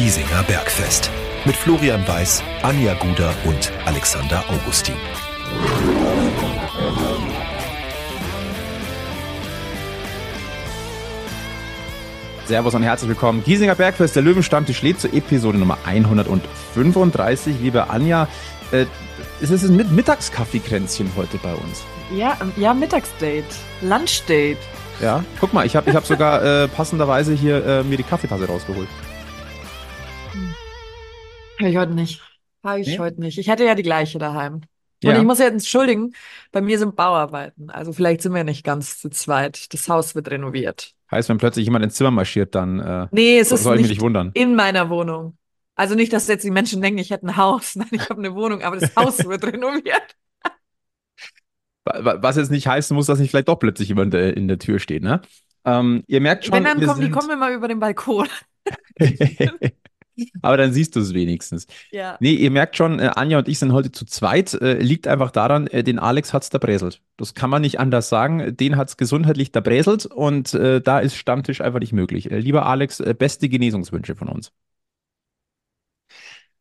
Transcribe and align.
Giesinger 0.00 0.44
Bergfest. 0.44 1.10
Mit 1.44 1.56
Florian 1.56 2.06
Weiß, 2.06 2.40
Anja 2.62 2.94
Guder 2.94 3.34
und 3.44 3.72
Alexander 3.84 4.44
Augustin. 4.48 4.94
Servus 12.46 12.76
und 12.76 12.84
herzlich 12.84 13.08
willkommen. 13.08 13.42
Giesinger 13.42 13.74
Bergfest, 13.74 14.14
der 14.14 14.22
Löwenstammtisch 14.22 14.82
lädt 14.82 15.00
zur 15.00 15.12
Episode 15.12 15.58
Nummer 15.58 15.78
135. 15.84 17.56
Liebe 17.60 17.90
Anja, 17.90 18.28
äh, 18.70 18.86
es 19.40 19.50
ist 19.50 19.64
ein 19.64 19.96
Mittagskaffeekränzchen 19.96 21.10
heute 21.16 21.38
bei 21.38 21.54
uns. 21.54 21.82
Ja, 22.16 22.36
ja, 22.56 22.72
Mittagsdate, 22.72 23.42
Lunchdate. 23.82 24.58
Ja, 25.00 25.24
guck 25.40 25.52
mal, 25.52 25.66
ich 25.66 25.74
habe 25.74 25.90
ich 25.90 25.96
hab 25.96 26.06
sogar 26.06 26.44
äh, 26.44 26.68
passenderweise 26.68 27.32
hier 27.32 27.66
äh, 27.66 27.82
mir 27.82 27.96
die 27.96 28.04
Kaffeetasse 28.04 28.46
rausgeholt. 28.46 28.86
Habe 31.58 31.68
ich 31.70 31.76
heute 31.76 31.92
nicht. 31.94 32.20
Habe 32.64 32.80
ich 32.80 32.86
Nee? 32.88 32.98
heute 32.98 33.20
nicht. 33.20 33.38
Ich 33.38 33.48
hätte 33.48 33.64
ja 33.64 33.74
die 33.74 33.82
gleiche 33.82 34.18
daheim. 34.18 34.54
Und 34.54 34.64
Ja. 35.02 35.16
ich 35.16 35.22
muss 35.24 35.38
jetzt 35.38 35.52
entschuldigen, 35.52 36.12
bei 36.50 36.60
mir 36.60 36.78
sind 36.78 36.96
Bauarbeiten. 36.96 37.70
Also 37.70 37.92
vielleicht 37.92 38.20
sind 38.22 38.34
wir 38.34 38.42
nicht 38.44 38.64
ganz 38.64 38.98
zu 38.98 39.08
zweit. 39.10 39.72
Das 39.72 39.88
Haus 39.88 40.14
wird 40.14 40.28
renoviert. 40.30 40.92
Heißt, 41.10 41.28
wenn 41.28 41.38
plötzlich 41.38 41.64
jemand 41.66 41.84
ins 41.84 41.94
Zimmer 41.94 42.10
marschiert, 42.10 42.54
dann 42.54 42.80
äh, 42.80 43.06
Nee, 43.12 43.38
es 43.38 43.50
so- 43.50 43.54
ist 43.54 43.62
soll 43.62 43.76
ich 43.76 43.82
mich 43.82 43.88
nicht 43.90 43.96
nicht 43.98 44.02
wundern. 44.04 44.30
in 44.34 44.54
meiner 44.56 44.90
Wohnung. 44.90 45.36
Also 45.76 45.94
nicht, 45.94 46.12
dass 46.12 46.26
jetzt 46.26 46.42
die 46.44 46.50
Menschen 46.50 46.82
denken, 46.82 46.98
ich 46.98 47.10
hätte 47.10 47.26
ein 47.26 47.36
Haus. 47.36 47.76
Nein, 47.76 47.88
ich 47.92 48.10
habe 48.10 48.18
eine 48.18 48.34
Wohnung, 48.34 48.62
aber 48.62 48.76
das 48.76 48.94
Haus 48.96 49.18
wird 49.24 49.44
renoviert. 49.44 50.16
Wa- 51.84 52.04
wa- 52.04 52.18
Was 52.20 52.36
jetzt 52.36 52.50
nicht 52.50 52.66
heißen 52.66 52.94
muss, 52.96 53.06
dass 53.06 53.20
nicht 53.20 53.30
vielleicht 53.30 53.48
doch 53.48 53.58
plötzlich 53.60 53.88
jemand 53.88 54.12
äh, 54.14 54.30
in 54.30 54.48
der 54.48 54.58
Tür 54.58 54.78
steht, 54.80 55.02
ne? 55.04 55.22
Ähm, 55.64 56.02
ihr 56.08 56.20
merkt 56.20 56.44
schon, 56.44 56.54
Wenn 56.54 56.64
dann 56.64 56.80
wir 56.80 56.88
kommen, 56.88 57.00
die 57.00 57.06
sind- 57.06 57.14
kommen 57.14 57.30
immer 57.30 57.50
über 57.52 57.68
den 57.68 57.78
Balkon. 57.78 58.26
Aber 60.42 60.56
dann 60.56 60.72
siehst 60.72 60.96
du 60.96 61.00
es 61.00 61.14
wenigstens. 61.14 61.66
Ja. 61.90 62.16
Nee, 62.20 62.32
ihr 62.34 62.50
merkt 62.50 62.76
schon, 62.76 62.98
äh, 62.98 63.10
Anja 63.14 63.38
und 63.38 63.48
ich 63.48 63.58
sind 63.58 63.72
heute 63.72 63.92
zu 63.92 64.04
zweit. 64.04 64.54
Äh, 64.54 64.78
liegt 64.80 65.06
einfach 65.06 65.30
daran, 65.30 65.66
äh, 65.68 65.82
den 65.82 65.98
Alex 65.98 66.32
hat's 66.32 66.50
da 66.50 66.58
bräselt. 66.58 67.00
Das 67.16 67.34
kann 67.34 67.50
man 67.50 67.62
nicht 67.62 67.80
anders 67.80 68.08
sagen. 68.08 68.56
Den 68.56 68.76
hat's 68.76 68.96
gesundheitlich 68.96 69.52
da 69.52 69.60
bräselt 69.60 70.06
und 70.06 70.54
äh, 70.54 70.80
da 70.80 70.98
ist 71.00 71.16
Stammtisch 71.16 71.60
einfach 71.60 71.80
nicht 71.80 71.92
möglich. 71.92 72.28
Lieber 72.30 72.66
Alex, 72.66 73.02
beste 73.18 73.48
Genesungswünsche 73.48 74.14
von 74.14 74.28
uns. 74.28 74.52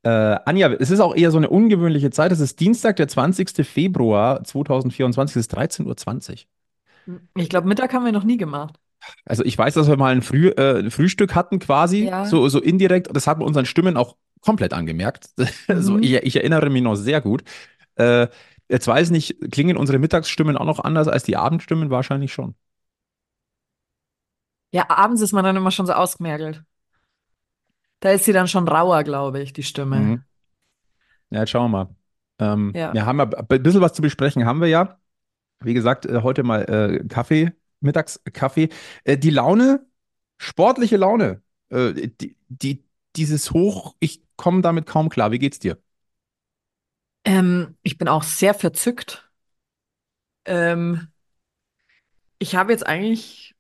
Äh, 0.04 0.40
Anja, 0.46 0.72
es 0.74 0.90
ist 0.90 1.00
auch 1.00 1.16
eher 1.16 1.32
so 1.32 1.38
eine 1.38 1.50
ungewöhnliche 1.50 2.12
Zeit. 2.12 2.32
Es 2.32 2.40
ist 2.40 2.60
Dienstag, 2.60 2.96
der 2.96 3.08
20. 3.08 3.66
Februar 3.66 4.44
2024, 4.44 5.36
es 5.36 5.48
ist 5.48 5.58
13.20 5.58 6.46
Uhr. 7.06 7.22
Ich 7.36 7.50
glaube, 7.50 7.68
Mittag 7.68 7.94
haben 7.94 8.06
wir 8.06 8.12
noch 8.12 8.24
nie 8.24 8.38
gemacht. 8.38 8.80
Also 9.26 9.44
ich 9.44 9.58
weiß, 9.58 9.74
dass 9.74 9.88
wir 9.88 9.98
mal 9.98 10.12
ein, 10.14 10.22
Früh, 10.22 10.50
äh, 10.50 10.80
ein 10.80 10.92
Frühstück 10.92 11.36
hatten 11.36 11.60
quasi, 11.60 12.06
Ja. 12.08 12.26
so, 12.26 12.48
so 12.50 12.60
indirekt. 12.62 13.10
Das 13.16 13.28
hat 13.28 13.38
man 13.40 13.48
unseren 13.48 13.66
Stimmen 13.66 13.98
auch 13.98 14.16
komplett 14.42 14.74
angemerkt. 14.74 15.30
Also 15.68 15.94
Mhm. 15.94 16.04
ich, 16.04 16.14
ich 16.14 16.36
erinnere 16.36 16.70
mich 16.70 16.82
noch 16.82 16.96
sehr 16.96 17.22
gut. 17.22 17.44
Äh, 17.96 18.28
jetzt 18.70 18.88
weiß 18.88 19.08
ich 19.08 19.12
nicht, 19.12 19.52
klingen 19.52 19.78
unsere 19.78 20.00
Mittagsstimmen 20.00 20.58
auch 20.58 20.66
noch 20.66 20.80
anders 20.80 21.08
als 21.08 21.24
die 21.24 21.38
Abendstimmen? 21.38 21.90
Wahrscheinlich 21.90 22.34
schon. 22.34 22.56
Ja, 24.72 24.90
abends 24.90 25.22
ist 25.22 25.32
man 25.34 25.44
dann 25.44 25.56
immer 25.56 25.72
schon 25.72 25.86
so 25.86 25.94
ausgemergelt. 25.94 26.64
Da 28.00 28.12
ist 28.12 28.26
sie 28.26 28.34
dann 28.34 28.48
schon 28.48 28.68
rauer, 28.68 29.04
glaube 29.04 29.42
ich, 29.42 29.54
die 29.54 29.64
Stimme. 29.64 29.98
Mhm. 30.00 30.24
Ja, 31.30 31.40
jetzt 31.40 31.50
schauen 31.50 31.72
wir 31.72 31.86
mal. 31.86 31.96
Ähm, 32.40 32.72
Ja. 32.76 32.94
Wir 32.94 33.06
haben 33.06 33.18
ja 33.20 33.26
ein 33.26 33.64
bisschen 33.64 33.82
was 33.82 33.94
zu 33.94 34.02
besprechen, 34.02 34.46
haben 34.46 34.62
wir 34.62 34.68
ja. 34.68 35.00
Wie 35.62 35.74
gesagt, 35.74 36.06
äh, 36.06 36.22
heute 36.22 36.44
mal 36.44 36.62
äh, 36.64 37.08
Kaffee, 37.08 37.52
Mittagskaffee. 37.82 38.70
Äh, 39.04 39.18
die 39.18 39.30
Laune, 39.30 39.86
sportliche 40.38 40.98
Laune, 40.98 41.42
äh, 41.70 41.94
die, 41.94 42.36
die, 42.50 42.84
dieses 43.16 43.52
Hoch, 43.52 43.96
ich 44.00 44.24
komme 44.38 44.62
damit 44.62 44.86
kaum 44.86 45.10
klar. 45.10 45.32
Wie 45.32 45.40
geht's 45.40 45.60
dir? 45.60 45.78
Ähm, 47.26 47.78
ich 47.84 47.98
bin 48.00 48.08
auch 48.08 48.24
sehr 48.24 48.54
verzückt. 48.56 49.30
Ähm, 50.46 51.12
ich 52.40 52.56
habe 52.56 52.72
jetzt 52.72 52.86
eigentlich 52.88 53.56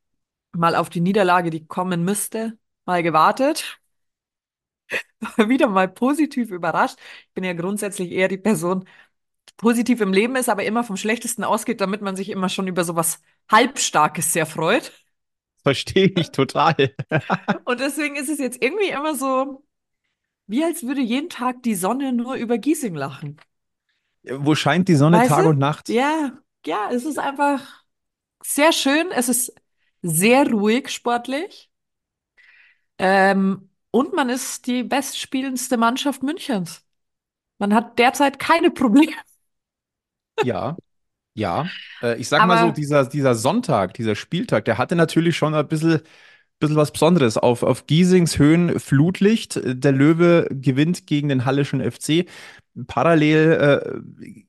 mal 0.54 0.76
auf 0.76 0.90
die 0.90 1.02
Niederlage, 1.02 1.50
die 1.50 1.68
kommen 1.68 2.04
müsste, 2.06 2.58
mal 2.86 3.04
gewartet. 3.04 3.80
War 5.20 5.50
wieder 5.50 5.68
mal 5.68 5.88
positiv 5.88 6.52
überrascht. 6.52 6.98
Ich 7.28 7.34
bin 7.34 7.44
ja 7.44 7.54
grundsätzlich 7.54 8.12
eher 8.12 8.28
die 8.28 8.38
Person, 8.38 8.88
positiv 9.58 10.02
im 10.02 10.14
Leben 10.14 10.36
ist, 10.36 10.50
aber 10.50 10.64
immer 10.66 10.84
vom 10.84 10.98
Schlechtesten 10.98 11.44
ausgeht, 11.44 11.82
damit 11.82 12.02
man 12.02 12.16
sich 12.16 12.30
immer 12.30 12.50
schon 12.50 12.68
über 12.68 12.84
sowas 12.84 13.22
Halbstarkes 13.52 14.34
sehr 14.34 14.46
freut. 14.46 14.92
Verstehe 15.64 16.12
ich 16.16 16.32
total. 16.32 16.76
Und 17.66 17.80
deswegen 17.80 18.16
ist 18.16 18.30
es 18.30 18.40
jetzt 18.40 18.62
irgendwie 18.62 18.90
immer 18.90 19.16
so, 19.16 19.64
wie 20.48 20.64
als 20.64 20.84
würde 20.84 21.02
jeden 21.02 21.30
Tag 21.30 21.64
die 21.64 21.76
Sonne 21.76 22.14
nur 22.14 22.36
über 22.36 22.58
Giesing 22.58 22.96
lachen. 22.96 23.38
Wo 24.24 24.56
scheint 24.56 24.88
die 24.88 24.96
Sonne 24.96 25.18
Weißt 25.18 25.30
Tag 25.30 25.44
du? 25.44 25.50
und 25.50 25.58
Nacht? 25.58 25.90
Ja, 25.90 26.38
ja, 26.66 26.90
es 26.92 27.06
ist 27.06 27.18
einfach 27.20 27.84
sehr 28.44 28.72
schön. 28.74 29.12
Es 29.12 29.30
ist 29.30 29.54
sehr 30.02 30.50
ruhig 30.50 30.90
sportlich. 30.90 31.72
Ähm, 32.98 33.70
und 33.92 34.14
man 34.14 34.30
ist 34.30 34.68
die 34.68 34.84
bestspielendste 34.84 35.78
Mannschaft 35.78 36.24
Münchens. 36.24 36.84
Man 37.60 37.74
hat 37.74 38.00
derzeit 38.00 38.40
keine 38.40 38.72
Probleme. 38.72 39.14
Ja, 40.44 40.78
ja. 41.36 41.68
Äh, 42.02 42.18
ich 42.20 42.28
sag 42.30 42.46
mal 42.48 42.58
Aber- 42.58 42.68
so, 42.70 42.74
dieser, 42.74 43.06
dieser 43.06 43.36
Sonntag, 43.36 43.94
dieser 43.96 44.16
Spieltag, 44.16 44.66
der 44.66 44.78
hatte 44.78 44.96
natürlich 44.96 45.38
schon 45.38 45.54
ein 45.56 45.68
bisschen, 45.68 46.02
bisschen 46.60 46.76
was 46.78 46.92
Besonderes. 46.92 47.38
Auf, 47.38 47.64
auf 47.64 47.88
Giesings 47.88 48.40
Höhen 48.40 48.80
Flutlicht. 48.80 49.60
Der 49.64 49.92
Löwe 49.92 50.48
gewinnt 50.52 51.08
gegen 51.08 51.30
den 51.30 51.46
Hallischen 51.46 51.82
FC. 51.82 52.26
Parallel 52.88 54.04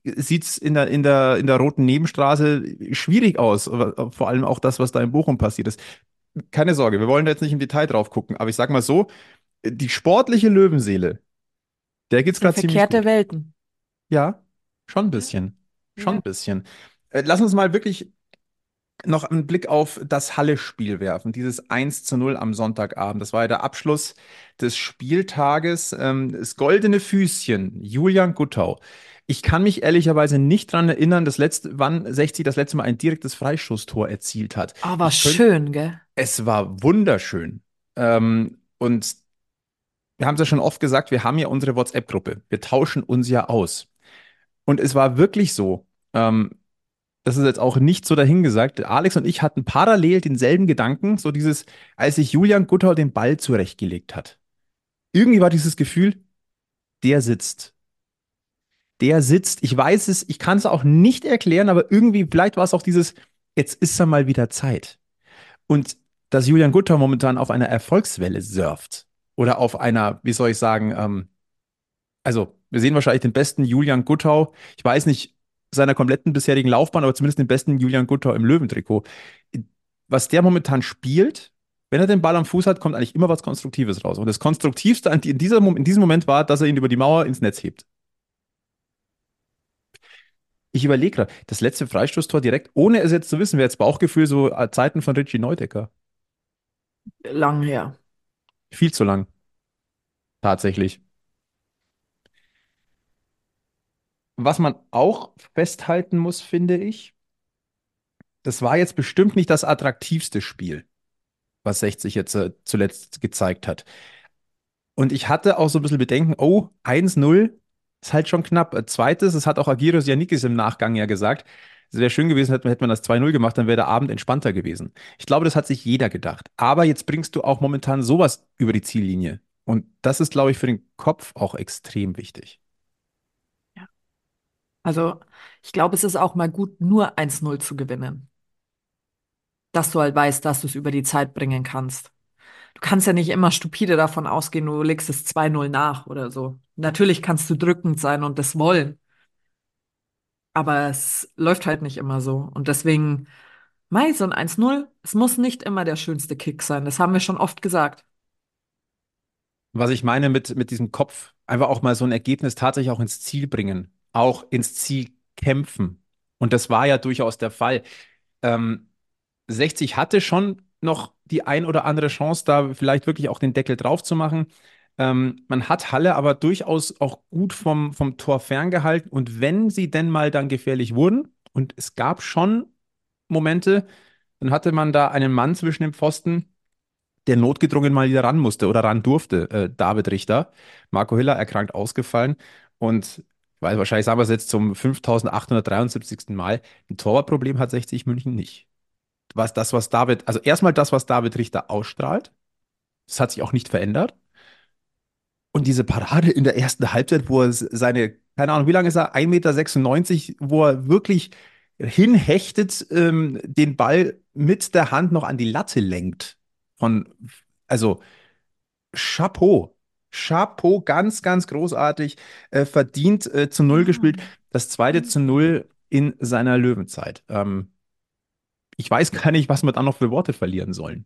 äh, 0.05 0.21
sieht 0.21 0.43
es 0.45 0.57
in 0.57 0.75
der, 0.75 0.87
in, 0.87 1.03
der, 1.03 1.37
in 1.37 1.47
der 1.47 1.57
roten 1.57 1.85
Nebenstraße 1.85 2.63
schwierig 2.93 3.39
aus. 3.39 3.65
Vor 3.65 4.27
allem 4.27 4.43
auch 4.45 4.59
das, 4.59 4.79
was 4.79 4.91
da 4.91 5.01
in 5.01 5.11
Bochum 5.11 5.37
passiert 5.37 5.67
ist. 5.67 5.79
Keine 6.51 6.75
Sorge, 6.75 6.99
wir 6.99 7.07
wollen 7.07 7.25
da 7.25 7.31
jetzt 7.31 7.41
nicht 7.41 7.53
im 7.53 7.59
Detail 7.59 7.87
drauf 7.87 8.11
gucken. 8.11 8.37
Aber 8.37 8.49
ich 8.49 8.55
sag 8.55 8.69
mal 8.69 8.83
so, 8.83 9.07
die 9.65 9.89
sportliche 9.89 10.49
Löwenseele, 10.49 11.19
der 12.11 12.23
geht's 12.23 12.39
gerade 12.39 12.55
ziemlich 12.55 12.77
Verkehrte 12.77 12.97
gut. 12.99 13.05
Welten. 13.05 13.53
Ja, 14.09 14.43
schon 14.87 15.07
ein 15.07 15.11
bisschen. 15.11 15.58
Schon 15.97 16.13
Ja. 16.13 16.19
ein 16.19 16.21
bisschen. 16.23 16.65
Äh, 17.09 17.23
lass 17.25 17.41
uns 17.41 17.53
mal 17.53 17.73
wirklich 17.73 18.11
noch 19.05 19.23
einen 19.23 19.47
Blick 19.47 19.67
auf 19.67 19.99
das 20.05 20.35
Halle-Spiel 20.35 20.99
werfen. 20.99 21.31
Dieses 21.31 21.69
1 21.69 22.03
zu 22.03 22.17
0 22.17 22.35
am 22.35 22.53
Sonntagabend. 22.53 23.21
Das 23.21 23.31
war 23.31 23.43
ja 23.43 23.47
der 23.47 23.63
Abschluss 23.63 24.13
des 24.59 24.75
Spieltages. 24.75 25.95
Ähm, 25.97 26.31
das 26.33 26.55
goldene 26.57 26.99
Füßchen, 26.99 27.81
Julian 27.81 28.33
Guttau. 28.35 28.79
Ich 29.25 29.41
kann 29.41 29.63
mich 29.63 29.83
ehrlicherweise 29.83 30.39
nicht 30.39 30.73
dran 30.73 30.89
erinnern, 30.89 31.23
das 31.23 31.37
letzte, 31.37 31.77
wann 31.79 32.11
60 32.11 32.43
das 32.43 32.55
letzte 32.55 32.77
Mal 32.77 32.83
ein 32.83 32.97
direktes 32.97 33.35
Freistoßtor 33.35 34.09
erzielt 34.09 34.57
hat. 34.57 34.73
Aber 34.83 35.07
Ich 35.09 35.23
könnt- 35.23 35.35
schön, 35.35 35.71
gell? 35.71 36.01
Es 36.15 36.45
war 36.45 36.81
wunderschön. 36.83 37.61
Ähm, 37.95 38.57
und 38.79 39.15
wir 40.17 40.27
haben 40.27 40.35
es 40.35 40.39
ja 40.39 40.45
schon 40.45 40.59
oft 40.59 40.79
gesagt, 40.81 41.11
wir 41.11 41.23
haben 41.23 41.37
ja 41.37 41.47
unsere 41.47 41.75
WhatsApp-Gruppe. 41.75 42.41
Wir 42.49 42.59
tauschen 42.59 43.03
uns 43.03 43.29
ja 43.29 43.45
aus. 43.45 43.87
Und 44.69 44.79
es 44.79 44.93
war 44.93 45.17
wirklich 45.17 45.55
so, 45.55 45.87
ähm, 46.13 46.51
das 47.23 47.37
ist 47.37 47.45
jetzt 47.45 47.57
auch 47.57 47.77
nicht 47.77 48.05
so 48.05 48.13
dahingesagt. 48.13 48.83
Alex 48.85 49.17
und 49.17 49.25
ich 49.25 49.41
hatten 49.41 49.65
parallel 49.65 50.21
denselben 50.21 50.67
Gedanken, 50.67 51.17
so 51.17 51.31
dieses, 51.31 51.65
als 51.95 52.17
sich 52.17 52.33
Julian 52.33 52.67
Guttau 52.67 52.93
den 52.93 53.11
Ball 53.11 53.37
zurechtgelegt 53.37 54.15
hat. 54.15 54.37
Irgendwie 55.11 55.41
war 55.41 55.49
dieses 55.49 55.75
Gefühl, 55.75 56.23
der 57.01 57.23
sitzt. 57.23 57.73
Der 59.01 59.23
sitzt. 59.23 59.63
Ich 59.63 59.75
weiß 59.75 60.07
es, 60.07 60.29
ich 60.29 60.37
kann 60.37 60.59
es 60.59 60.67
auch 60.67 60.83
nicht 60.83 61.25
erklären, 61.25 61.69
aber 61.69 61.91
irgendwie, 61.91 62.27
vielleicht 62.29 62.55
war 62.55 62.63
es 62.63 62.75
auch 62.75 62.83
dieses, 62.83 63.15
jetzt 63.55 63.73
ist 63.81 63.99
er 63.99 64.05
mal 64.05 64.27
wieder 64.27 64.51
Zeit. 64.51 64.99
Und 65.65 65.97
dass 66.29 66.47
Julian 66.47 66.71
Guttau 66.71 66.99
momentan 66.99 67.39
auf 67.39 67.49
einer 67.49 67.69
Erfolgswelle 67.69 68.43
surft 68.43 69.07
oder 69.35 69.57
auf 69.57 69.79
einer, 69.79 70.19
wie 70.21 70.33
soll 70.33 70.51
ich 70.51 70.59
sagen, 70.59 70.93
ähm, 70.95 71.29
also 72.23 72.58
wir 72.69 72.79
sehen 72.79 72.93
wahrscheinlich 72.93 73.21
den 73.21 73.33
besten 73.33 73.63
Julian 73.63 74.05
Guttau, 74.05 74.53
ich 74.77 74.83
weiß 74.83 75.05
nicht 75.05 75.35
seiner 75.73 75.93
kompletten 75.95 76.33
bisherigen 76.33 76.69
Laufbahn, 76.69 77.03
aber 77.03 77.13
zumindest 77.13 77.39
den 77.39 77.47
besten 77.47 77.77
Julian 77.79 78.07
Guttau 78.07 78.33
im 78.33 78.45
Löwentrikot. 78.45 79.03
Was 80.07 80.27
der 80.27 80.41
momentan 80.41 80.81
spielt, 80.81 81.51
wenn 81.91 82.01
er 82.01 82.07
den 82.07 82.21
Ball 82.21 82.35
am 82.35 82.45
Fuß 82.45 82.67
hat, 82.67 82.79
kommt 82.79 82.95
eigentlich 82.95 83.15
immer 83.15 83.29
was 83.29 83.43
Konstruktives 83.43 84.03
raus. 84.03 84.17
Und 84.17 84.27
das 84.27 84.39
Konstruktivste 84.39 85.09
in, 85.09 85.37
dieser, 85.37 85.57
in 85.57 85.83
diesem 85.83 86.01
Moment 86.01 86.27
war, 86.27 86.43
dass 86.43 86.61
er 86.61 86.67
ihn 86.67 86.77
über 86.77 86.87
die 86.87 86.97
Mauer 86.97 87.25
ins 87.25 87.41
Netz 87.41 87.63
hebt. 87.63 87.85
Ich 90.71 90.85
überlege 90.85 91.15
gerade, 91.15 91.33
das 91.47 91.61
letzte 91.61 91.87
Freistoßtor 91.87 92.41
direkt, 92.41 92.69
ohne 92.75 92.99
es 93.01 93.11
jetzt 93.11 93.29
zu 93.29 93.39
wissen, 93.39 93.57
wäre 93.57 93.65
jetzt 93.65 93.77
Bauchgefühl 93.77 94.27
so 94.27 94.51
äh, 94.51 94.69
Zeiten 94.71 95.01
von 95.01 95.15
Richie 95.15 95.39
Neudecker. 95.39 95.91
Lang 97.23 97.63
her. 97.63 97.97
Viel 98.71 98.91
zu 98.93 99.03
lang. 99.03 99.27
Tatsächlich. 100.41 101.01
Was 104.41 104.57
man 104.57 104.75
auch 104.91 105.33
festhalten 105.53 106.17
muss, 106.17 106.39
finde 106.41 106.77
ich, 106.77 107.13
das 108.43 108.61
war 108.61 108.77
jetzt 108.77 108.95
bestimmt 108.95 109.35
nicht 109.35 109.49
das 109.49 109.63
attraktivste 109.63 110.41
Spiel, 110.41 110.85
was 111.63 111.81
60 111.81 112.15
jetzt 112.15 112.35
äh, 112.35 112.51
zuletzt 112.65 113.21
gezeigt 113.21 113.67
hat. 113.67 113.85
Und 114.95 115.11
ich 115.11 115.29
hatte 115.29 115.57
auch 115.57 115.69
so 115.69 115.79
ein 115.79 115.81
bisschen 115.81 115.97
Bedenken, 115.97 116.35
oh, 116.37 116.69
1-0 116.83 117.59
ist 118.01 118.13
halt 118.13 118.27
schon 118.29 118.43
knapp. 118.43 118.73
Äh, 118.75 118.85
Zweites, 118.85 119.33
das 119.33 119.47
hat 119.47 119.59
auch 119.59 119.67
Agiros 119.67 120.07
Janikis 120.07 120.43
im 120.43 120.55
Nachgang 120.55 120.95
ja 120.95 121.05
gesagt, 121.05 121.45
es 121.91 121.99
wäre 121.99 122.09
schön 122.09 122.29
gewesen, 122.29 122.51
hätte, 122.51 122.69
hätte 122.69 122.83
man 122.83 122.89
das 122.89 123.01
2-0 123.03 123.31
gemacht, 123.31 123.57
dann 123.57 123.67
wäre 123.67 123.77
der 123.77 123.87
Abend 123.87 124.11
entspannter 124.11 124.53
gewesen. 124.53 124.93
Ich 125.17 125.25
glaube, 125.25 125.45
das 125.45 125.55
hat 125.55 125.67
sich 125.67 125.83
jeder 125.85 126.09
gedacht. 126.09 126.49
Aber 126.57 126.83
jetzt 126.85 127.05
bringst 127.07 127.35
du 127.35 127.43
auch 127.43 127.61
momentan 127.61 128.03
sowas 128.03 128.47
über 128.57 128.73
die 128.73 128.81
Ziellinie. 128.81 129.41
Und 129.65 129.85
das 130.01 130.19
ist, 130.21 130.31
glaube 130.31 130.51
ich, 130.51 130.57
für 130.57 130.67
den 130.67 130.87
Kopf 130.97 131.31
auch 131.35 131.55
extrem 131.55 132.17
wichtig. 132.17 132.58
Also, 134.89 135.19
ich 135.61 135.71
glaube, 135.71 135.95
es 135.95 136.03
ist 136.03 136.15
auch 136.15 136.33
mal 136.33 136.49
gut, 136.49 136.81
nur 136.81 137.19
1-0 137.19 137.59
zu 137.59 137.75
gewinnen. 137.75 138.27
Dass 139.71 139.91
du 139.91 139.99
halt 140.01 140.15
weißt, 140.15 140.43
dass 140.45 140.61
du 140.61 140.67
es 140.67 140.75
über 140.75 140.89
die 140.91 141.03
Zeit 141.03 141.33
bringen 141.33 141.63
kannst. 141.63 142.11
Du 142.75 142.81
kannst 142.81 143.07
ja 143.07 143.13
nicht 143.13 143.29
immer 143.29 143.51
stupide 143.51 143.97
davon 143.97 144.27
ausgehen, 144.27 144.65
du 144.67 144.83
legst 144.83 145.09
es 145.09 145.25
2-0 145.25 145.69
nach 145.69 146.07
oder 146.07 146.31
so. 146.31 146.59
Natürlich 146.77 147.21
kannst 147.23 147.49
du 147.49 147.55
drückend 147.55 147.99
sein 147.99 148.23
und 148.23 148.39
das 148.39 148.57
wollen. 148.59 148.99
Aber 150.53 150.89
es 150.89 151.31
läuft 151.37 151.65
halt 151.65 151.81
nicht 151.81 151.97
immer 151.97 152.21
so. 152.21 152.49
Und 152.53 152.67
deswegen, 152.67 153.27
Mai, 153.89 154.13
so 154.13 154.23
ein 154.25 154.33
1-0, 154.33 154.89
es 155.03 155.15
muss 155.15 155.37
nicht 155.37 155.63
immer 155.63 155.85
der 155.85 155.95
schönste 155.95 156.35
Kick 156.35 156.61
sein. 156.63 156.85
Das 156.85 156.99
haben 156.99 157.13
wir 157.13 157.19
schon 157.21 157.37
oft 157.37 157.61
gesagt. 157.61 158.05
Was 159.73 159.89
ich 159.91 160.03
meine 160.03 160.29
mit, 160.29 160.55
mit 160.55 160.71
diesem 160.71 160.91
Kopf, 160.91 161.33
einfach 161.45 161.67
auch 161.69 161.81
mal 161.81 161.95
so 161.95 162.05
ein 162.05 162.11
Ergebnis 162.11 162.55
tatsächlich 162.55 162.91
auch 162.91 162.99
ins 162.99 163.19
Ziel 163.21 163.47
bringen, 163.47 163.93
auch 164.13 164.45
ins 164.51 164.75
Ziel 164.75 165.09
kämpfen. 165.35 166.03
Und 166.37 166.53
das 166.53 166.69
war 166.69 166.87
ja 166.87 166.97
durchaus 166.97 167.37
der 167.37 167.51
Fall. 167.51 167.83
Ähm, 168.41 168.89
60 169.47 169.97
hatte 169.97 170.21
schon 170.21 170.61
noch 170.81 171.13
die 171.25 171.45
ein 171.45 171.65
oder 171.65 171.85
andere 171.85 172.07
Chance, 172.07 172.45
da 172.45 172.73
vielleicht 172.73 173.07
wirklich 173.07 173.29
auch 173.29 173.39
den 173.39 173.53
Deckel 173.53 173.75
drauf 173.77 174.03
zu 174.03 174.15
machen. 174.15 174.47
Ähm, 174.97 175.45
man 175.47 175.69
hat 175.69 175.91
Halle 175.91 176.15
aber 176.15 176.33
durchaus 176.35 176.99
auch 177.01 177.19
gut 177.29 177.53
vom, 177.53 177.93
vom 177.93 178.17
Tor 178.17 178.39
ferngehalten. 178.39 179.11
Und 179.11 179.41
wenn 179.41 179.69
sie 179.69 179.89
denn 179.91 180.09
mal 180.09 180.31
dann 180.31 180.49
gefährlich 180.49 180.95
wurden, 180.95 181.33
und 181.53 181.73
es 181.77 181.95
gab 181.95 182.21
schon 182.21 182.67
Momente, 183.27 183.87
dann 184.39 184.51
hatte 184.51 184.71
man 184.71 184.93
da 184.93 185.09
einen 185.09 185.31
Mann 185.33 185.55
zwischen 185.55 185.83
den 185.83 185.93
Pfosten, 185.93 186.53
der 187.27 187.37
notgedrungen 187.37 187.93
mal 187.93 188.09
wieder 188.09 188.23
ran 188.23 188.37
musste 188.39 188.67
oder 188.67 188.83
ran 188.83 189.03
durfte, 189.03 189.49
äh, 189.51 189.69
David 189.75 190.09
Richter. 190.11 190.51
Marco 190.91 191.17
Hiller 191.17 191.35
erkrankt 191.35 191.75
ausgefallen. 191.75 192.35
Und 192.79 193.23
weil 193.59 193.77
wahrscheinlich 193.77 194.05
sagen 194.05 194.19
wir 194.19 194.23
es 194.23 194.29
jetzt 194.29 194.49
zum 194.49 194.75
5873. 194.75 196.29
Mal, 196.29 196.61
ein 196.89 196.97
Torwartproblem 196.97 197.59
hat 197.59 197.71
60 197.71 198.05
München 198.05 198.35
nicht. 198.35 198.67
Was 199.35 199.53
das, 199.53 199.73
was 199.73 199.89
David, 199.89 200.27
also 200.27 200.39
erstmal 200.39 200.73
das, 200.73 200.91
was 200.91 201.05
David 201.05 201.37
Richter 201.37 201.69
ausstrahlt, 201.69 202.33
das 203.07 203.19
hat 203.19 203.31
sich 203.31 203.41
auch 203.43 203.53
nicht 203.53 203.69
verändert. 203.69 204.15
Und 205.51 205.67
diese 205.67 205.83
Parade 205.83 206.31
in 206.31 206.43
der 206.43 206.57
ersten 206.57 206.93
Halbzeit, 206.93 207.29
wo 207.29 207.41
er 207.41 207.51
seine, 207.51 208.17
keine 208.37 208.53
Ahnung, 208.53 208.67
wie 208.67 208.71
lange 208.71 208.87
ist 208.87 208.95
er? 208.95 209.15
1,96 209.15 210.27
Meter, 210.29 210.49
wo 210.49 210.65
er 210.65 210.87
wirklich 210.87 211.31
hinhechtet, 211.77 212.85
ähm, 212.91 213.39
den 213.43 213.75
Ball 213.75 214.19
mit 214.33 214.75
der 214.75 214.91
Hand 214.91 215.11
noch 215.11 215.23
an 215.23 215.37
die 215.37 215.49
Latte 215.49 215.79
lenkt. 215.79 216.37
Von, 216.77 217.09
also 217.67 218.01
Chapeau. 218.93 219.75
Chapeau, 220.11 220.81
ganz, 220.81 221.21
ganz 221.21 221.47
großartig. 221.47 222.17
Äh, 222.51 222.65
verdient 222.65 223.31
äh, 223.33 223.49
zu 223.49 223.63
Null 223.63 223.85
gespielt. 223.85 224.21
Das 224.51 224.69
zweite 224.69 225.03
zu 225.03 225.19
Null 225.19 225.69
in 225.89 226.15
seiner 226.19 226.57
Löwenzeit. 226.57 227.23
Ähm, 227.29 227.71
ich 228.77 228.89
weiß 228.89 229.11
gar 229.11 229.31
nicht, 229.31 229.49
was 229.49 229.63
wir 229.63 229.71
da 229.73 229.83
noch 229.83 229.97
für 229.97 230.11
Worte 230.11 230.33
verlieren 230.33 230.73
sollen. 230.73 231.05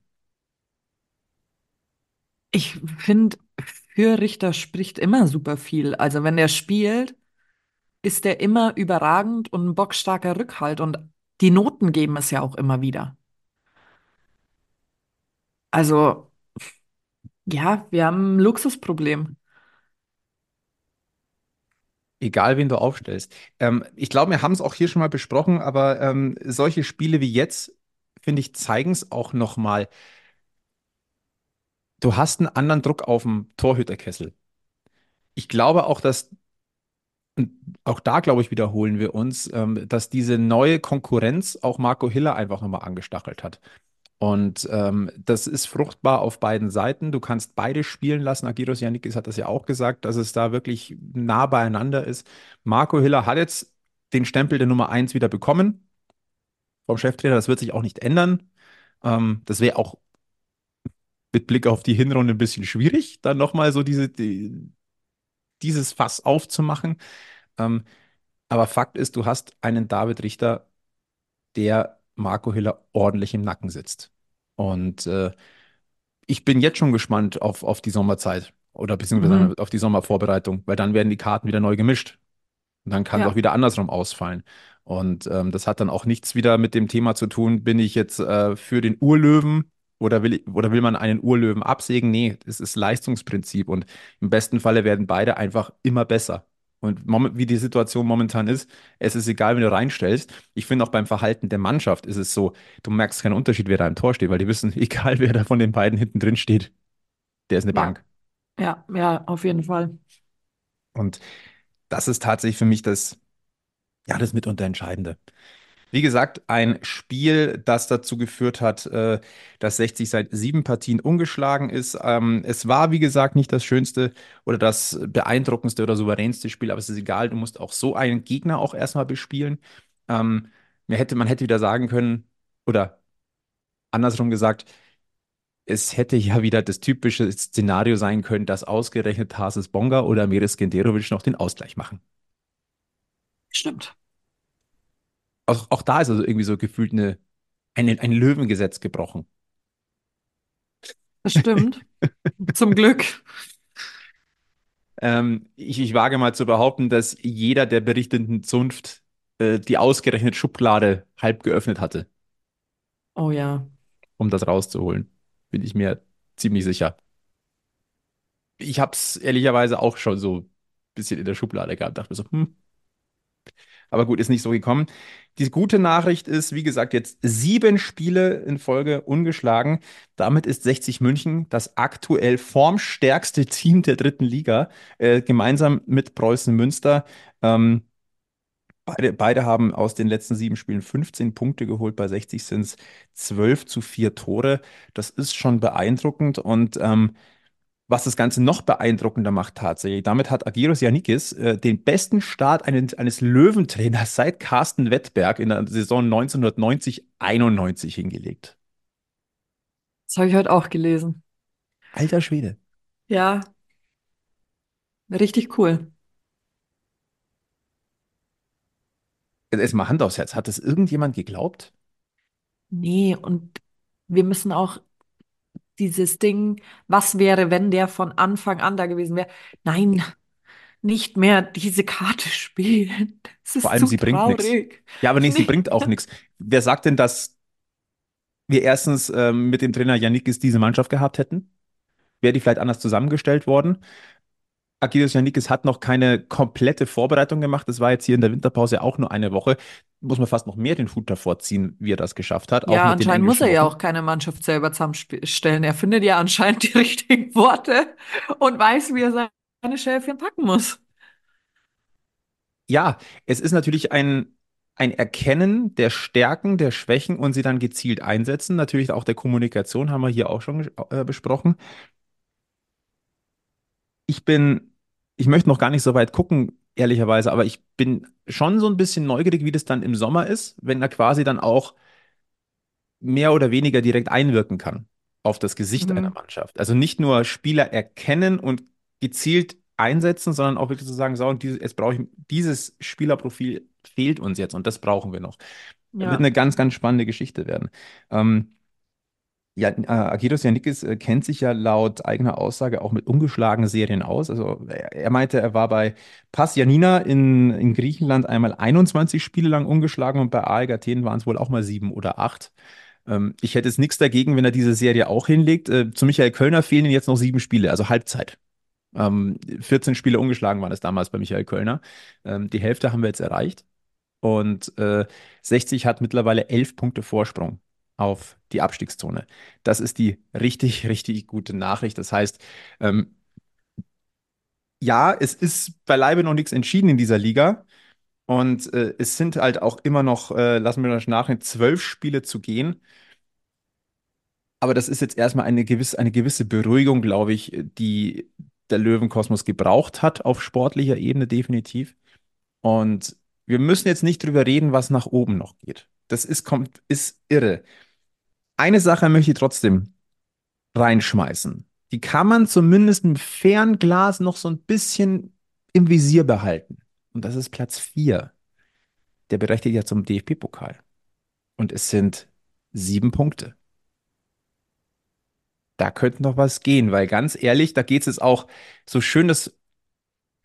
Ich 2.52 2.80
finde, 3.00 3.38
für 3.60 4.20
Richter 4.20 4.54
spricht 4.54 5.00
immer 5.00 5.28
super 5.28 5.58
viel. 5.58 5.96
Also 5.96 6.24
wenn 6.24 6.38
der 6.38 6.48
spielt, 6.48 7.16
ist 8.04 8.26
der 8.26 8.40
immer 8.42 8.76
überragend 8.78 9.54
und 9.54 9.68
ein 9.70 9.76
bockstarker 9.76 10.38
Rückhalt. 10.38 10.82
Und 10.82 11.00
die 11.42 11.52
Noten 11.52 11.92
geben 11.92 12.18
es 12.18 12.32
ja 12.32 12.42
auch 12.42 12.56
immer 12.56 12.82
wieder. 12.82 13.18
Also, 15.72 16.32
ja, 17.46 17.88
wir 17.92 18.06
haben 18.06 18.36
ein 18.36 18.40
Luxusproblem. 18.40 19.38
Egal, 22.20 22.56
wen 22.58 22.70
du 22.70 22.78
aufstellst. 22.78 23.34
Ähm, 23.60 23.84
ich 23.96 24.10
glaube, 24.10 24.32
wir 24.32 24.42
haben 24.42 24.54
es 24.54 24.62
auch 24.62 24.74
hier 24.76 24.88
schon 24.88 25.02
mal 25.02 25.10
besprochen, 25.10 25.60
aber 25.60 26.00
ähm, 26.02 26.36
solche 26.46 26.84
Spiele 26.86 27.20
wie 27.20 27.32
jetzt, 27.32 27.74
finde 28.22 28.40
ich, 28.40 28.56
zeigen 28.56 28.92
es 28.92 29.12
auch 29.12 29.34
noch 29.34 29.58
mal. 29.58 29.90
Du 32.00 32.16
hast 32.16 32.40
einen 32.40 32.50
anderen 32.50 32.82
Druck 32.84 33.02
auf 33.08 33.24
dem 33.24 33.52
Torhüterkessel. 33.58 34.34
Ich 35.36 35.48
glaube 35.48 35.86
auch, 35.86 36.02
dass, 36.02 36.30
auch 37.84 38.00
da, 38.00 38.20
glaube 38.20 38.42
ich, 38.42 38.52
wiederholen 38.52 39.00
wir 39.00 39.16
uns, 39.16 39.52
ähm, 39.54 39.88
dass 39.88 40.10
diese 40.10 40.38
neue 40.38 40.80
Konkurrenz 40.80 41.58
auch 41.62 41.78
Marco 41.78 42.10
Hiller 42.10 42.36
einfach 42.36 42.62
nochmal 42.62 42.82
angestachelt 42.84 43.44
hat. 43.44 43.60
Und 44.20 44.68
ähm, 44.72 45.12
das 45.18 45.48
ist 45.48 45.66
fruchtbar 45.68 46.22
auf 46.22 46.40
beiden 46.40 46.70
Seiten. 46.70 47.12
Du 47.12 47.20
kannst 47.20 47.56
beide 47.56 47.84
spielen 47.84 48.22
lassen. 48.22 48.48
Agiros 48.48 48.80
Yannikis 48.80 49.16
hat 49.18 49.28
das 49.28 49.38
ja 49.38 49.48
auch 49.48 49.66
gesagt, 49.66 50.06
dass 50.06 50.16
es 50.16 50.32
da 50.32 50.52
wirklich 50.54 50.96
nah 51.14 51.46
beieinander 51.46 52.06
ist. 52.06 52.26
Marco 52.64 53.00
Hiller 53.02 53.26
hat 53.26 53.38
jetzt 53.38 53.74
den 54.14 54.26
Stempel 54.26 54.60
der 54.60 54.68
Nummer 54.68 54.90
1 54.90 55.14
wieder 55.14 55.28
bekommen 55.28 55.88
vom 56.86 56.98
Cheftrainer. 56.98 57.36
Das 57.36 57.48
wird 57.48 57.60
sich 57.60 57.74
auch 57.74 57.82
nicht 57.82 58.00
ändern. 58.00 58.50
Ähm, 59.04 59.42
das 59.46 59.60
wäre 59.62 59.78
auch 59.78 59.98
mit 61.34 61.48
Blick 61.48 61.68
auf 61.68 61.84
die 61.84 61.94
Hinrunde 61.96 62.34
ein 62.34 62.38
bisschen 62.38 62.64
schwierig, 62.66 63.22
dann 63.22 63.38
nochmal 63.38 63.72
so 63.72 63.84
diese, 63.84 64.10
die, 64.10 64.72
dieses 65.62 65.94
Fass 65.94 66.22
aufzumachen. 66.26 66.98
Ähm, 67.58 67.86
aber 68.50 68.68
Fakt 68.68 68.98
ist, 68.98 69.16
du 69.18 69.26
hast 69.28 69.58
einen 69.62 69.88
David 69.90 70.24
Richter, 70.24 70.70
der 71.58 72.02
Marco 72.16 72.54
Hiller 72.54 72.86
ordentlich 72.94 73.34
im 73.34 73.42
Nacken 73.42 73.70
sitzt. 73.70 74.12
Und 74.56 75.08
äh, 75.08 75.32
ich 76.28 76.46
bin 76.46 76.62
jetzt 76.62 76.78
schon 76.78 76.92
gespannt 76.92 77.42
auf, 77.42 77.64
auf 77.64 77.82
die 77.82 77.90
Sommerzeit 77.90 78.54
oder 78.74 78.98
beziehungsweise 78.98 79.36
Mhm. 79.36 79.56
auf 79.58 79.70
die 79.70 79.78
Sommervorbereitung, 79.78 80.64
weil 80.66 80.76
dann 80.76 80.94
werden 80.94 81.10
die 81.10 81.18
Karten 81.18 81.48
wieder 81.48 81.60
neu 81.60 81.76
gemischt. 81.76 82.20
Und 82.86 82.92
dann 82.94 83.04
kann 83.04 83.22
es 83.22 83.28
auch 83.28 83.36
wieder 83.36 83.54
andersrum 83.54 83.90
ausfallen. 83.90 84.44
Und 84.84 85.28
ähm, 85.28 85.52
das 85.52 85.68
hat 85.68 85.80
dann 85.80 85.90
auch 85.90 86.06
nichts 86.06 86.36
wieder 86.36 86.58
mit 86.58 86.74
dem 86.76 86.88
Thema 86.88 87.16
zu 87.16 87.28
tun, 87.28 87.64
bin 87.64 87.80
ich 87.80 87.96
jetzt 87.96 88.20
äh, 88.20 88.56
für 88.58 88.82
den 88.82 88.98
Urlöwen 89.00 89.72
oder 90.00 90.24
will, 90.24 90.34
ich, 90.34 90.48
oder 90.48 90.72
will 90.72 90.82
man 90.82 90.96
einen 90.98 91.24
Urlöwen 91.24 91.64
absägen? 91.64 92.12
Nee, 92.12 92.38
es 92.46 92.60
ist 92.60 92.76
Leistungsprinzip 92.76 93.70
und 93.70 93.86
im 94.20 94.30
besten 94.30 94.60
Falle 94.60 94.84
werden 94.84 95.08
beide 95.08 95.38
einfach 95.38 95.72
immer 95.84 96.06
besser. 96.06 96.46
Und 96.84 97.02
wie 97.38 97.46
die 97.46 97.58
Situation 97.58 98.06
momentan 98.06 98.48
ist, 98.48 98.70
es 99.00 99.16
ist 99.16 99.28
egal, 99.28 99.56
wenn 99.56 99.64
du 99.64 99.72
reinstellst. 99.72 100.34
Ich 100.54 100.66
finde 100.66 100.84
auch 100.86 100.90
beim 100.90 101.08
Verhalten 101.08 101.50
der 101.50 101.60
Mannschaft 101.60 102.06
ist 102.06 102.18
es 102.18 102.34
so, 102.34 102.54
du 102.84 102.92
merkst 102.92 103.24
keinen 103.24 103.34
Unterschied, 103.34 103.70
wer 103.70 103.78
da 103.78 103.88
im 103.88 103.96
Tor 103.96 104.14
steht, 104.14 104.30
weil 104.30 104.38
die 104.40 104.48
wissen, 104.48 104.74
egal 104.78 105.20
wer 105.20 105.34
da 105.34 105.44
von 105.46 105.60
den 105.60 105.72
beiden 105.72 105.98
hinten 105.98 106.20
drin 106.20 106.36
steht, 106.38 106.74
der 107.52 107.60
ist 107.60 107.66
eine 107.66 107.74
ja, 107.74 107.74
Bank. 107.74 108.04
ja, 108.60 108.86
ja, 108.94 109.24
auf 109.28 109.46
jeden 109.46 109.64
Fall. 109.64 109.98
Und 110.94 111.20
das 111.90 112.08
ist 112.08 112.24
tatsächlich 112.24 112.58
für 112.58 112.66
mich 112.66 112.82
das, 112.82 113.20
ja, 114.08 114.18
das 114.20 114.34
mitunter 114.34 114.66
Entscheidende. 114.66 115.18
Wie 115.94 116.02
gesagt, 116.02 116.42
ein 116.48 116.80
Spiel, 116.84 117.60
das 117.66 117.88
dazu 117.88 118.18
geführt 118.18 118.62
hat, 118.62 118.88
äh, 118.88 119.22
dass 119.60 119.78
60 119.78 120.10
seit 120.10 120.30
sieben 120.32 120.64
Partien 120.64 121.00
ungeschlagen 121.00 121.70
ist. 121.70 121.98
Ähm, 122.02 122.44
es 122.46 122.68
war, 122.68 122.92
wie 122.92 123.00
gesagt, 123.00 123.36
nicht 123.36 123.54
das 123.54 123.64
schönste 123.64 124.12
oder 124.46 124.58
das 124.58 125.00
beeindruckendste 125.08 125.84
oder 125.84 125.96
souveränste 125.96 126.50
Spiel, 126.50 126.72
aber 126.72 126.80
es 126.80 126.90
ist 126.90 126.98
egal, 126.98 127.30
du 127.30 127.36
musst 127.36 127.60
auch 127.60 127.72
so 127.74 127.96
einen 127.96 128.24
Gegner 128.24 128.60
auch 128.60 128.74
erstmal 128.74 129.06
bespielen. 129.06 129.60
Ähm, 130.10 130.50
man 130.88 130.98
hätte 131.28 131.44
wieder 131.44 131.60
sagen 131.60 131.88
können, 131.88 132.30
oder 132.66 133.02
andersrum 133.92 134.30
gesagt, 134.32 134.66
es 135.66 135.98
hätte 135.98 136.16
ja 136.18 136.42
wieder 136.42 136.62
das 136.62 136.80
typische 136.80 137.30
Szenario 137.32 137.96
sein 137.98 138.22
können, 138.24 138.46
dass 138.46 138.64
ausgerechnet 138.64 139.32
Tarsis 139.34 139.68
Bonga 139.70 140.02
oder 140.02 140.28
Miris 140.28 140.56
Genderovic 140.58 141.12
noch 141.12 141.22
den 141.22 141.36
Ausgleich 141.36 141.76
machen. 141.78 142.02
Stimmt. 143.50 143.96
Auch, 145.46 145.68
auch 145.72 145.82
da 145.82 146.02
ist 146.02 146.10
also 146.10 146.24
irgendwie 146.24 146.44
so 146.46 146.58
gefühlt 146.58 146.92
eine, 146.94 147.20
eine, 147.76 148.00
ein 148.02 148.12
Löwengesetz 148.14 148.80
gebrochen. 148.80 149.28
Das 151.24 151.34
stimmt. 151.34 151.82
Zum 152.54 152.76
Glück. 152.76 153.06
Ähm, 155.02 155.50
ich, 155.56 155.80
ich 155.80 155.94
wage 155.94 156.18
mal 156.18 156.34
zu 156.36 156.46
behaupten, 156.46 156.90
dass 156.90 157.18
jeder 157.22 157.66
der 157.66 157.82
berichtenden 157.82 158.44
Zunft 158.44 159.04
äh, 159.40 159.60
die 159.60 159.78
ausgerechnet 159.78 160.36
Schublade 160.36 161.08
halb 161.18 161.44
geöffnet 161.44 161.80
hatte, 161.80 162.08
Oh 163.16 163.32
ja. 163.32 163.66
um 164.18 164.30
das 164.30 164.48
rauszuholen. 164.48 165.12
Bin 165.52 165.64
ich 165.64 165.76
mir 165.76 166.04
ziemlich 166.36 166.64
sicher. 166.64 166.98
Ich 168.58 168.80
habe 168.80 168.92
es 168.94 169.18
ehrlicherweise 169.18 169.80
auch 169.80 169.98
schon 169.98 170.18
so 170.20 170.38
ein 170.40 170.52
bisschen 170.96 171.20
in 171.20 171.26
der 171.26 171.36
Schublade 171.36 171.76
gehabt. 171.76 171.98
Dachte 171.98 172.12
mir 172.14 172.16
so, 172.16 172.26
hm, 172.32 172.56
Aber 173.94 174.06
gut, 174.06 174.20
ist 174.20 174.30
nicht 174.30 174.42
so 174.42 174.50
gekommen. 174.52 174.88
Die 175.40 175.50
gute 175.50 175.80
Nachricht 175.80 176.28
ist, 176.28 176.54
wie 176.54 176.64
gesagt, 176.64 176.94
jetzt 176.94 177.18
sieben 177.24 177.78
Spiele 177.80 178.36
in 178.44 178.60
Folge 178.60 179.02
ungeschlagen. 179.02 179.80
Damit 180.16 180.46
ist 180.46 180.64
60 180.64 181.02
München 181.02 181.48
das 181.50 181.78
aktuell 181.78 182.38
formstärkste 182.38 183.46
Team 183.46 183.82
der 183.82 183.96
dritten 183.96 184.26
Liga, 184.26 184.70
äh, 185.00 185.22
gemeinsam 185.22 185.82
mit 185.86 186.16
Preußen 186.16 186.56
Münster. 186.56 187.06
Ähm, 187.42 187.84
beide, 188.86 189.14
beide 189.14 189.46
haben 189.46 189.74
aus 189.74 189.96
den 189.96 190.08
letzten 190.08 190.36
sieben 190.36 190.56
Spielen 190.56 190.82
15 190.82 191.34
Punkte 191.34 191.66
geholt. 191.68 191.96
Bei 191.96 192.08
60 192.08 192.44
sind 192.44 192.62
es 192.62 192.76
12 193.14 193.66
zu 193.66 193.82
4 193.82 194.16
Tore. 194.16 194.62
Das 194.94 195.10
ist 195.10 195.36
schon 195.36 195.60
beeindruckend 195.60 196.40
und 196.40 196.78
ähm, 196.82 197.16
was 197.88 198.06
das 198.06 198.16
Ganze 198.16 198.42
noch 198.42 198.62
beeindruckender 198.62 199.32
macht 199.32 199.56
tatsächlich, 199.56 200.04
damit 200.04 200.32
hat 200.32 200.48
Agiros 200.48 200.82
Janikis 200.82 201.34
äh, 201.34 201.58
den 201.58 201.84
besten 201.84 202.22
Start 202.22 202.66
eines, 202.66 202.94
eines 202.94 203.22
Löwentrainers 203.22 204.16
seit 204.16 204.40
Carsten 204.40 204.90
Wettberg 204.90 205.40
in 205.40 205.50
der 205.50 205.68
Saison 205.68 206.08
1990-91 206.08 207.94
hingelegt. 207.94 208.58
Das 210.08 210.18
habe 210.18 210.28
ich 210.28 210.36
heute 210.36 210.52
auch 210.52 210.70
gelesen. 210.70 211.24
Alter 211.92 212.22
Schwede. 212.22 212.58
Ja, 213.08 213.42
richtig 215.12 215.58
cool. 215.58 215.92
Jetzt 219.54 219.74
mal 219.74 219.88
Hand 219.88 220.02
aufs 220.02 220.18
Herz. 220.18 220.34
Hat 220.34 220.48
das 220.48 220.58
irgendjemand 220.58 221.16
geglaubt? 221.16 221.74
Nee, 222.70 223.16
und 223.16 223.62
wir 224.08 224.24
müssen 224.24 224.52
auch 224.52 224.82
dieses 225.80 226.20
Ding, 226.20 226.62
was 226.88 227.18
wäre, 227.20 227.52
wenn 227.52 227.72
der 227.72 227.88
von 227.88 228.12
Anfang 228.14 228.62
an 228.62 228.78
da 228.78 228.86
gewesen 228.86 229.16
wäre? 229.16 229.28
Nein, 229.64 230.04
nicht 230.82 231.18
mehr 231.18 231.42
diese 231.42 231.84
Karte 231.84 232.30
spielen. 232.30 233.22
Es 233.46 233.56
ist 233.58 233.64
Vor 233.64 233.72
allem, 233.72 233.80
zu 233.82 233.88
sie 233.88 233.98
bringt 233.98 234.26
nichts. 234.28 234.46
traurig. 234.46 234.84
Ja, 235.02 235.10
aber 235.10 235.20
nee, 235.20 235.32
sie 235.32 235.44
bringt 235.44 235.72
auch 235.72 235.88
nichts. 235.88 236.08
Wer 236.40 236.62
sagt 236.62 236.86
denn, 236.86 236.96
dass 236.98 237.38
wir 238.48 238.62
erstens 238.62 239.12
ähm, 239.16 239.50
mit 239.50 239.62
dem 239.62 239.74
Trainer 239.74 239.96
Janikis 239.96 240.40
diese 240.40 240.60
Mannschaft 240.60 240.90
gehabt 240.90 241.18
hätten? 241.18 241.52
Wäre 242.22 242.34
die 242.34 242.40
vielleicht 242.40 242.60
anders 242.60 242.80
zusammengestellt 242.80 243.48
worden? 243.48 243.80
Agilos 244.84 245.14
Janikis 245.14 245.50
hat 245.50 245.66
noch 245.66 245.80
keine 245.80 246.20
komplette 246.20 246.86
Vorbereitung 246.86 247.42
gemacht. 247.42 247.68
Das 247.68 247.80
war 247.80 247.92
jetzt 247.92 248.06
hier 248.06 248.16
in 248.16 248.22
der 248.22 248.32
Winterpause 248.32 248.82
auch 248.82 248.98
nur 248.98 249.12
eine 249.12 249.32
Woche. 249.32 249.58
Muss 250.02 250.18
man 250.18 250.28
fast 250.28 250.46
noch 250.46 250.56
mehr 250.56 250.76
den 250.76 250.94
Hut 250.94 251.10
davor 251.10 251.40
ziehen, 251.40 251.76
wie 251.80 251.94
er 251.94 251.98
das 251.98 252.14
geschafft 252.14 252.52
hat. 252.52 252.70
Ja, 252.70 252.92
anscheinend 252.92 253.26
muss 253.26 253.42
er 253.42 253.50
ja 253.50 253.64
auch 253.64 253.78
keine 253.78 254.02
Mannschaft 254.02 254.44
selber 254.44 254.72
zusammenstellen. 254.72 255.64
Er 255.64 255.74
findet 255.74 256.04
ja 256.04 256.20
anscheinend 256.20 256.64
die 256.64 256.72
richtigen 256.78 257.34
Worte 257.34 257.96
und 258.40 258.60
weiß, 258.60 258.94
wie 258.94 259.02
er 259.02 259.30
seine 259.64 259.78
Schäfchen 259.78 260.18
packen 260.18 260.46
muss. 260.46 260.80
Ja, 262.68 262.98
es 263.26 263.40
ist 263.40 263.52
natürlich 263.52 263.92
ein, 263.92 264.36
ein 264.76 264.92
Erkennen 264.92 265.76
der 265.76 265.90
Stärken, 265.90 266.58
der 266.58 266.72
Schwächen 266.72 267.18
und 267.18 267.34
sie 267.34 267.42
dann 267.42 267.60
gezielt 267.60 268.02
einsetzen. 268.02 268.56
Natürlich 268.56 268.92
auch 268.92 269.04
der 269.04 269.16
Kommunikation 269.16 269.92
haben 269.92 270.02
wir 270.02 270.10
hier 270.10 270.30
auch 270.30 270.42
schon 270.42 270.70
äh, 270.90 271.04
besprochen. 271.06 271.56
Ich 274.06 274.26
bin, 274.26 274.73
ich 275.24 275.28
möchte 275.30 275.50
noch 275.50 275.58
gar 275.60 275.70
nicht 275.70 275.84
so 275.84 275.94
weit 275.94 276.12
gucken, 276.14 276.60
ehrlicherweise, 276.76 277.32
aber 277.32 277.46
ich 277.46 277.64
bin 277.78 278.08
schon 278.28 278.60
so 278.60 278.68
ein 278.68 278.78
bisschen 278.78 279.06
neugierig, 279.06 279.44
wie 279.46 279.52
das 279.52 279.66
dann 279.66 279.84
im 279.84 279.96
Sommer 279.96 280.28
ist, 280.28 280.56
wenn 280.62 280.82
er 280.82 280.90
quasi 280.90 281.24
dann 281.24 281.40
auch 281.40 281.74
mehr 283.00 283.34
oder 283.34 283.52
weniger 283.52 283.82
direkt 283.82 284.10
einwirken 284.10 284.58
kann 284.58 284.88
auf 285.24 285.40
das 285.40 285.56
Gesicht 285.56 285.92
einer 285.92 286.10
Mhm. 286.10 286.14
Mannschaft. 286.14 286.60
Also 286.60 286.74
nicht 286.74 287.00
nur 287.00 287.24
Spieler 287.26 287.72
erkennen 287.72 288.40
und 288.40 288.64
gezielt 289.00 289.58
einsetzen, 289.78 290.34
sondern 290.34 290.58
auch 290.58 290.70
wirklich 290.70 290.88
zu 290.88 290.94
sagen, 290.94 291.16
so, 291.16 291.28
und 291.28 291.44
dieses, 291.44 291.60
jetzt 291.60 291.76
brauche 291.76 291.96
ich, 291.96 292.02
dieses 292.30 292.76
Spielerprofil 292.80 293.68
fehlt 293.86 294.20
uns 294.20 294.38
jetzt 294.38 294.54
und 294.54 294.68
das 294.68 294.80
brauchen 294.80 295.12
wir 295.14 295.20
noch. 295.20 295.38
Wird 296.00 296.20
Ja. 296.20 296.20
eine 296.20 296.32
ganz, 296.32 296.56
ganz 296.56 296.74
spannende 296.74 297.06
Geschichte 297.06 297.48
werden. 297.48 297.70
Ähm, 298.12 298.56
ja, 299.56 299.70
äh, 299.70 299.86
Agiros 299.88 300.44
Yannikis 300.44 300.82
äh, 300.84 300.96
kennt 300.96 301.26
sich 301.26 301.42
ja 301.42 301.52
laut 301.52 302.06
eigener 302.06 302.40
Aussage 302.40 302.82
auch 302.82 302.92
mit 302.92 303.06
ungeschlagenen 303.06 303.70
Serien 303.70 304.02
aus. 304.02 304.30
Also 304.30 304.66
er, 304.68 304.92
er 304.94 305.10
meinte, 305.12 305.40
er 305.40 305.54
war 305.54 305.68
bei 305.70 305.94
Pass 306.32 306.56
Janina 306.56 306.98
in, 307.00 307.52
in 307.52 307.74
Griechenland 307.76 308.28
einmal 308.28 308.56
21 308.56 309.24
Spiele 309.24 309.50
lang 309.50 309.66
ungeschlagen 309.66 310.20
und 310.22 310.32
bei 310.32 310.44
AEK 310.44 310.72
Athen 310.72 311.04
waren 311.04 311.20
es 311.20 311.28
wohl 311.28 311.38
auch 311.38 311.50
mal 311.50 311.62
sieben 311.64 311.92
oder 311.94 312.18
acht. 312.20 312.52
Ähm, 313.08 313.36
ich 313.42 313.56
hätte 313.56 313.70
jetzt 313.70 313.80
nichts 313.80 313.98
dagegen, 313.98 314.36
wenn 314.38 314.46
er 314.46 314.52
diese 314.52 314.74
Serie 314.76 315.08
auch 315.08 315.28
hinlegt. 315.28 315.70
Äh, 315.70 315.92
zu 315.94 316.06
Michael 316.06 316.32
Kölner 316.32 316.64
fehlen 316.64 316.86
ihm 316.86 316.92
jetzt 316.92 317.08
noch 317.08 317.18
sieben 317.18 317.40
Spiele, 317.40 317.70
also 317.72 317.90
Halbzeit. 317.90 318.40
Ähm, 318.96 319.40
14 319.62 319.96
Spiele 319.96 320.20
ungeschlagen 320.20 320.62
waren 320.62 320.72
es 320.72 320.80
damals 320.80 321.10
bei 321.10 321.20
Michael 321.20 321.46
Kölner. 321.46 321.82
Ähm, 322.26 322.50
die 322.50 322.60
Hälfte 322.62 322.92
haben 322.94 323.02
wir 323.04 323.08
jetzt 323.10 323.22
erreicht. 323.22 323.66
Und 324.22 324.78
äh, 324.80 325.06
60 325.44 325.86
hat 325.86 326.02
mittlerweile 326.02 326.50
elf 326.50 326.76
Punkte 326.76 327.04
Vorsprung 327.04 327.60
auf 328.04 328.38
die 328.52 328.62
Abstiegszone. 328.62 329.26
Das 329.64 329.80
ist 329.80 329.98
die 329.98 330.20
richtig, 330.34 330.88
richtig 330.90 331.28
gute 331.28 331.56
Nachricht. 331.56 331.98
Das 331.98 332.12
heißt, 332.12 332.40
ähm, 332.80 333.16
ja, 334.82 335.14
es 335.14 335.34
ist 335.34 335.86
beileibe 335.86 336.24
noch 336.24 336.34
nichts 336.34 336.52
entschieden 336.52 336.90
in 336.90 336.98
dieser 336.98 337.18
Liga. 337.18 337.66
Und 338.28 338.74
äh, 338.74 338.96
es 339.00 339.18
sind 339.18 339.38
halt 339.38 339.62
auch 339.62 339.80
immer 339.84 340.04
noch, 340.04 340.32
äh, 340.32 340.60
lassen 340.60 340.84
wir 340.84 340.92
das 340.92 341.08
nachher, 341.08 341.40
zwölf 341.42 341.82
Spiele 341.84 342.24
zu 342.24 342.42
gehen. 342.42 342.82
Aber 344.60 344.74
das 344.74 344.88
ist 344.90 345.02
jetzt 345.02 345.18
erstmal 345.18 345.46
eine 345.46 345.66
gewisse, 345.66 346.00
eine 346.00 346.12
gewisse 346.12 346.46
Beruhigung, 346.46 347.02
glaube 347.02 347.34
ich, 347.34 347.52
die 347.78 348.30
der 348.70 348.78
Löwenkosmos 348.80 349.44
gebraucht 349.46 350.02
hat 350.02 350.24
auf 350.26 350.42
sportlicher 350.42 350.98
Ebene 350.98 351.28
definitiv. 351.28 351.96
Und 352.62 353.18
wir 353.46 353.60
müssen 353.60 353.88
jetzt 353.90 354.04
nicht 354.04 354.24
drüber 354.24 354.46
reden, 354.48 354.72
was 354.74 354.90
nach 354.90 355.08
oben 355.08 355.38
noch 355.38 355.58
geht. 355.60 355.90
Das 356.10 356.26
ist, 356.26 356.44
kommt, 356.46 356.82
ist 356.88 357.22
irre. 357.30 357.64
Eine 358.58 358.80
Sache 358.80 359.10
möchte 359.10 359.32
ich 359.32 359.38
trotzdem 359.38 359.94
reinschmeißen. 360.76 361.66
Die 361.92 362.02
kann 362.02 362.28
man 362.28 362.48
zumindest 362.48 363.04
mit 363.04 363.20
Fernglas 363.20 364.20
noch 364.20 364.36
so 364.36 364.50
ein 364.50 364.60
bisschen 364.60 365.38
im 365.74 365.90
Visier 365.90 366.24
behalten. 366.24 366.80
Und 367.14 367.24
das 367.26 367.36
ist 367.36 367.50
Platz 367.50 367.80
4. 367.80 368.32
Der 369.30 369.38
berechtigt 369.38 369.76
ja 369.76 369.86
zum 369.86 370.04
DFB-Pokal. 370.04 370.80
Und 371.56 371.72
es 371.72 371.90
sind 371.90 372.28
sieben 372.72 373.12
Punkte. 373.12 373.56
Da 375.78 375.92
könnte 375.92 376.24
noch 376.24 376.38
was 376.38 376.62
gehen, 376.62 376.92
weil 376.92 377.08
ganz 377.08 377.42
ehrlich, 377.42 377.74
da 377.74 377.84
geht 377.84 378.04
es 378.04 378.06
jetzt 378.08 378.22
auch 378.22 378.48
so 378.88 379.02
schön 379.02 379.28
das 379.28 379.56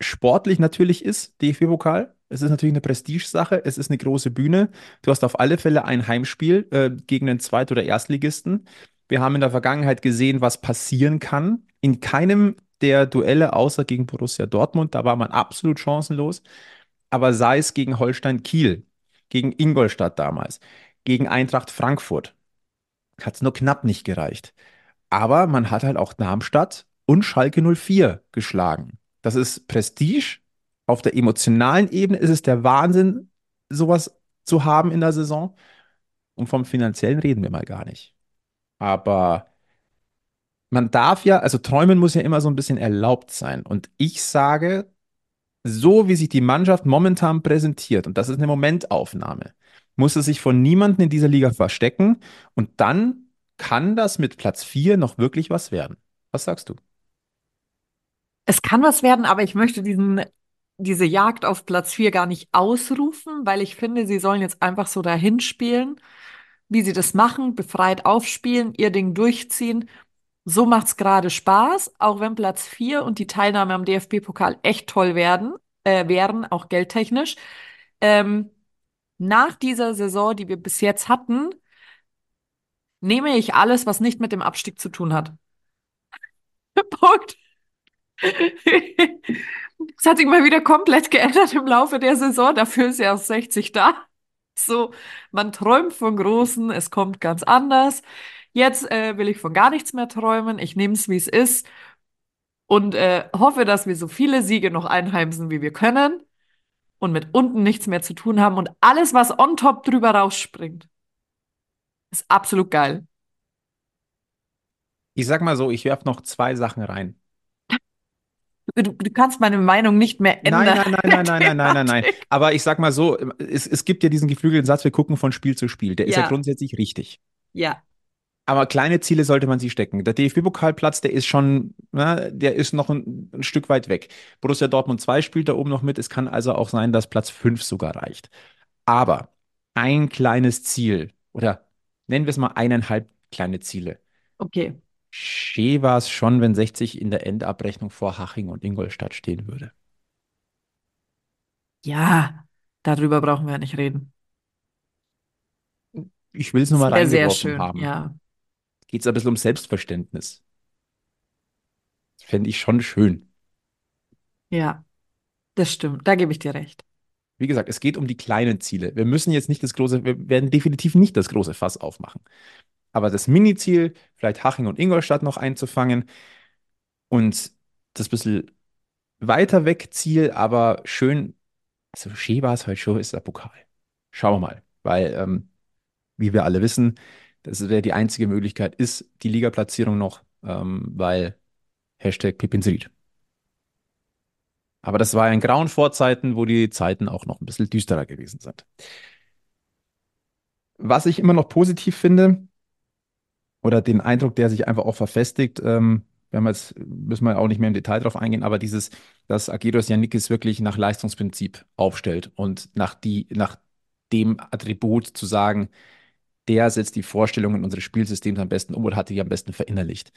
sportlich 0.01 0.59
natürlich 0.59 1.05
ist, 1.05 1.41
DFB-Pokal. 1.41 2.15
Es 2.29 2.41
ist 2.41 2.49
natürlich 2.51 2.73
eine 2.73 2.81
Prestigesache, 2.81 3.63
es 3.65 3.77
ist 3.77 3.89
eine 3.89 3.97
große 3.97 4.29
Bühne. 4.31 4.69
Du 5.01 5.11
hast 5.11 5.23
auf 5.23 5.39
alle 5.39 5.57
Fälle 5.57 5.85
ein 5.85 6.07
Heimspiel 6.07 6.67
äh, 6.71 6.91
gegen 7.07 7.25
den 7.25 7.39
Zweit- 7.39 7.71
oder 7.71 7.83
Erstligisten. 7.83 8.65
Wir 9.07 9.21
haben 9.21 9.35
in 9.35 9.41
der 9.41 9.51
Vergangenheit 9.51 10.01
gesehen, 10.03 10.41
was 10.41 10.61
passieren 10.61 11.19
kann. 11.19 11.65
In 11.81 11.99
keinem 12.01 12.55
der 12.81 13.05
Duelle, 13.07 13.53
außer 13.53 13.83
gegen 13.85 14.05
Borussia 14.05 14.45
Dortmund, 14.45 14.93
da 14.95 15.03
war 15.05 15.15
man 15.15 15.31
absolut 15.31 15.79
chancenlos. 15.79 16.43
Aber 17.09 17.33
sei 17.33 17.57
es 17.59 17.73
gegen 17.73 17.99
Holstein 17.99 18.43
Kiel, 18.43 18.85
gegen 19.29 19.51
Ingolstadt 19.51 20.19
damals, 20.19 20.59
gegen 21.05 21.27
Eintracht 21.27 21.71
Frankfurt, 21.71 22.35
hat 23.21 23.35
es 23.35 23.41
nur 23.41 23.53
knapp 23.53 23.83
nicht 23.83 24.03
gereicht. 24.05 24.53
Aber 25.09 25.47
man 25.47 25.71
hat 25.71 25.83
halt 25.83 25.97
auch 25.97 26.13
Darmstadt 26.13 26.87
und 27.05 27.23
Schalke 27.23 27.61
04 27.63 28.23
geschlagen. 28.31 28.99
Das 29.21 29.35
ist 29.35 29.67
Prestige. 29.67 30.39
Auf 30.89 31.03
der 31.03 31.15
emotionalen 31.15 31.87
Ebene 31.91 32.17
ist 32.17 32.31
es 32.31 32.41
der 32.41 32.63
Wahnsinn, 32.63 33.29
sowas 33.69 34.19
zu 34.43 34.65
haben 34.65 34.91
in 34.91 35.01
der 35.01 35.13
Saison. 35.13 35.55
Und 36.33 36.47
vom 36.47 36.65
finanziellen 36.65 37.19
reden 37.19 37.43
wir 37.43 37.51
mal 37.51 37.63
gar 37.63 37.85
nicht. 37.85 38.15
Aber 38.79 39.45
man 40.71 40.89
darf 40.89 41.25
ja, 41.25 41.37
also 41.37 41.59
träumen 41.59 41.99
muss 41.99 42.15
ja 42.15 42.21
immer 42.21 42.41
so 42.41 42.49
ein 42.49 42.55
bisschen 42.55 42.79
erlaubt 42.79 43.29
sein. 43.29 43.63
Und 43.63 43.91
ich 43.97 44.23
sage, 44.23 44.91
so 45.63 46.07
wie 46.07 46.15
sich 46.15 46.29
die 46.29 46.41
Mannschaft 46.41 46.87
momentan 46.87 47.43
präsentiert, 47.43 48.07
und 48.07 48.17
das 48.17 48.29
ist 48.29 48.37
eine 48.37 48.47
Momentaufnahme, 48.47 49.53
muss 49.95 50.15
es 50.15 50.25
sich 50.25 50.41
von 50.41 50.59
niemandem 50.63 51.03
in 51.03 51.09
dieser 51.11 51.27
Liga 51.27 51.51
verstecken. 51.51 52.19
Und 52.55 52.81
dann 52.81 53.29
kann 53.57 53.95
das 53.95 54.17
mit 54.17 54.37
Platz 54.37 54.63
4 54.63 54.97
noch 54.97 55.19
wirklich 55.19 55.51
was 55.51 55.71
werden. 55.71 55.97
Was 56.31 56.45
sagst 56.45 56.67
du? 56.67 56.75
Es 58.47 58.63
kann 58.63 58.81
was 58.81 59.03
werden, 59.03 59.25
aber 59.25 59.43
ich 59.43 59.53
möchte 59.53 59.83
diesen, 59.83 60.23
diese 60.79 61.05
Jagd 61.05 61.45
auf 61.45 61.65
Platz 61.65 61.93
4 61.93 62.11
gar 62.11 62.25
nicht 62.25 62.49
ausrufen, 62.53 63.45
weil 63.45 63.61
ich 63.61 63.75
finde, 63.75 64.07
sie 64.07 64.19
sollen 64.19 64.41
jetzt 64.41 64.61
einfach 64.61 64.87
so 64.87 65.01
dahin 65.01 65.39
spielen, 65.39 65.99
wie 66.69 66.81
sie 66.83 66.93
das 66.93 67.13
machen, 67.13 67.55
befreit 67.55 68.05
aufspielen, 68.05 68.73
ihr 68.77 68.91
Ding 68.91 69.13
durchziehen. 69.13 69.89
So 70.45 70.65
macht's 70.65 70.97
gerade 70.97 71.29
Spaß, 71.29 71.93
auch 71.99 72.19
wenn 72.19 72.35
Platz 72.35 72.67
4 72.67 73.03
und 73.03 73.19
die 73.19 73.27
Teilnahme 73.27 73.73
am 73.75 73.85
DFB-Pokal 73.85 74.59
echt 74.63 74.89
toll 74.89 75.15
werden, 75.15 75.55
äh, 75.83 76.07
wären, 76.07 76.45
auch 76.45 76.69
geldtechnisch. 76.69 77.35
Ähm, 78.01 78.51
nach 79.19 79.55
dieser 79.55 79.93
Saison, 79.95 80.35
die 80.35 80.47
wir 80.49 80.57
bis 80.57 80.81
jetzt 80.81 81.09
hatten, 81.09 81.51
nehme 83.01 83.35
ich 83.37 83.53
alles, 83.55 83.85
was 83.85 83.99
nicht 83.99 84.19
mit 84.21 84.31
dem 84.31 84.41
Abstieg 84.41 84.79
zu 84.79 84.87
tun 84.89 85.13
hat. 85.13 85.33
Punkt. 86.91 87.37
Es 89.97 90.05
hat 90.05 90.17
sich 90.17 90.25
mal 90.25 90.43
wieder 90.43 90.61
komplett 90.61 91.09
geändert 91.11 91.53
im 91.53 91.65
Laufe 91.65 91.99
der 91.99 92.15
Saison. 92.15 92.53
Dafür 92.53 92.89
ist 92.89 92.99
ja 92.99 93.13
auch 93.13 93.17
60 93.17 93.71
da. 93.71 93.95
So, 94.55 94.93
man 95.31 95.51
träumt 95.53 95.93
von 95.93 96.17
Großen, 96.17 96.69
es 96.71 96.91
kommt 96.91 97.21
ganz 97.21 97.43
anders. 97.43 98.01
Jetzt 98.53 98.89
äh, 98.91 99.17
will 99.17 99.29
ich 99.29 99.37
von 99.37 99.53
gar 99.53 99.69
nichts 99.69 99.93
mehr 99.93 100.07
träumen. 100.09 100.59
Ich 100.59 100.75
nehme 100.75 100.95
es, 100.95 101.07
wie 101.07 101.15
es 101.17 101.27
ist 101.27 101.67
und 102.67 102.95
äh, 102.95 103.29
hoffe, 103.37 103.65
dass 103.65 103.87
wir 103.87 103.95
so 103.95 104.07
viele 104.07 104.43
Siege 104.43 104.71
noch 104.71 104.85
einheimsen, 104.85 105.49
wie 105.51 105.61
wir 105.61 105.73
können 105.73 106.23
und 106.99 107.11
mit 107.13 107.29
unten 107.33 107.63
nichts 107.63 107.87
mehr 107.87 108.01
zu 108.01 108.13
tun 108.13 108.39
haben 108.41 108.57
und 108.57 108.69
alles, 108.81 109.13
was 109.13 109.37
on 109.39 109.57
top 109.57 109.83
drüber 109.85 110.11
rausspringt, 110.11 110.89
ist 112.11 112.25
absolut 112.29 112.71
geil. 112.71 113.05
Ich 115.13 115.27
sag 115.27 115.41
mal 115.41 115.55
so, 115.55 115.69
ich 115.71 115.85
werfe 115.85 116.05
noch 116.05 116.21
zwei 116.21 116.55
Sachen 116.55 116.81
rein. 116.83 117.18
Du, 118.75 118.81
du 118.93 119.11
kannst 119.11 119.39
meine 119.39 119.57
Meinung 119.57 119.97
nicht 119.97 120.19
mehr 120.19 120.45
ändern. 120.45 120.65
Nein, 120.65 120.91
nein, 120.91 120.91
nein, 121.03 121.11
nein, 121.11 121.25
nein, 121.25 121.43
nein, 121.43 121.57
nein, 121.57 121.73
nein, 121.73 121.85
nein. 121.85 122.05
Aber 122.29 122.53
ich 122.53 122.63
sag 122.63 122.79
mal 122.79 122.91
so, 122.91 123.17
es, 123.39 123.67
es 123.67 123.83
gibt 123.85 124.03
ja 124.03 124.09
diesen 124.09 124.27
geflügelten 124.27 124.65
Satz, 124.65 124.83
wir 124.83 124.91
gucken 124.91 125.17
von 125.17 125.31
Spiel 125.31 125.55
zu 125.57 125.67
Spiel. 125.67 125.95
Der 125.95 126.07
ist 126.07 126.15
ja 126.15 126.21
Ja. 126.21 126.27
grundsätzlich 126.27 126.77
richtig. 126.77 127.19
Ja, 127.53 127.83
Aber 128.45 128.65
kleine 128.65 128.99
Ziele 128.99 129.25
sollte 129.25 129.45
man 129.45 129.59
sich 129.59 129.71
stecken. 129.71 130.03
Der 130.03 130.13
DFB-Pokalplatz, 130.15 131.01
der 131.01 131.13
ist 131.13 131.27
schon, 131.27 131.75
na, 131.91 132.31
der 132.31 132.55
ist 132.55 132.73
noch 132.73 132.89
ein, 132.89 133.29
ein 133.33 133.43
Stück 133.43 133.69
weit 133.69 133.89
weg. 133.89 134.09
Borussia 134.41 134.67
Dortmund 134.67 135.01
2 135.01 135.21
spielt 135.21 135.49
da 135.49 135.53
oben 135.53 135.69
noch 135.69 135.83
mit. 135.83 135.99
Es 135.99 136.09
kann 136.09 136.27
also 136.27 136.55
auch 136.55 136.69
sein, 136.69 136.91
dass 136.91 137.07
Platz 137.09 137.29
5 137.29 137.61
sogar 137.63 137.95
reicht. 137.95 138.29
Aber 138.85 139.29
ein 139.75 140.09
kleines 140.09 140.63
Ziel 140.63 141.11
oder 141.33 141.67
nennen 142.07 142.25
wir 142.25 142.31
es 142.31 142.37
mal 142.37 142.49
eineinhalb 142.55 143.09
kleine 143.31 143.59
Ziele. 143.59 143.99
okay. 144.39 144.73
Schee 145.11 145.83
war 145.83 145.97
es 145.99 146.09
schon, 146.09 146.41
wenn 146.41 146.55
60 146.55 146.99
in 146.99 147.11
der 147.11 147.27
Endabrechnung 147.27 147.91
vor 147.91 148.17
Haching 148.17 148.47
und 148.49 148.63
Ingolstadt 148.63 149.13
stehen 149.13 149.47
würde. 149.47 149.71
Ja, 151.83 152.47
darüber 152.83 153.19
brauchen 153.21 153.45
wir 153.47 153.53
ja 153.53 153.57
nicht 153.57 153.77
reden. 153.77 154.13
Ich 156.33 156.53
will 156.53 156.63
es 156.63 156.71
nur 156.71 156.79
mal 156.79 156.91
Sehr, 156.91 157.07
sehr 157.07 157.29
reingeworfen 157.29 157.29
schön. 157.29 157.69
haben. 157.69 157.73
Ja, 157.73 158.15
Geht 158.87 159.01
es 159.01 159.07
ein 159.07 159.13
bisschen 159.13 159.29
um 159.29 159.37
Selbstverständnis. 159.37 160.43
Das 162.19 162.27
fände 162.29 162.49
ich 162.51 162.59
schon 162.59 162.81
schön. 162.81 163.29
ja, 164.49 164.85
das 165.55 165.73
stimmt. 165.73 166.07
Da 166.07 166.15
gebe 166.15 166.31
ich 166.33 166.39
dir 166.39 166.53
recht. 166.55 166.85
Wie 167.37 167.47
gesagt, 167.47 167.69
es 167.69 167.79
geht 167.79 167.95
um 167.97 168.05
die 168.07 168.17
kleinen 168.17 168.59
Ziele. 168.59 168.95
Wir 168.95 169.05
müssen 169.05 169.31
jetzt 169.31 169.47
nicht 169.49 169.63
das 169.63 169.73
große, 169.73 170.03
wir 170.03 170.27
werden 170.29 170.51
definitiv 170.51 170.95
nicht 170.95 171.15
das 171.15 171.29
große 171.29 171.53
Fass 171.53 171.77
aufmachen. 171.77 172.21
Aber 172.91 173.09
das 173.09 173.27
Mini-Ziel, 173.27 173.93
vielleicht 174.15 174.43
Haching 174.43 174.67
und 174.67 174.79
Ingolstadt 174.79 175.23
noch 175.23 175.37
einzufangen 175.37 176.09
und 177.09 177.51
das 177.93 178.09
bisschen 178.09 178.51
weiter 179.19 179.65
weg 179.65 179.89
Ziel, 179.93 180.31
aber 180.31 180.81
schön, 180.85 181.35
also 181.93 182.11
Schee 182.15 182.41
war 182.41 182.53
es 182.53 182.67
heute 182.67 182.77
schon, 182.77 182.99
ist 182.99 183.13
der 183.13 183.19
Pokal. 183.21 183.51
Schauen 184.11 184.35
wir 184.35 184.39
mal, 184.47 184.63
weil, 184.83 185.13
ähm, 185.13 185.49
wie 186.17 186.33
wir 186.33 186.45
alle 186.45 186.61
wissen, 186.61 186.99
das 187.43 187.69
wäre 187.69 187.81
die 187.81 187.93
einzige 187.93 188.27
Möglichkeit, 188.27 188.75
ist 188.75 189.09
die 189.23 189.29
Ligaplatzierung 189.29 189.97
noch, 189.97 190.23
ähm, 190.43 190.83
weil 190.95 191.39
Hashtag 191.99 192.37
Pipinsried. 192.37 192.91
Aber 194.81 194.97
das 194.97 195.13
war 195.13 195.31
in 195.31 195.39
grauen 195.39 195.67
Vorzeiten, 195.67 196.35
wo 196.35 196.45
die 196.45 196.69
Zeiten 196.69 197.09
auch 197.09 197.25
noch 197.25 197.41
ein 197.41 197.45
bisschen 197.45 197.69
düsterer 197.69 198.05
gewesen 198.05 198.39
sind. 198.39 198.65
Was 200.77 201.05
ich 201.05 201.19
immer 201.19 201.33
noch 201.33 201.49
positiv 201.49 201.97
finde, 201.97 202.47
oder 203.69 203.81
den 203.81 204.01
Eindruck, 204.01 204.35
der 204.35 204.49
sich 204.49 204.67
einfach 204.67 204.83
auch 204.85 204.95
verfestigt, 204.95 205.61
ähm, 205.63 206.03
wir 206.31 206.41
jetzt, 206.43 206.75
müssen 206.79 207.25
wir 207.25 207.37
auch 207.39 207.47
nicht 207.47 207.59
mehr 207.59 207.67
im 207.69 207.73
Detail 207.73 207.99
drauf 207.99 208.15
eingehen, 208.15 208.43
aber 208.43 208.59
dieses, 208.59 208.91
dass 209.27 209.49
Agiros 209.49 209.89
Yannickis 209.89 210.29
wirklich 210.29 210.59
nach 210.61 210.77
Leistungsprinzip 210.77 211.65
aufstellt 211.75 212.31
und 212.35 212.69
nach 212.75 212.95
die, 212.95 213.27
nach 213.31 213.57
dem 214.13 214.39
Attribut 214.39 215.07
zu 215.07 215.25
sagen, 215.25 215.69
der 216.47 216.69
setzt 216.71 216.95
die 216.95 217.03
Vorstellungen 217.03 217.63
unseres 217.63 217.83
Spielsystems 217.83 218.39
am 218.39 218.49
besten 218.49 218.73
um 218.75 218.85
oder 218.85 218.95
hat 218.97 219.09
die 219.09 219.21
am 219.21 219.29
besten 219.29 219.53
verinnerlicht. 219.53 220.11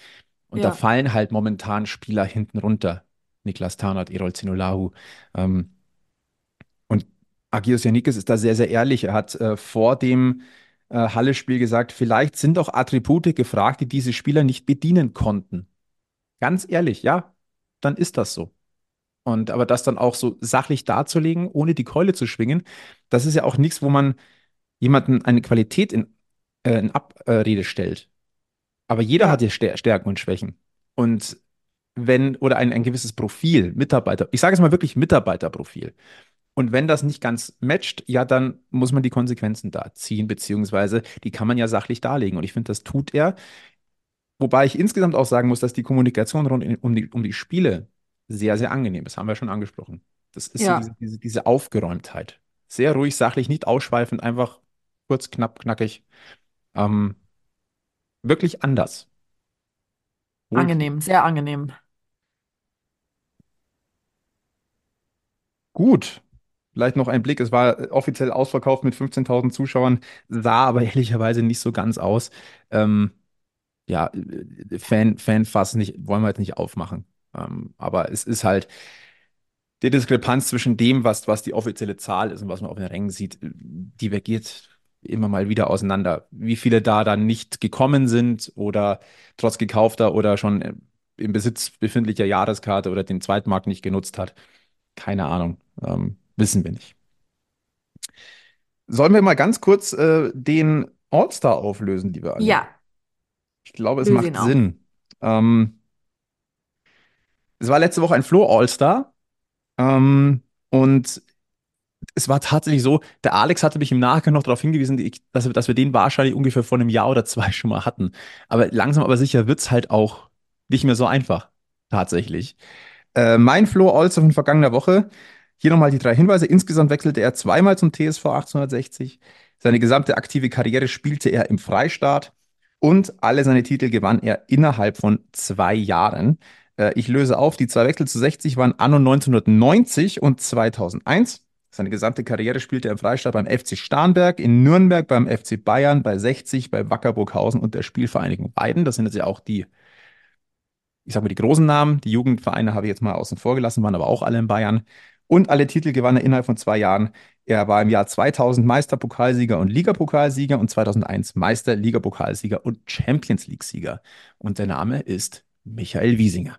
Und 0.48 0.64
da 0.64 0.70
Ja. 0.70 0.72
fallen 0.72 1.12
halt 1.14 1.32
momentan 1.32 1.86
Spieler 1.86 2.24
hinten 2.24 2.58
runter. 2.58 3.04
Niklas 3.44 3.76
Tarnat, 3.78 4.10
Erol 4.10 4.32
Zinulahu. 4.34 4.92
Ähm, 5.36 5.72
und 6.88 7.06
Agios 7.50 7.84
Yannickis 7.84 8.16
ist 8.16 8.28
da 8.28 8.36
sehr, 8.36 8.54
sehr 8.54 8.70
ehrlich. 8.70 9.04
Er 9.04 9.12
hat 9.14 9.34
äh, 9.36 9.56
vor 9.56 9.96
dem 9.96 10.42
Halle-Spiel 10.98 11.58
gesagt, 11.58 11.92
vielleicht 11.92 12.36
sind 12.36 12.58
auch 12.58 12.68
Attribute 12.72 13.34
gefragt, 13.36 13.80
die 13.80 13.88
diese 13.88 14.12
Spieler 14.12 14.44
nicht 14.44 14.66
bedienen 14.66 15.12
konnten. 15.14 15.68
Ganz 16.40 16.66
ehrlich, 16.68 17.02
ja, 17.02 17.34
dann 17.80 17.96
ist 17.96 18.18
das 18.18 18.34
so. 18.34 18.52
Und 19.24 19.50
aber 19.50 19.66
das 19.66 19.82
dann 19.84 19.98
auch 19.98 20.14
so 20.14 20.38
sachlich 20.40 20.84
darzulegen, 20.84 21.48
ohne 21.48 21.74
die 21.74 21.84
Keule 21.84 22.12
zu 22.14 22.26
schwingen, 22.26 22.64
das 23.10 23.26
ist 23.26 23.34
ja 23.34 23.44
auch 23.44 23.58
nichts, 23.58 23.82
wo 23.82 23.90
man 23.90 24.16
jemanden 24.80 25.24
eine 25.24 25.42
Qualität 25.42 25.92
in, 25.92 26.14
äh, 26.64 26.78
in 26.78 26.90
Abrede 26.92 27.64
stellt. 27.64 28.10
Aber 28.88 29.02
jeder 29.02 29.30
hat 29.30 29.42
ja 29.42 29.48
Stär- 29.50 29.76
Stärken 29.76 30.08
und 30.08 30.20
Schwächen. 30.20 30.58
Und 30.94 31.38
wenn, 31.94 32.36
oder 32.36 32.56
ein, 32.58 32.72
ein 32.72 32.82
gewisses 32.84 33.12
Profil, 33.12 33.72
Mitarbeiter, 33.74 34.28
ich 34.32 34.40
sage 34.40 34.54
es 34.54 34.60
mal 34.60 34.72
wirklich 34.72 34.96
Mitarbeiterprofil. 34.96 35.94
Und 36.54 36.70
wenn 36.72 36.86
das 36.86 37.02
nicht 37.02 37.20
ganz 37.22 37.56
matcht, 37.60 38.04
ja, 38.06 38.24
dann 38.26 38.60
muss 38.70 38.92
man 38.92 39.02
die 39.02 39.10
Konsequenzen 39.10 39.70
da 39.70 39.92
ziehen, 39.94 40.26
beziehungsweise 40.26 41.02
die 41.24 41.30
kann 41.30 41.48
man 41.48 41.56
ja 41.58 41.66
sachlich 41.66 42.00
darlegen. 42.02 42.36
Und 42.36 42.44
ich 42.44 42.52
finde, 42.52 42.68
das 42.68 42.84
tut 42.84 43.14
er. 43.14 43.36
Wobei 44.38 44.66
ich 44.66 44.78
insgesamt 44.78 45.14
auch 45.14 45.24
sagen 45.24 45.48
muss, 45.48 45.60
dass 45.60 45.72
die 45.72 45.82
Kommunikation 45.82 46.46
rund 46.46 46.64
um 46.82 46.94
die, 46.94 47.08
um 47.08 47.22
die 47.22 47.32
Spiele 47.32 47.88
sehr, 48.28 48.58
sehr 48.58 48.72
angenehm 48.72 49.06
ist. 49.06 49.16
Haben 49.16 49.28
wir 49.28 49.36
schon 49.36 49.48
angesprochen. 49.48 50.02
Das 50.34 50.48
ist 50.48 50.62
Ja. 50.62 50.76
so 50.76 50.80
diese, 50.80 50.94
diese, 51.00 51.18
diese 51.18 51.46
Aufgeräumtheit. 51.46 52.40
Sehr 52.66 52.92
ruhig, 52.92 53.16
sachlich, 53.16 53.48
nicht 53.48 53.66
ausschweifend, 53.66 54.22
einfach 54.22 54.60
kurz, 55.08 55.30
knapp, 55.30 55.60
knackig. 55.60 56.04
Ähm, 56.74 57.16
wirklich 58.22 58.62
anders. 58.62 59.08
Wohl- 60.50 60.60
Angenehm, 60.60 61.00
sehr 61.00 61.24
angenehm. 61.24 61.72
Gut. 65.74 66.22
Vielleicht 66.72 66.96
noch 66.96 67.08
ein 67.08 67.22
Blick. 67.22 67.40
Es 67.40 67.52
war 67.52 67.90
offiziell 67.92 68.30
ausverkauft 68.30 68.84
mit 68.84 68.94
15.000 68.94 69.52
Zuschauern, 69.54 70.00
sah 70.28 70.64
aber 70.66 70.82
ehrlicherweise 70.84 71.42
nicht 71.42 71.60
so 71.60 71.72
ganz 71.72 71.98
aus. 71.98 72.30
Ähm, 72.70 73.12
ja, 73.88 74.08
äh, 74.14 74.78
Fan, 74.78 75.18
Fanfass 75.18 75.74
nicht, 75.74 75.96
wollen 76.06 76.22
wir 76.22 76.28
jetzt 76.28 76.38
nicht 76.40 76.56
aufmachen. 76.56 77.06
Ähm, 77.36 77.74
aber 77.78 78.10
es 78.12 78.24
ist 78.24 78.44
halt 78.44 78.68
die 79.82 79.90
Diskrepanz 79.90 80.48
zwischen 80.48 80.76
dem, 80.76 81.04
was, 81.04 81.26
was 81.28 81.42
die 81.42 81.54
offizielle 81.54 81.96
Zahl 81.96 82.30
ist 82.30 82.42
und 82.42 82.48
was 82.48 82.60
man 82.60 82.70
auf 82.70 82.76
den 82.76 82.86
Rängen 82.86 83.10
sieht, 83.10 83.38
die 83.42 84.10
geht 84.10 84.68
immer 85.02 85.28
mal 85.28 85.48
wieder 85.48 85.70
auseinander. 85.70 86.28
Wie 86.30 86.56
viele 86.56 86.80
da 86.82 87.02
dann 87.04 87.26
nicht 87.26 87.60
gekommen 87.60 88.06
sind 88.08 88.52
oder 88.54 89.00
trotz 89.36 89.58
gekaufter 89.58 90.14
oder 90.14 90.36
schon 90.36 90.62
äh, 90.62 90.74
im 91.16 91.32
Besitz 91.32 91.70
befindlicher 91.70 92.24
Jahreskarte 92.24 92.90
oder 92.90 93.02
den 93.04 93.20
Zweitmarkt 93.20 93.66
nicht 93.66 93.82
genutzt 93.82 94.18
hat, 94.18 94.34
keine 94.96 95.26
Ahnung. 95.26 95.58
Ähm, 95.82 96.18
wissen 96.36 96.64
wir 96.64 96.72
nicht. 96.72 96.96
Sollen 98.86 99.14
wir 99.14 99.22
mal 99.22 99.34
ganz 99.34 99.60
kurz 99.60 99.92
äh, 99.92 100.30
den 100.34 100.90
All-Star 101.10 101.56
auflösen, 101.56 102.12
lieber 102.12 102.36
Anja? 102.36 102.46
Ja, 102.46 102.68
Ich 103.64 103.72
glaube, 103.72 104.02
es 104.02 104.08
Löse 104.08 104.30
macht. 104.30 104.44
Sinn. 104.46 104.84
Ähm, 105.20 105.78
es 107.58 107.68
war 107.68 107.78
letzte 107.78 108.02
Woche 108.02 108.14
ein 108.14 108.22
Flo 108.22 108.46
All-Star. 108.46 109.14
Ähm, 109.78 110.42
und 110.70 111.22
es 112.14 112.28
war 112.28 112.40
tatsächlich 112.40 112.82
so, 112.82 113.00
der 113.24 113.34
Alex 113.34 113.62
hatte 113.62 113.78
mich 113.78 113.92
im 113.92 114.00
Nachgang 114.00 114.34
noch 114.34 114.42
darauf 114.42 114.60
hingewiesen, 114.60 114.96
die- 114.96 115.12
dass, 115.32 115.44
wir- 115.46 115.52
dass 115.52 115.68
wir 115.68 115.74
den 115.74 115.94
wahrscheinlich 115.94 116.34
ungefähr 116.34 116.64
vor 116.64 116.78
einem 116.78 116.88
Jahr 116.88 117.08
oder 117.08 117.24
zwei 117.24 117.52
schon 117.52 117.70
mal 117.70 117.84
hatten. 117.84 118.12
Aber 118.48 118.68
langsam 118.68 119.04
aber 119.04 119.16
sicher 119.16 119.46
wird 119.46 119.60
es 119.60 119.70
halt 119.70 119.90
auch 119.90 120.28
nicht 120.68 120.84
mehr 120.84 120.96
so 120.96 121.06
einfach. 121.06 121.50
Tatsächlich. 121.88 122.56
Äh, 123.14 123.38
mein 123.38 123.66
Flo 123.66 123.90
All-Star 123.90 124.22
von 124.24 124.32
vergangener 124.32 124.72
Woche. 124.72 125.10
Hier 125.62 125.70
nochmal 125.70 125.92
die 125.92 125.98
drei 126.00 126.16
Hinweise. 126.16 126.44
Insgesamt 126.46 126.90
wechselte 126.90 127.20
er 127.20 127.34
zweimal 127.34 127.78
zum 127.78 127.92
TSV 127.92 128.26
1860. 128.26 129.20
Seine 129.58 129.78
gesamte 129.78 130.16
aktive 130.16 130.48
Karriere 130.48 130.88
spielte 130.88 131.28
er 131.28 131.50
im 131.50 131.58
Freistaat 131.58 132.32
und 132.80 133.22
alle 133.22 133.44
seine 133.44 133.62
Titel 133.62 133.88
gewann 133.88 134.18
er 134.20 134.42
innerhalb 134.48 134.96
von 134.96 135.20
zwei 135.30 135.72
Jahren. 135.74 136.40
Äh, 136.76 136.92
ich 136.96 137.06
löse 137.06 137.38
auf, 137.38 137.56
die 137.56 137.68
zwei 137.68 137.86
Wechsel 137.86 138.08
zu 138.08 138.18
60 138.18 138.56
waren 138.56 138.76
anno 138.80 138.96
1990 138.96 140.20
und 140.20 140.40
2001. 140.40 141.46
Seine 141.70 141.90
gesamte 141.90 142.24
Karriere 142.24 142.58
spielte 142.58 142.88
er 142.88 142.92
im 142.92 142.98
Freistaat 142.98 143.34
beim 143.34 143.46
FC 143.46 143.78
Starnberg, 143.78 144.40
in 144.40 144.64
Nürnberg, 144.64 145.06
beim 145.06 145.28
FC 145.28 145.64
Bayern, 145.64 146.02
bei 146.02 146.18
60, 146.18 146.72
bei 146.72 146.90
Wacker 146.90 147.12
Burghausen 147.12 147.60
und 147.60 147.76
der 147.76 147.82
Spielvereinigung 147.82 148.52
Weiden. 148.56 148.84
Das 148.84 148.96
sind 148.96 149.04
jetzt 149.04 149.14
ja 149.14 149.26
auch 149.26 149.38
die, 149.38 149.66
ich 151.04 151.14
sag 151.14 151.22
mal, 151.22 151.28
die 151.28 151.34
großen 151.34 151.64
Namen. 151.64 152.00
Die 152.00 152.10
Jugendvereine 152.10 152.74
habe 152.74 152.86
ich 152.86 152.90
jetzt 152.90 153.02
mal 153.02 153.12
außen 153.12 153.38
vor 153.38 153.54
gelassen, 153.54 153.82
waren 153.82 153.94
aber 153.94 154.06
auch 154.06 154.22
alle 154.22 154.38
in 154.38 154.46
Bayern. 154.46 154.84
Und 155.32 155.48
alle 155.48 155.66
Titel 155.66 155.92
gewann 155.92 156.18
er 156.18 156.24
innerhalb 156.24 156.44
von 156.44 156.58
zwei 156.58 156.76
Jahren. 156.76 157.08
Er 157.46 157.66
war 157.66 157.80
im 157.80 157.88
Jahr 157.88 158.06
2000 158.06 158.66
Meisterpokalsieger 158.66 159.58
und 159.58 159.70
Ligapokalsieger 159.70 160.58
und 160.58 160.68
2001 160.68 161.36
Meister, 161.36 161.74
Ligapokalsieger 161.74 162.66
und 162.66 162.80
Champions 162.84 163.46
League-Sieger. 163.46 164.02
Und 164.36 164.58
der 164.58 164.66
Name 164.66 165.00
ist 165.00 165.42
Michael 165.64 166.18
Wiesinger. 166.18 166.58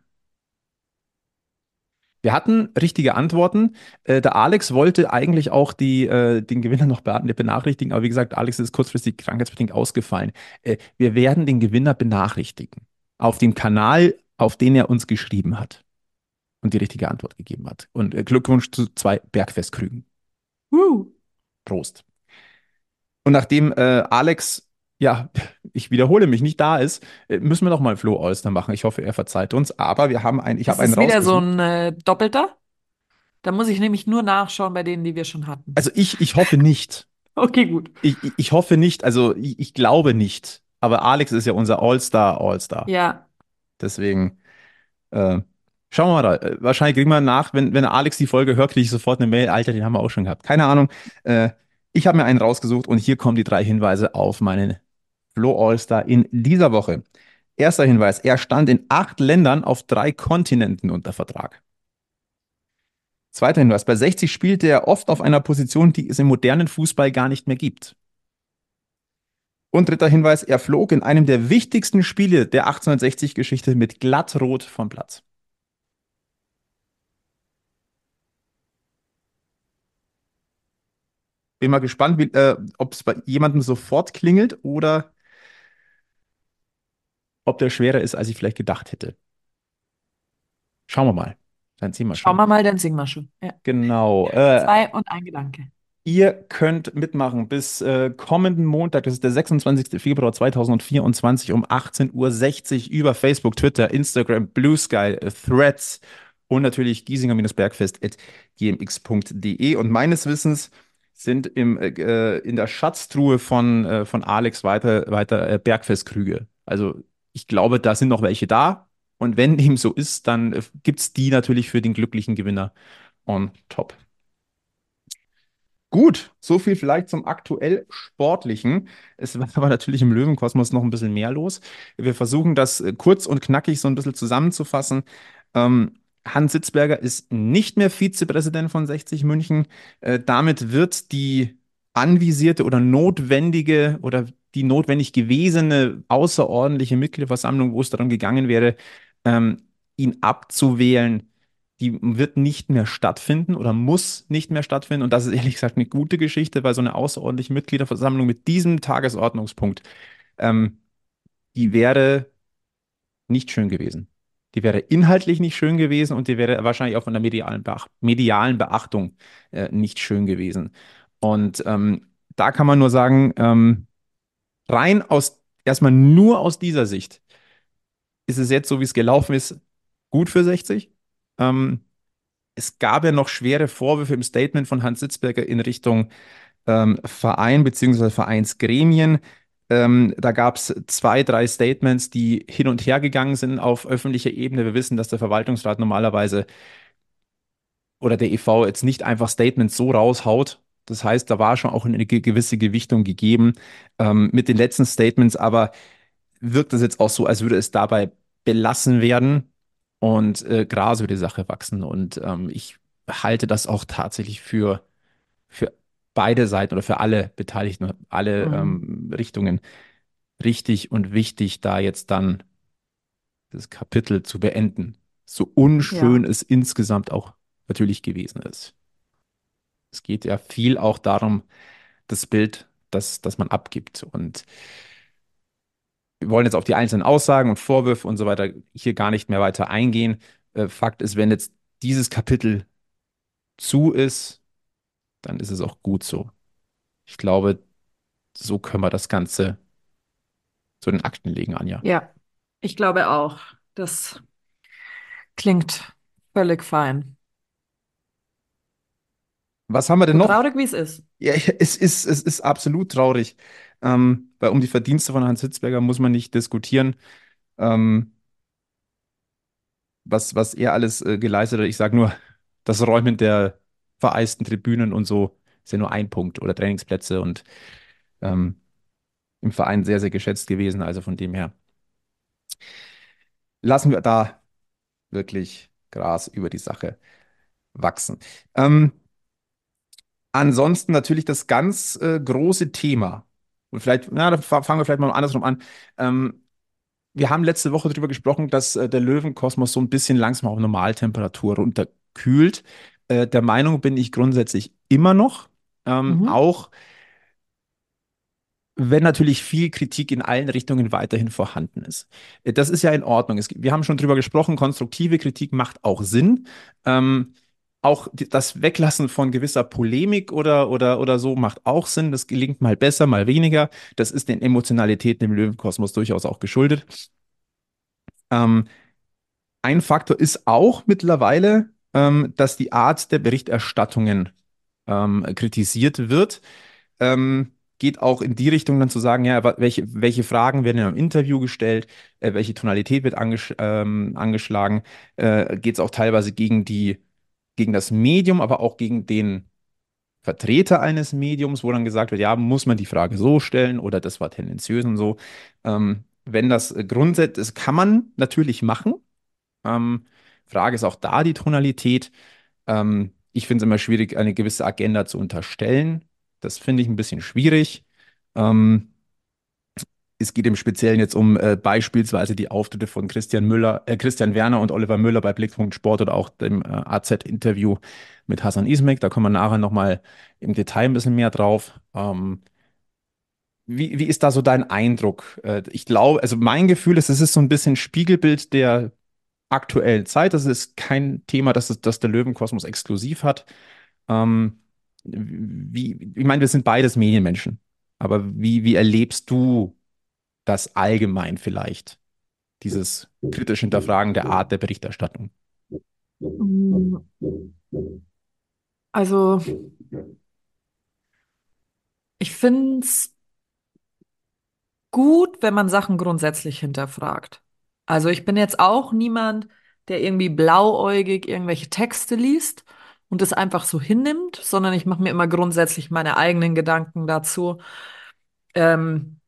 Wir 2.23 2.33
hatten 2.33 2.69
richtige 2.81 3.13
Antworten. 3.13 3.75
Äh, 4.05 4.21
der 4.21 4.35
Alex 4.35 4.73
wollte 4.73 5.13
eigentlich 5.13 5.51
auch 5.51 5.73
die, 5.73 6.07
äh, 6.07 6.41
den 6.41 6.63
Gewinner 6.63 6.87
noch 6.87 7.01
benachrichtigen, 7.01 7.93
aber 7.93 8.01
wie 8.01 8.09
gesagt, 8.09 8.35
Alex 8.35 8.57
ist 8.57 8.71
kurzfristig 8.73 9.17
krankheitsbedingt 9.17 9.71
ausgefallen. 9.71 10.31
Äh, 10.63 10.77
wir 10.97 11.13
werden 11.13 11.45
den 11.45 11.59
Gewinner 11.59 11.93
benachrichtigen 11.93 12.87
auf 13.19 13.37
dem 13.37 13.53
Kanal, 13.53 14.15
auf 14.37 14.57
den 14.57 14.75
er 14.75 14.89
uns 14.89 15.05
geschrieben 15.05 15.59
hat 15.59 15.83
und 16.63 16.73
die 16.73 16.77
richtige 16.77 17.09
Antwort 17.09 17.37
gegeben 17.37 17.69
hat. 17.69 17.87
Und 17.93 18.15
äh, 18.15 18.23
Glückwunsch 18.23 18.71
zu 18.71 18.87
zwei 18.95 19.19
Bergfestkrügen. 19.31 20.05
Uh. 20.71 21.07
Prost. 21.65 22.03
Und 23.23 23.33
nachdem 23.33 23.71
äh, 23.73 24.03
Alex 24.09 24.67
ja, 25.03 25.29
ich 25.73 25.91
wiederhole 25.91 26.27
mich, 26.27 26.41
nicht 26.41 26.59
da 26.59 26.77
ist, 26.77 27.05
äh, 27.27 27.37
müssen 27.37 27.65
wir 27.65 27.69
noch 27.69 27.79
mal 27.79 27.97
Flo 27.97 28.15
Olster 28.15 28.49
machen. 28.49 28.73
Ich 28.73 28.83
hoffe, 28.83 29.03
er 29.03 29.13
verzeiht 29.13 29.53
uns. 29.53 29.77
Aber 29.77 30.09
wir 30.09 30.23
haben 30.23 30.41
einen, 30.41 30.59
ich 30.59 30.69
habe 30.69 30.81
einen 30.81 30.93
Ist 30.93 30.99
wieder 30.99 31.21
so 31.21 31.37
ein 31.37 31.59
äh, 31.59 31.93
Doppelter? 32.05 32.57
Da 33.43 33.51
muss 33.51 33.67
ich 33.67 33.79
nämlich 33.79 34.07
nur 34.07 34.23
nachschauen 34.23 34.73
bei 34.73 34.83
denen, 34.83 35.03
die 35.03 35.15
wir 35.15 35.25
schon 35.25 35.47
hatten. 35.47 35.73
Also 35.75 35.91
ich, 35.93 36.21
ich 36.21 36.35
hoffe 36.35 36.57
nicht. 36.57 37.07
okay, 37.35 37.65
gut. 37.65 37.91
Ich, 38.01 38.15
ich 38.37 38.51
hoffe 38.53 38.77
nicht, 38.77 39.03
also 39.03 39.35
ich, 39.35 39.59
ich 39.59 39.73
glaube 39.73 40.13
nicht. 40.13 40.61
Aber 40.79 41.03
Alex 41.03 41.31
ist 41.31 41.45
ja 41.45 41.53
unser 41.53 41.81
All-Star, 41.81 42.39
All-Star. 42.39 42.87
Ja. 42.89 43.27
Deswegen, 43.81 44.39
äh, 45.11 45.39
schauen 45.93 46.09
wir 46.09 46.21
mal 46.21 46.23
da. 46.23 46.35
Äh, 46.35 46.57
wahrscheinlich 46.59 46.95
kriegen 46.95 47.09
wir 47.09 47.21
nach, 47.21 47.53
wenn, 47.53 47.73
wenn 47.73 47.85
Alex 47.85 48.17
die 48.17 48.27
Folge 48.27 48.55
hört, 48.55 48.71
kriege 48.71 48.83
ich 48.83 48.89
sofort 48.89 49.19
eine 49.19 49.27
Mail. 49.27 49.49
Alter, 49.49 49.73
den 49.73 49.85
haben 49.85 49.93
wir 49.93 49.99
auch 49.99 50.09
schon 50.09 50.25
gehabt. 50.25 50.43
Keine 50.43 50.65
Ahnung. 50.65 50.89
Äh, 51.23 51.49
ich 51.93 52.07
habe 52.07 52.17
mir 52.17 52.25
einen 52.25 52.39
rausgesucht 52.39 52.87
und 52.87 52.97
hier 52.97 53.17
kommen 53.17 53.35
die 53.35 53.43
drei 53.43 53.63
Hinweise 53.63 54.15
auf 54.15 54.41
meinen 54.41 54.77
Flo 55.33 55.69
All-Star 55.69 56.07
in 56.07 56.27
dieser 56.31 56.71
Woche. 56.71 57.03
Erster 57.55 57.85
Hinweis, 57.85 58.19
er 58.19 58.37
stand 58.37 58.69
in 58.69 58.85
acht 58.89 59.19
Ländern 59.19 59.63
auf 59.63 59.83
drei 59.83 60.11
Kontinenten 60.11 60.89
unter 60.89 61.13
Vertrag. 61.13 61.61
Zweiter 63.29 63.61
Hinweis, 63.61 63.85
bei 63.85 63.95
60 63.95 64.31
spielte 64.31 64.67
er 64.67 64.87
oft 64.87 65.09
auf 65.09 65.21
einer 65.21 65.39
Position, 65.39 65.93
die 65.93 66.09
es 66.09 66.19
im 66.19 66.27
modernen 66.27 66.67
Fußball 66.67 67.11
gar 67.11 67.29
nicht 67.29 67.47
mehr 67.47 67.55
gibt. 67.55 67.95
Und 69.71 69.89
dritter 69.89 70.07
Hinweis, 70.07 70.43
er 70.43 70.59
flog 70.59 70.91
in 70.91 71.01
einem 71.01 71.25
der 71.25 71.49
wichtigsten 71.49 72.03
Spiele 72.03 72.45
der 72.45 72.67
1860-Geschichte 72.67 73.75
mit 73.75 73.99
glattrot 73.99 74.63
vom 74.63 74.89
Platz. 74.89 75.23
Bin 81.63 81.71
mal 81.71 81.79
gespannt, 81.79 82.19
äh, 82.35 82.57
ob 82.77 82.91
es 82.91 83.03
bei 83.03 83.15
jemandem 83.23 83.61
sofort 83.61 84.13
klingelt 84.13 84.59
oder 84.63 85.13
ob 87.45 87.57
der 87.57 87.69
schwerer 87.69 88.01
ist, 88.01 88.15
als 88.15 88.27
ich 88.27 88.35
vielleicht 88.35 88.57
gedacht 88.57 88.91
hätte. 88.91 89.15
Schauen 90.87 91.07
wir 91.07 91.13
mal. 91.13 91.37
Dann 91.79 91.93
sehen 91.93 92.09
wir 92.09 92.15
schon. 92.15 92.23
Schauen 92.23 92.35
wir 92.35 92.47
mal, 92.47 92.63
dann 92.63 92.79
singen 92.79 92.97
wir 92.97 93.07
schon. 93.07 93.29
Ja. 93.41 93.53
Genau. 93.63 94.27
Äh, 94.27 94.65
Zwei 94.65 94.89
und 94.89 95.09
ein 95.09 95.23
Gedanke. 95.23 95.71
Ihr 96.03 96.33
könnt 96.33 96.95
mitmachen 96.95 97.47
bis 97.47 97.79
äh, 97.79 98.09
kommenden 98.09 98.65
Montag, 98.65 99.05
das 99.05 99.13
ist 99.13 99.23
der 99.23 99.31
26. 99.31 100.01
Februar 100.01 100.33
2024 100.33 101.53
um 101.53 101.63
18.60 101.63 102.87
Uhr 102.87 102.91
über 102.91 103.13
Facebook, 103.13 103.55
Twitter, 103.55 103.89
Instagram, 103.89 104.47
Blue 104.47 104.75
Sky, 104.75 105.13
äh, 105.13 105.31
Threads 105.31 106.01
und 106.49 106.61
natürlich 106.61 107.05
giesinger-bergfest.gmx.de. 107.05 109.75
Und 109.77 109.91
meines 109.91 110.25
Wissens 110.25 110.69
sind 111.23 111.47
im, 111.47 111.77
äh, 111.77 112.37
in 112.39 112.55
der 112.55 112.67
Schatztruhe 112.67 113.39
von, 113.39 113.85
äh, 113.85 114.05
von 114.05 114.23
Alex 114.23 114.63
weiter, 114.63 115.05
weiter 115.09 115.49
äh, 115.49 115.59
Bergfestkrüge. 115.59 116.47
Also 116.65 116.95
ich 117.33 117.47
glaube, 117.47 117.79
da 117.79 117.95
sind 117.95 118.09
noch 118.09 118.21
welche 118.21 118.47
da. 118.47 118.89
Und 119.17 119.37
wenn 119.37 119.57
dem 119.57 119.77
so 119.77 119.93
ist, 119.93 120.27
dann 120.27 120.53
äh, 120.53 120.61
gibt 120.83 120.99
es 120.99 121.13
die 121.13 121.29
natürlich 121.31 121.69
für 121.69 121.81
den 121.81 121.93
glücklichen 121.93 122.35
Gewinner 122.35 122.73
on 123.25 123.51
top. 123.69 123.95
Gut, 125.89 126.33
so 126.39 126.57
viel 126.57 126.75
vielleicht 126.75 127.07
zum 127.09 127.27
aktuell 127.27 127.85
Sportlichen. 127.89 128.87
Es 129.15 129.37
war 129.37 129.47
aber 129.55 129.69
natürlich 129.69 130.01
im 130.01 130.11
Löwenkosmos 130.11 130.71
noch 130.73 130.81
ein 130.81 130.89
bisschen 130.89 131.13
mehr 131.13 131.31
los. 131.31 131.61
Wir 131.97 132.15
versuchen 132.15 132.55
das 132.55 132.81
äh, 132.81 132.93
kurz 132.93 133.27
und 133.27 133.41
knackig 133.41 133.79
so 133.79 133.87
ein 133.87 133.95
bisschen 133.95 134.15
zusammenzufassen. 134.15 135.03
Ähm, 135.53 135.99
Hans 136.27 136.53
Sitzberger 136.53 136.99
ist 136.99 137.31
nicht 137.33 137.77
mehr 137.77 137.89
Vizepräsident 137.89 138.71
von 138.71 138.85
60 138.87 139.23
München. 139.23 139.67
Äh, 140.01 140.19
damit 140.19 140.71
wird 140.71 141.11
die 141.11 141.57
anvisierte 141.93 142.63
oder 142.63 142.79
notwendige 142.79 143.99
oder 144.01 144.25
die 144.55 144.63
notwendig 144.63 145.13
gewesene 145.13 146.03
außerordentliche 146.07 146.97
Mitgliederversammlung, 146.97 147.73
wo 147.73 147.81
es 147.81 147.89
darum 147.89 148.09
gegangen 148.09 148.47
wäre, 148.47 148.75
ähm, 149.25 149.63
ihn 149.97 150.17
abzuwählen, 150.21 151.29
die 151.79 151.99
wird 152.01 152.37
nicht 152.37 152.69
mehr 152.69 152.85
stattfinden 152.85 153.55
oder 153.55 153.73
muss 153.73 154.25
nicht 154.29 154.51
mehr 154.51 154.63
stattfinden. 154.63 155.03
Und 155.03 155.11
das 155.13 155.25
ist 155.25 155.33
ehrlich 155.33 155.55
gesagt 155.55 155.75
eine 155.77 155.85
gute 155.85 156.17
Geschichte, 156.17 156.63
weil 156.63 156.73
so 156.73 156.81
eine 156.81 156.95
außerordentliche 156.95 157.53
Mitgliederversammlung 157.53 158.25
mit 158.27 158.47
diesem 158.47 158.81
Tagesordnungspunkt, 158.81 159.83
ähm, 160.37 160.79
die 161.55 161.73
wäre 161.73 162.31
nicht 163.27 163.51
schön 163.51 163.69
gewesen. 163.69 164.12
Die 164.55 164.63
wäre 164.63 164.79
inhaltlich 164.79 165.39
nicht 165.39 165.55
schön 165.55 165.77
gewesen 165.77 166.15
und 166.15 166.27
die 166.27 166.37
wäre 166.37 166.63
wahrscheinlich 166.63 166.97
auch 166.97 167.03
von 167.03 167.13
der 167.13 167.21
medialen, 167.21 167.63
Beach 167.63 167.87
medialen 168.01 168.57
Beachtung 168.57 169.17
äh, 169.51 169.69
nicht 169.71 169.99
schön 169.99 170.25
gewesen. 170.25 170.75
Und 171.19 171.63
ähm, 171.65 172.07
da 172.35 172.51
kann 172.51 172.67
man 172.67 172.79
nur 172.79 172.89
sagen, 172.89 173.33
ähm, 173.37 173.87
rein 174.67 175.01
aus, 175.01 175.41
erstmal 175.65 175.91
nur 175.91 176.39
aus 176.39 176.59
dieser 176.59 176.85
Sicht, 176.85 177.21
ist 178.27 178.37
es 178.37 178.49
jetzt 178.49 178.69
so, 178.69 178.79
wie 178.79 178.83
es 178.85 178.93
gelaufen 178.93 179.33
ist, 179.35 179.59
gut 180.09 180.29
für 180.29 180.43
60. 180.43 180.91
Ähm, 181.37 181.81
es 182.55 182.79
gab 182.79 183.03
ja 183.05 183.11
noch 183.11 183.29
schwere 183.29 183.67
Vorwürfe 183.67 184.13
im 184.13 184.23
Statement 184.23 184.67
von 184.67 184.83
Hans 184.83 184.99
Sitzberger 184.99 185.45
in 185.47 185.59
Richtung 185.59 186.09
ähm, 186.67 186.99
Verein 187.05 187.63
bzw. 187.63 188.09
Vereinsgremien. 188.09 189.19
Ähm, 189.69 190.13
da 190.17 190.31
gab 190.31 190.57
es 190.57 190.73
zwei, 190.87 191.23
drei 191.23 191.47
Statements, 191.47 192.09
die 192.09 192.45
hin 192.49 192.67
und 192.67 192.85
her 192.85 192.99
gegangen 192.99 193.35
sind 193.35 193.59
auf 193.59 193.87
öffentlicher 193.87 194.31
Ebene. 194.31 194.65
Wir 194.65 194.73
wissen, 194.73 194.97
dass 194.97 195.07
der 195.07 195.19
Verwaltungsrat 195.19 195.79
normalerweise 195.79 196.45
oder 197.99 198.17
der 198.17 198.31
EV 198.31 198.65
jetzt 198.65 198.83
nicht 198.83 199.03
einfach 199.03 199.29
Statements 199.29 199.77
so 199.77 199.91
raushaut. 199.91 200.61
Das 200.85 201.03
heißt, 201.03 201.29
da 201.29 201.39
war 201.39 201.55
schon 201.57 201.71
auch 201.71 201.85
eine 201.85 202.05
gewisse 202.05 202.57
Gewichtung 202.57 203.03
gegeben 203.03 203.53
ähm, 203.99 204.29
mit 204.33 204.47
den 204.49 204.57
letzten 204.57 204.85
Statements, 204.85 205.35
aber 205.35 205.71
wirkt 206.41 206.73
es 206.73 206.81
jetzt 206.81 206.99
auch 206.99 207.09
so, 207.09 207.25
als 207.27 207.41
würde 207.41 207.57
es 207.57 207.71
dabei 207.71 208.11
belassen 208.45 209.01
werden 209.01 209.53
und 209.99 210.43
äh, 210.43 210.65
Gras 210.65 210.99
über 210.99 211.07
die 211.07 211.17
Sache 211.17 211.47
wachsen. 211.49 211.83
Und 211.83 212.19
ähm, 212.23 212.49
ich 212.51 212.77
halte 213.09 213.47
das 213.47 213.67
auch 213.67 213.85
tatsächlich 213.85 214.41
für, 214.41 214.85
für 215.49 215.73
beide 216.13 216.47
Seiten 216.47 216.75
oder 216.75 216.83
für 216.83 216.99
alle 216.99 217.31
Beteiligten, 217.35 217.93
alle 218.09 218.47
mhm. 218.47 218.53
ähm, 218.53 219.11
Richtungen 219.15 219.61
richtig 220.43 220.91
und 220.91 221.13
wichtig, 221.13 221.61
da 221.61 221.79
jetzt 221.79 222.11
dann 222.11 222.43
das 223.49 223.69
Kapitel 223.69 224.23
zu 224.23 224.39
beenden. 224.39 224.97
So 225.25 225.49
unschön 225.53 226.23
ja. 226.23 226.29
es 226.29 226.41
insgesamt 226.41 227.11
auch 227.11 227.33
natürlich 227.67 228.01
gewesen 228.01 228.41
ist. 228.41 228.75
Es 229.91 230.03
geht 230.03 230.25
ja 230.25 230.37
viel 230.37 230.77
auch 230.77 230.97
darum, 230.97 231.43
das 232.07 232.25
Bild, 232.25 232.67
das, 232.89 233.21
das 233.21 233.37
man 233.37 233.49
abgibt. 233.49 234.03
Und 234.03 234.43
wir 236.19 236.29
wollen 236.29 236.45
jetzt 236.45 236.55
auf 236.55 236.63
die 236.63 236.75
einzelnen 236.75 237.03
Aussagen 237.03 237.49
und 237.49 237.59
Vorwürfe 237.59 238.07
und 238.07 238.17
so 238.17 238.25
weiter 238.25 238.49
hier 238.73 238.93
gar 238.93 239.11
nicht 239.11 239.29
mehr 239.29 239.39
weiter 239.39 239.69
eingehen. 239.69 240.17
Äh, 240.53 240.67
Fakt 240.67 241.01
ist, 241.01 241.15
wenn 241.15 241.31
jetzt 241.31 241.53
dieses 241.81 242.09
Kapitel 242.09 242.65
zu 243.57 243.91
ist, 243.91 244.42
dann 245.23 245.39
ist 245.39 245.49
es 245.49 245.61
auch 245.61 245.81
gut 245.81 246.03
so. 246.03 246.29
Ich 247.05 247.17
glaube, 247.17 247.63
so 248.37 248.59
können 248.59 248.83
wir 248.83 248.89
das 248.91 249.09
Ganze 249.09 249.57
zu 250.81 250.91
den 250.91 251.03
Akten 251.03 251.29
legen, 251.29 251.55
Anja. 251.55 251.81
Ja, 251.83 252.13
ich 252.61 252.75
glaube 252.75 253.09
auch. 253.09 253.39
Das 253.73 254.21
klingt 255.35 255.93
völlig 256.33 256.63
fein. 256.63 257.17
Was 259.67 259.89
haben 259.89 259.99
wir 259.99 260.05
denn 260.05 260.17
so 260.17 260.23
noch? 260.23 260.27
Traurig, 260.27 260.55
wie 260.55 260.63
es 260.63 260.73
ist. 260.73 261.03
Ja, 261.19 261.33
es 261.59 261.77
ist, 261.77 262.05
es 262.05 262.21
ist 262.21 262.41
absolut 262.41 262.91
traurig. 262.91 263.35
Ähm, 263.81 264.33
weil 264.39 264.51
um 264.51 264.61
die 264.61 264.67
Verdienste 264.67 265.13
von 265.13 265.23
Hans 265.23 265.41
Hitzberger 265.41 265.81
muss 265.81 265.99
man 265.99 266.11
nicht 266.11 266.33
diskutieren. 266.33 266.95
Ähm, 267.57 268.13
was, 270.05 270.35
was 270.35 270.53
er 270.53 270.73
alles 270.73 271.01
äh, 271.01 271.17
geleistet 271.17 271.59
hat. 271.59 271.67
Ich 271.67 271.77
sage 271.77 271.95
nur, 271.95 272.13
das 272.65 272.85
Räumen 272.85 273.17
der 273.17 273.59
vereisten 274.03 274.45
Tribünen 274.45 274.93
und 274.93 275.05
so 275.05 275.37
ist 275.63 275.71
ja 275.71 275.77
nur 275.79 275.91
ein 275.91 276.09
Punkt 276.09 276.41
oder 276.41 276.55
Trainingsplätze 276.55 277.21
und 277.21 277.43
ähm, 278.21 278.61
im 279.41 279.51
Verein 279.53 279.85
sehr, 279.85 279.99
sehr 280.01 280.11
geschätzt 280.11 280.47
gewesen. 280.47 280.81
Also 280.83 281.01
von 281.01 281.17
dem 281.17 281.33
her 281.35 281.53
lassen 283.61 283.91
wir 283.91 284.01
da 284.01 284.41
wirklich 285.11 285.71
Gras 285.91 286.27
über 286.29 286.49
die 286.49 286.57
Sache 286.59 286.99
wachsen. 287.73 288.19
Ähm, 288.55 288.93
ansonsten 290.31 290.91
natürlich 290.91 291.25
das 291.25 291.47
ganz 291.47 291.95
äh, 292.01 292.19
große 292.19 292.71
Thema. 292.71 293.25
Und 293.69 293.81
vielleicht, 293.81 294.11
na, 294.11 294.29
da 294.31 294.37
fangen 294.37 294.79
wir 294.79 294.85
vielleicht 294.85 294.99
mal 294.99 295.11
andersrum 295.11 295.43
an. 295.43 295.61
Ähm, 295.97 296.43
wir 297.13 297.29
haben 297.29 297.43
letzte 297.43 297.71
Woche 297.71 297.89
darüber 297.89 298.07
gesprochen, 298.09 298.49
dass 298.49 298.75
äh, 298.75 298.89
der 298.89 299.01
Löwenkosmos 299.01 299.73
so 299.73 299.81
ein 299.81 299.89
bisschen 299.89 300.17
langsam 300.17 300.49
auf 300.49 300.59
Normaltemperatur 300.59 301.57
runter 301.57 301.87
abkühlt. 302.15 302.63
Äh, 303.13 303.27
der 303.27 303.41
Meinung 303.41 303.81
bin 303.81 303.97
ich 303.97 304.11
grundsätzlich 304.11 304.73
immer 304.89 305.13
noch. 305.13 305.49
Ähm, 305.85 306.21
Mhm. 306.21 306.27
auch 306.29 306.69
wenn 308.75 309.03
natürlich 309.03 309.43
viel 309.43 309.69
Kritik 309.69 310.11
in 310.11 310.21
allen 310.21 310.49
Richtungen 310.49 310.91
weiterhin 310.91 311.29
vorhanden 311.29 311.83
ist. 311.83 312.07
Äh, 312.43 312.53
Das 312.53 312.69
ist 312.69 312.81
ja 312.83 312.91
in 312.91 313.03
Ordnung. 313.03 313.37
Es, 313.37 313.47
wir 313.55 313.71
haben 313.71 313.83
schon 313.83 313.97
drüber 313.97 314.15
gesprochen, 314.15 314.55
konstruktive 314.55 315.17
Kritik 315.19 315.53
macht 315.53 315.83
auch 315.83 316.01
Sinn. 316.03 316.47
Ähm, 316.85 317.33
auch 317.81 318.07
die, 318.13 318.29
das 318.29 318.61
Weglassen 318.61 319.09
von 319.09 319.31
gewisser 319.31 319.63
Polemik 319.63 320.31
oder, 320.31 320.69
oder, 320.69 320.99
oder 320.99 321.19
so 321.19 321.35
macht 321.35 321.65
auch 321.65 321.85
Sinn. 321.87 322.11
Das 322.11 322.27
gelingt 322.27 322.61
mal 322.61 322.77
besser, 322.77 323.07
mal 323.07 323.27
weniger. 323.27 323.69
Das 323.97 324.09
ist 324.11 324.29
den 324.29 324.41
Emotionalitäten 324.41 325.25
im 325.25 325.33
Löwenkosmos 325.35 325.93
durchaus 325.93 326.25
auch 326.25 326.39
geschuldet. 326.39 326.85
Ähm, 328.31 328.67
ein 329.61 329.81
Faktor 329.81 330.19
ist 330.19 330.47
auch 330.47 330.85
mittlerweile, 330.87 331.71
ähm, 331.93 332.33
dass 332.37 332.57
die 332.57 332.71
Art 332.71 333.11
der 333.11 333.19
Berichterstattungen 333.19 334.29
ähm, 334.87 335.25
kritisiert 335.35 336.09
wird. 336.09 336.41
Ähm, 336.99 337.53
geht 337.79 338.01
auch 338.01 338.21
in 338.21 338.35
die 338.35 338.49
Richtung 338.49 338.79
dann 338.79 338.89
zu 338.89 338.99
sagen, 338.99 339.25
ja, 339.25 339.43
welche, 339.59 339.93
welche 339.93 340.23
Fragen 340.23 340.63
werden 340.63 340.77
im 340.87 340.95
Interview 340.95 341.39
gestellt, 341.39 341.87
äh, 342.21 342.33
welche 342.33 342.53
Tonalität 342.53 343.03
wird 343.03 343.15
angesch 343.17 343.53
ähm, 343.59 344.13
angeschlagen, 344.15 344.83
äh, 345.17 345.57
geht 345.57 345.75
es 345.75 345.79
auch 345.79 345.89
teilweise 345.89 346.31
gegen 346.31 346.65
die, 346.65 346.99
gegen 347.57 347.73
das 347.73 347.91
Medium, 347.91 348.41
aber 348.41 348.59
auch 348.61 348.77
gegen 348.77 349.05
den 349.05 349.49
Vertreter 350.23 350.81
eines 350.81 351.13
Mediums, 351.13 351.63
wo 351.63 351.71
dann 351.71 351.85
gesagt 351.85 352.11
wird, 352.11 352.21
ja, 352.21 352.35
muss 352.35 352.65
man 352.65 352.77
die 352.77 352.85
Frage 352.85 353.17
so 353.17 353.39
stellen 353.39 353.79
oder 353.79 353.99
das 353.99 354.21
war 354.21 354.31
tendenziös 354.31 354.85
und 354.85 354.97
so. 354.97 355.17
Ähm, 355.63 356.05
wenn 356.25 356.49
das 356.49 356.71
äh, 356.71 356.85
grundsätzlich, 356.85 357.35
das 357.47 357.53
kann 357.53 357.75
man 357.75 358.13
natürlich 358.15 358.61
machen. 358.61 358.95
Ähm, 359.65 360.05
Frage 360.45 360.75
ist 360.75 360.83
auch 360.83 360.95
da 360.95 361.23
die 361.23 361.33
Tonalität. 361.33 362.11
Ähm, 362.67 363.13
ich 363.33 363.47
finde 363.47 363.63
es 363.63 363.67
immer 363.67 363.77
schwierig, 363.79 364.17
eine 364.17 364.33
gewisse 364.33 364.65
Agenda 364.65 365.05
zu 365.05 365.19
unterstellen. 365.19 366.05
Das 366.41 366.57
finde 366.57 366.83
ich 366.83 366.89
ein 366.89 366.95
bisschen 366.95 367.21
schwierig. 367.21 367.85
Ähm, 368.35 368.93
es 370.19 370.33
geht 370.33 370.47
im 370.47 370.55
Speziellen 370.55 370.99
jetzt 370.99 371.15
um 371.15 371.37
äh, 371.37 371.57
beispielsweise 371.57 372.35
die 372.35 372.49
Auftritte 372.49 372.87
von 372.87 373.07
Christian 373.07 373.45
Müller, 373.45 373.83
äh, 373.87 373.97
Christian 373.97 374.33
Werner 374.35 374.61
und 374.61 374.71
Oliver 374.71 374.97
Müller 374.97 375.21
bei 375.21 375.33
Blickpunkt 375.33 375.75
Sport 375.75 376.01
oder 376.01 376.13
auch 376.13 376.29
dem 376.29 376.61
äh, 376.61 376.67
AZ-Interview 376.67 377.77
mit 378.27 378.43
Hasan 378.43 378.65
Ismek. 378.67 378.99
Da 379.01 379.09
kommen 379.09 379.25
wir 379.25 379.29
nachher 379.31 379.57
nochmal 379.57 380.01
im 380.39 380.53
Detail 380.53 380.85
ein 380.85 380.93
bisschen 380.93 381.15
mehr 381.15 381.29
drauf. 381.29 381.79
Ähm, 381.93 382.41
wie, 383.65 383.97
wie 383.99 384.05
ist 384.05 384.23
da 384.23 384.31
so 384.31 384.41
dein 384.41 384.69
Eindruck? 384.69 385.39
Äh, 385.43 385.63
ich 385.71 385.85
glaube, 385.85 386.21
also 386.21 386.35
mein 386.37 386.67
Gefühl 386.67 386.97
ist, 386.97 387.09
es 387.09 387.21
ist 387.21 387.33
so 387.33 387.39
ein 387.39 387.49
bisschen 387.49 387.75
Spiegelbild 387.75 388.53
der 388.53 388.91
aktuellen 389.53 390.05
Zeit. 390.05 390.33
Das 390.33 390.45
ist 390.45 390.75
kein 390.77 391.25
Thema, 391.27 391.53
das, 391.53 391.67
das 391.81 391.99
der 391.99 392.09
Löwenkosmos 392.09 392.63
exklusiv 392.63 393.23
hat. 393.23 393.45
Ähm, 394.09 394.59
wie, 395.03 396.13
ich 396.15 396.25
meine, 396.25 396.41
wir 396.41 396.47
sind 396.47 396.65
beides 396.65 396.95
Medienmenschen. 396.95 397.59
Aber 397.99 398.23
wie, 398.35 398.63
wie 398.63 398.75
erlebst 398.75 399.29
du 399.29 399.77
das 400.45 400.75
allgemein 400.75 401.37
vielleicht? 401.37 401.99
Dieses 402.63 403.09
kritisch 403.31 403.61
Hinterfragen 403.61 404.13
der 404.13 404.27
Art 404.27 404.51
der 404.51 404.57
Berichterstattung? 404.57 405.29
Also, 408.91 409.41
ich 412.19 412.31
finde 412.31 412.85
es 412.85 413.13
gut, 414.91 415.41
wenn 415.41 415.53
man 415.53 415.67
Sachen 415.67 415.97
grundsätzlich 415.97 416.59
hinterfragt. 416.59 417.42
Also, 417.85 418.09
ich 418.09 418.25
bin 418.25 418.37
jetzt 418.37 418.59
auch 418.59 418.93
niemand, 418.93 419.47
der 419.87 420.01
irgendwie 420.01 420.29
blauäugig 420.29 421.27
irgendwelche 421.27 421.69
Texte 421.69 422.15
liest 422.15 422.63
und 423.09 423.21
das 423.21 423.33
einfach 423.33 423.65
so 423.65 423.81
hinnimmt, 423.81 424.37
sondern 424.37 424.73
ich 424.73 424.85
mache 424.85 425.01
mir 425.03 425.09
immer 425.09 425.27
grundsätzlich 425.27 425.91
meine 425.91 426.17
eigenen 426.17 426.55
Gedanken 426.55 427.07
dazu. 427.07 427.59
Ähm, 428.55 429.19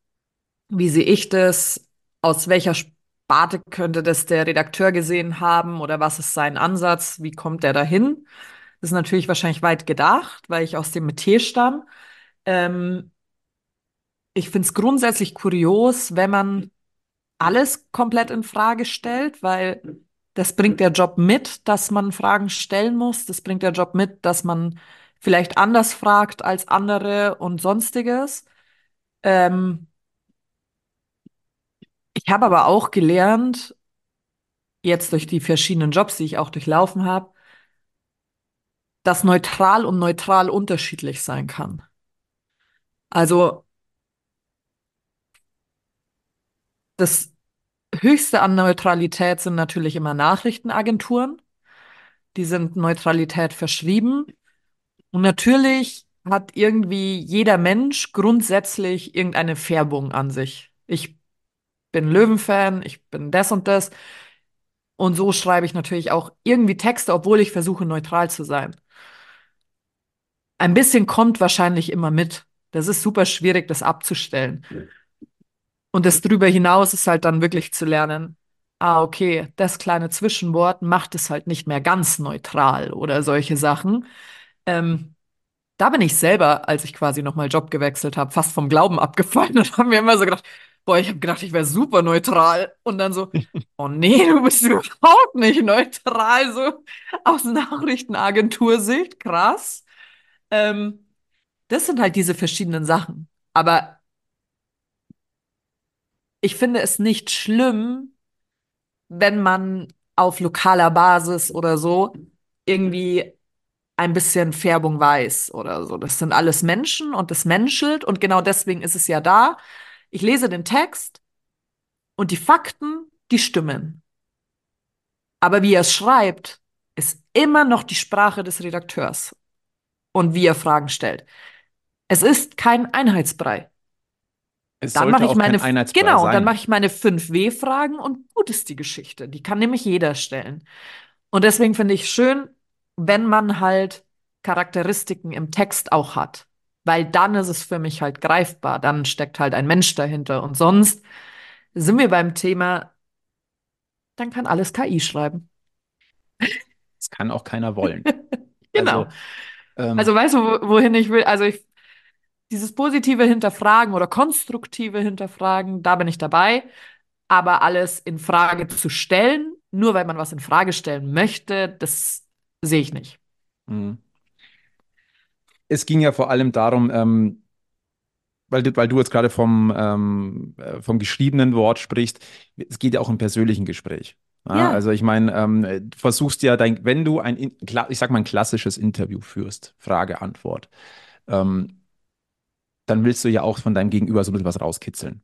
wie 0.69 0.89
sehe 0.89 1.03
ich 1.03 1.29
das? 1.29 1.89
Aus 2.21 2.47
welcher 2.47 2.73
Sparte 2.75 3.61
könnte 3.71 4.03
das 4.03 4.25
der 4.25 4.47
Redakteur 4.47 4.91
gesehen 4.91 5.39
haben 5.39 5.81
oder 5.81 5.99
was 5.99 6.19
ist 6.19 6.33
sein 6.33 6.57
Ansatz? 6.57 7.21
Wie 7.21 7.31
kommt 7.31 7.63
der 7.63 7.73
dahin? 7.73 8.27
Das 8.81 8.89
ist 8.91 8.93
natürlich 8.93 9.27
wahrscheinlich 9.27 9.61
weit 9.63 9.87
gedacht, 9.87 10.45
weil 10.49 10.63
ich 10.63 10.77
aus 10.77 10.91
dem 10.91 11.05
Metier 11.05 11.39
stamme. 11.39 11.85
Ähm, 12.45 13.11
ich 14.33 14.49
finde 14.49 14.67
es 14.67 14.73
grundsätzlich 14.73 15.33
kurios, 15.33 16.15
wenn 16.15 16.29
man 16.29 16.71
alles 17.37 17.87
komplett 17.91 18.31
in 18.31 18.43
Frage 18.43 18.85
stellt, 18.85 19.43
weil 19.43 19.99
das 20.33 20.55
bringt 20.55 20.79
der 20.79 20.91
Job 20.91 21.17
mit, 21.17 21.67
dass 21.67 21.91
man 21.91 22.11
Fragen 22.11 22.49
stellen 22.49 22.95
muss. 22.97 23.25
Das 23.25 23.41
bringt 23.41 23.63
der 23.63 23.71
Job 23.71 23.95
mit, 23.95 24.25
dass 24.25 24.43
man 24.43 24.79
vielleicht 25.19 25.57
anders 25.57 25.93
fragt 25.93 26.43
als 26.43 26.67
andere 26.67 27.35
und 27.35 27.61
sonstiges. 27.61 28.45
Ähm, 29.23 29.87
ich 32.13 32.31
habe 32.31 32.45
aber 32.45 32.65
auch 32.67 32.91
gelernt, 32.91 33.75
jetzt 34.83 35.11
durch 35.13 35.27
die 35.27 35.39
verschiedenen 35.41 35.91
Jobs, 35.91 36.15
die 36.17 36.23
ich 36.25 36.37
auch 36.37 36.49
durchlaufen 36.49 37.03
habe, 37.05 37.31
dass 39.03 39.23
neutral 39.23 39.85
und 39.85 39.99
neutral 39.99 40.49
unterschiedlich 40.49 41.21
sein 41.21 41.47
kann. 41.47 41.81
Also 43.09 43.64
das 46.97 47.33
Höchste 47.93 48.41
an 48.41 48.55
Neutralität 48.55 49.39
sind 49.39 49.55
natürlich 49.55 49.95
immer 49.95 50.13
Nachrichtenagenturen. 50.13 51.41
Die 52.37 52.45
sind 52.45 52.75
Neutralität 52.75 53.53
verschrieben. 53.53 54.25
Und 55.11 55.21
natürlich 55.21 56.05
hat 56.25 56.51
irgendwie 56.55 57.19
jeder 57.19 57.57
Mensch 57.57 58.11
grundsätzlich 58.11 59.15
irgendeine 59.15 59.55
Färbung 59.55 60.11
an 60.11 60.31
sich. 60.31 60.71
Ich 60.87 61.17
bin 61.91 62.11
Löwenfan, 62.11 62.81
ich 62.83 63.05
bin 63.07 63.31
das 63.31 63.51
und 63.51 63.67
das. 63.67 63.91
Und 64.97 65.15
so 65.15 65.31
schreibe 65.31 65.65
ich 65.65 65.73
natürlich 65.73 66.11
auch 66.11 66.31
irgendwie 66.43 66.77
Texte, 66.77 67.13
obwohl 67.13 67.39
ich 67.39 67.51
versuche, 67.51 67.85
neutral 67.85 68.29
zu 68.29 68.43
sein. 68.43 68.75
Ein 70.57 70.73
bisschen 70.73 71.05
kommt 71.05 71.39
wahrscheinlich 71.41 71.91
immer 71.91 72.11
mit. 72.11 72.45
Das 72.71 72.87
ist 72.87 73.01
super 73.01 73.25
schwierig, 73.25 73.67
das 73.67 73.83
abzustellen. 73.83 74.65
Und 75.95 76.05
das 76.05 76.19
drüber 76.19 76.47
hinaus 76.47 76.93
ist 76.93 77.07
halt 77.07 77.23
dann 77.23 77.41
wirklich 77.41 77.73
zu 77.73 77.85
lernen, 77.85 78.35
ah, 78.79 79.01
okay, 79.01 79.53
das 79.55 79.77
kleine 79.77 80.09
Zwischenwort 80.09 80.81
macht 80.81 81.15
es 81.15 81.29
halt 81.29 81.47
nicht 81.47 81.67
mehr 81.67 81.79
ganz 81.79 82.19
neutral 82.19 82.91
oder 82.91 83.23
solche 83.23 83.55
Sachen. 83.55 84.05
Ähm, 84.65 85.15
da 85.77 85.89
bin 85.89 86.01
ich 86.01 86.17
selber, 86.17 86.69
als 86.69 86.83
ich 86.85 86.93
quasi 86.93 87.23
nochmal 87.23 87.47
Job 87.49 87.71
gewechselt 87.71 88.17
habe, 88.17 88.31
fast 88.31 88.53
vom 88.53 88.69
Glauben 88.69 88.99
abgefallen 88.99 89.57
und 89.59 89.77
habe 89.77 89.89
mir 89.89 89.99
immer 89.99 90.17
so 90.17 90.25
gedacht, 90.25 90.45
boah, 90.85 90.99
ich 90.99 91.07
habe 91.09 91.19
gedacht, 91.19 91.43
ich 91.43 91.53
wäre 91.53 91.65
super 91.65 92.01
neutral. 92.01 92.73
Und 92.83 92.97
dann 92.97 93.13
so, 93.13 93.31
oh 93.77 93.87
nee, 93.87 94.27
du 94.27 94.43
bist 94.43 94.61
überhaupt 94.63 95.35
nicht 95.35 95.63
neutral, 95.63 96.53
so 96.53 96.83
aus 97.23 97.45
Nachrichtenagentursicht, 97.45 99.19
krass. 99.21 99.85
Ähm, 100.51 101.07
das 101.69 101.87
sind 101.87 101.99
halt 101.99 102.15
diese 102.15 102.35
verschiedenen 102.35 102.85
Sachen. 102.85 103.29
Aber 103.53 103.94
ich 106.45 106.55
finde 106.55 106.79
es 106.81 106.99
nicht 106.99 107.31
schlimm, 107.31 108.13
wenn 109.09 109.41
man 109.41 109.87
auf 110.15 110.39
lokaler 110.39 110.91
Basis 110.91 111.51
oder 111.51 111.77
so 111.77 112.13
irgendwie 112.65 113.33
ein 113.97 114.13
bisschen 114.13 114.53
Färbung 114.53 114.99
weiß 114.99 115.53
oder 115.53 115.85
so. 115.85 115.97
Das 115.97 116.19
sind 116.19 116.33
alles 116.33 116.63
Menschen 116.63 117.15
und 117.15 117.31
das 117.31 117.45
menschelt 117.45 118.03
und 118.05 118.21
genau 118.21 118.41
deswegen 118.41 118.83
ist 118.83 118.95
es 118.95 119.07
ja 119.07 119.21
da. 119.21 119.57
Ich 120.11 120.21
lese 120.21 120.49
den 120.49 120.65
Text 120.65 121.21
und 122.15 122.31
die 122.31 122.37
Fakten, 122.37 123.11
die 123.31 123.39
stimmen. 123.39 124.03
Aber 125.39 125.61
wie 125.61 125.73
er 125.73 125.81
es 125.81 125.93
schreibt, 125.93 126.61
ist 126.95 127.21
immer 127.33 127.63
noch 127.65 127.83
die 127.83 127.95
Sprache 127.95 128.43
des 128.43 128.63
Redakteurs 128.63 129.35
und 130.13 130.33
wie 130.35 130.45
er 130.47 130.55
Fragen 130.55 130.89
stellt. 130.89 131.25
Es 132.09 132.23
ist 132.23 132.57
kein 132.57 132.93
Einheitsbrei. 132.93 133.69
Es 134.85 134.93
Dann 134.93 135.09
mache 135.09 135.25
ich 135.25 135.35
auch 135.35 135.35
meine, 135.35 135.59
genau, 135.93 136.21
sein. 136.21 136.33
dann 136.33 136.43
mache 136.43 136.55
ich 136.55 136.67
meine 136.67 136.89
5W-Fragen 136.89 137.99
und 137.99 138.33
gut 138.33 138.49
ist 138.49 138.69
die 138.69 138.75
Geschichte. 138.75 139.27
Die 139.29 139.43
kann 139.43 139.59
nämlich 139.59 139.85
jeder 139.85 140.15
stellen. 140.15 140.63
Und 141.31 141.43
deswegen 141.43 141.75
finde 141.75 141.93
ich 141.93 142.09
schön, 142.09 142.49
wenn 142.97 143.25
man 143.25 143.59
halt 143.59 144.05
Charakteristiken 144.43 145.31
im 145.31 145.51
Text 145.51 145.91
auch 145.91 146.15
hat. 146.15 146.47
Weil 146.85 147.05
dann 147.05 147.35
ist 147.35 147.49
es 147.49 147.63
für 147.63 147.79
mich 147.79 148.01
halt 148.01 148.21
greifbar. 148.21 148.79
Dann 148.79 149.05
steckt 149.05 149.39
halt 149.39 149.53
ein 149.55 149.67
Mensch 149.67 149.95
dahinter. 149.95 150.43
Und 150.43 150.57
sonst 150.57 151.03
sind 151.73 151.99
wir 151.99 152.09
beim 152.09 152.35
Thema, 152.35 152.93
dann 154.17 154.29
kann 154.31 154.45
alles 154.47 154.73
KI 154.73 154.99
schreiben. 154.99 155.49
Das 156.99 157.09
kann 157.09 157.31
auch 157.31 157.43
keiner 157.43 157.75
wollen. 157.75 158.03
Genau. 158.73 159.05
Also, 159.05 159.07
ähm, 159.77 159.97
Also 159.97 160.15
weißt 160.15 160.33
du, 160.35 160.39
wo- 160.43 160.67
wohin 160.69 160.93
ich 160.95 161.09
will? 161.09 161.23
Also 161.23 161.45
ich, 161.45 161.65
dieses 162.51 162.73
positive 162.73 163.23
Hinterfragen 163.23 163.93
oder 163.93 164.07
konstruktive 164.07 164.99
Hinterfragen, 164.99 165.81
da 165.83 165.95
bin 165.95 166.07
ich 166.07 166.17
dabei. 166.17 166.63
Aber 167.27 167.63
alles 167.63 167.99
in 167.99 168.19
Frage 168.19 168.67
zu 168.67 168.87
stellen, 168.89 169.55
nur 169.71 169.93
weil 169.93 170.05
man 170.05 170.17
was 170.17 170.31
in 170.31 170.39
Frage 170.39 170.73
stellen 170.73 171.11
möchte, 171.11 171.69
das 171.69 172.23
sehe 172.61 172.81
ich 172.81 172.93
nicht. 172.93 173.19
Mhm. 173.67 173.97
Es 175.67 175.85
ging 175.85 175.99
ja 176.01 176.11
vor 176.11 176.29
allem 176.29 176.51
darum, 176.51 176.91
ähm, 176.93 177.41
weil 178.47 178.63
du, 178.63 178.75
weil 178.75 178.87
du 178.87 178.97
jetzt 178.99 179.11
gerade 179.11 179.29
vom, 179.29 179.73
ähm, 179.75 180.53
äh, 180.57 180.81
vom 180.81 180.99
geschriebenen 180.99 181.55
Wort 181.55 181.79
sprichst, 181.79 182.19
es 182.57 182.79
geht 182.79 182.93
ja 182.93 182.99
auch 182.99 183.09
im 183.09 183.17
persönlichen 183.17 183.65
Gespräch. 183.65 184.17
Ja, 184.47 184.55
Ja, 184.55 184.71
also 184.71 184.91
ich 184.91 185.01
meine, 185.01 185.33
ähm, 185.33 185.63
du 185.63 185.97
versuchst 185.97 186.43
ja 186.43 186.55
dein, 186.55 186.85
wenn 186.85 187.03
du 187.03 187.19
ein, 187.19 187.37
ich 187.89 187.97
sag 187.97 188.11
mal, 188.11 188.19
ein 188.19 188.23
klassisches 188.23 188.77
Interview 188.77 189.19
führst, 189.19 189.73
Frage, 189.79 190.21
Antwort, 190.21 190.69
ähm, 191.27 191.81
dann 192.85 193.03
willst 193.05 193.23
du 193.23 193.29
ja 193.29 193.41
auch 193.41 193.59
von 193.59 193.73
deinem 193.73 193.89
Gegenüber 193.89 194.23
so 194.23 194.31
ein 194.31 194.33
bisschen 194.33 194.45
was 194.45 194.61
rauskitzeln. 194.61 195.21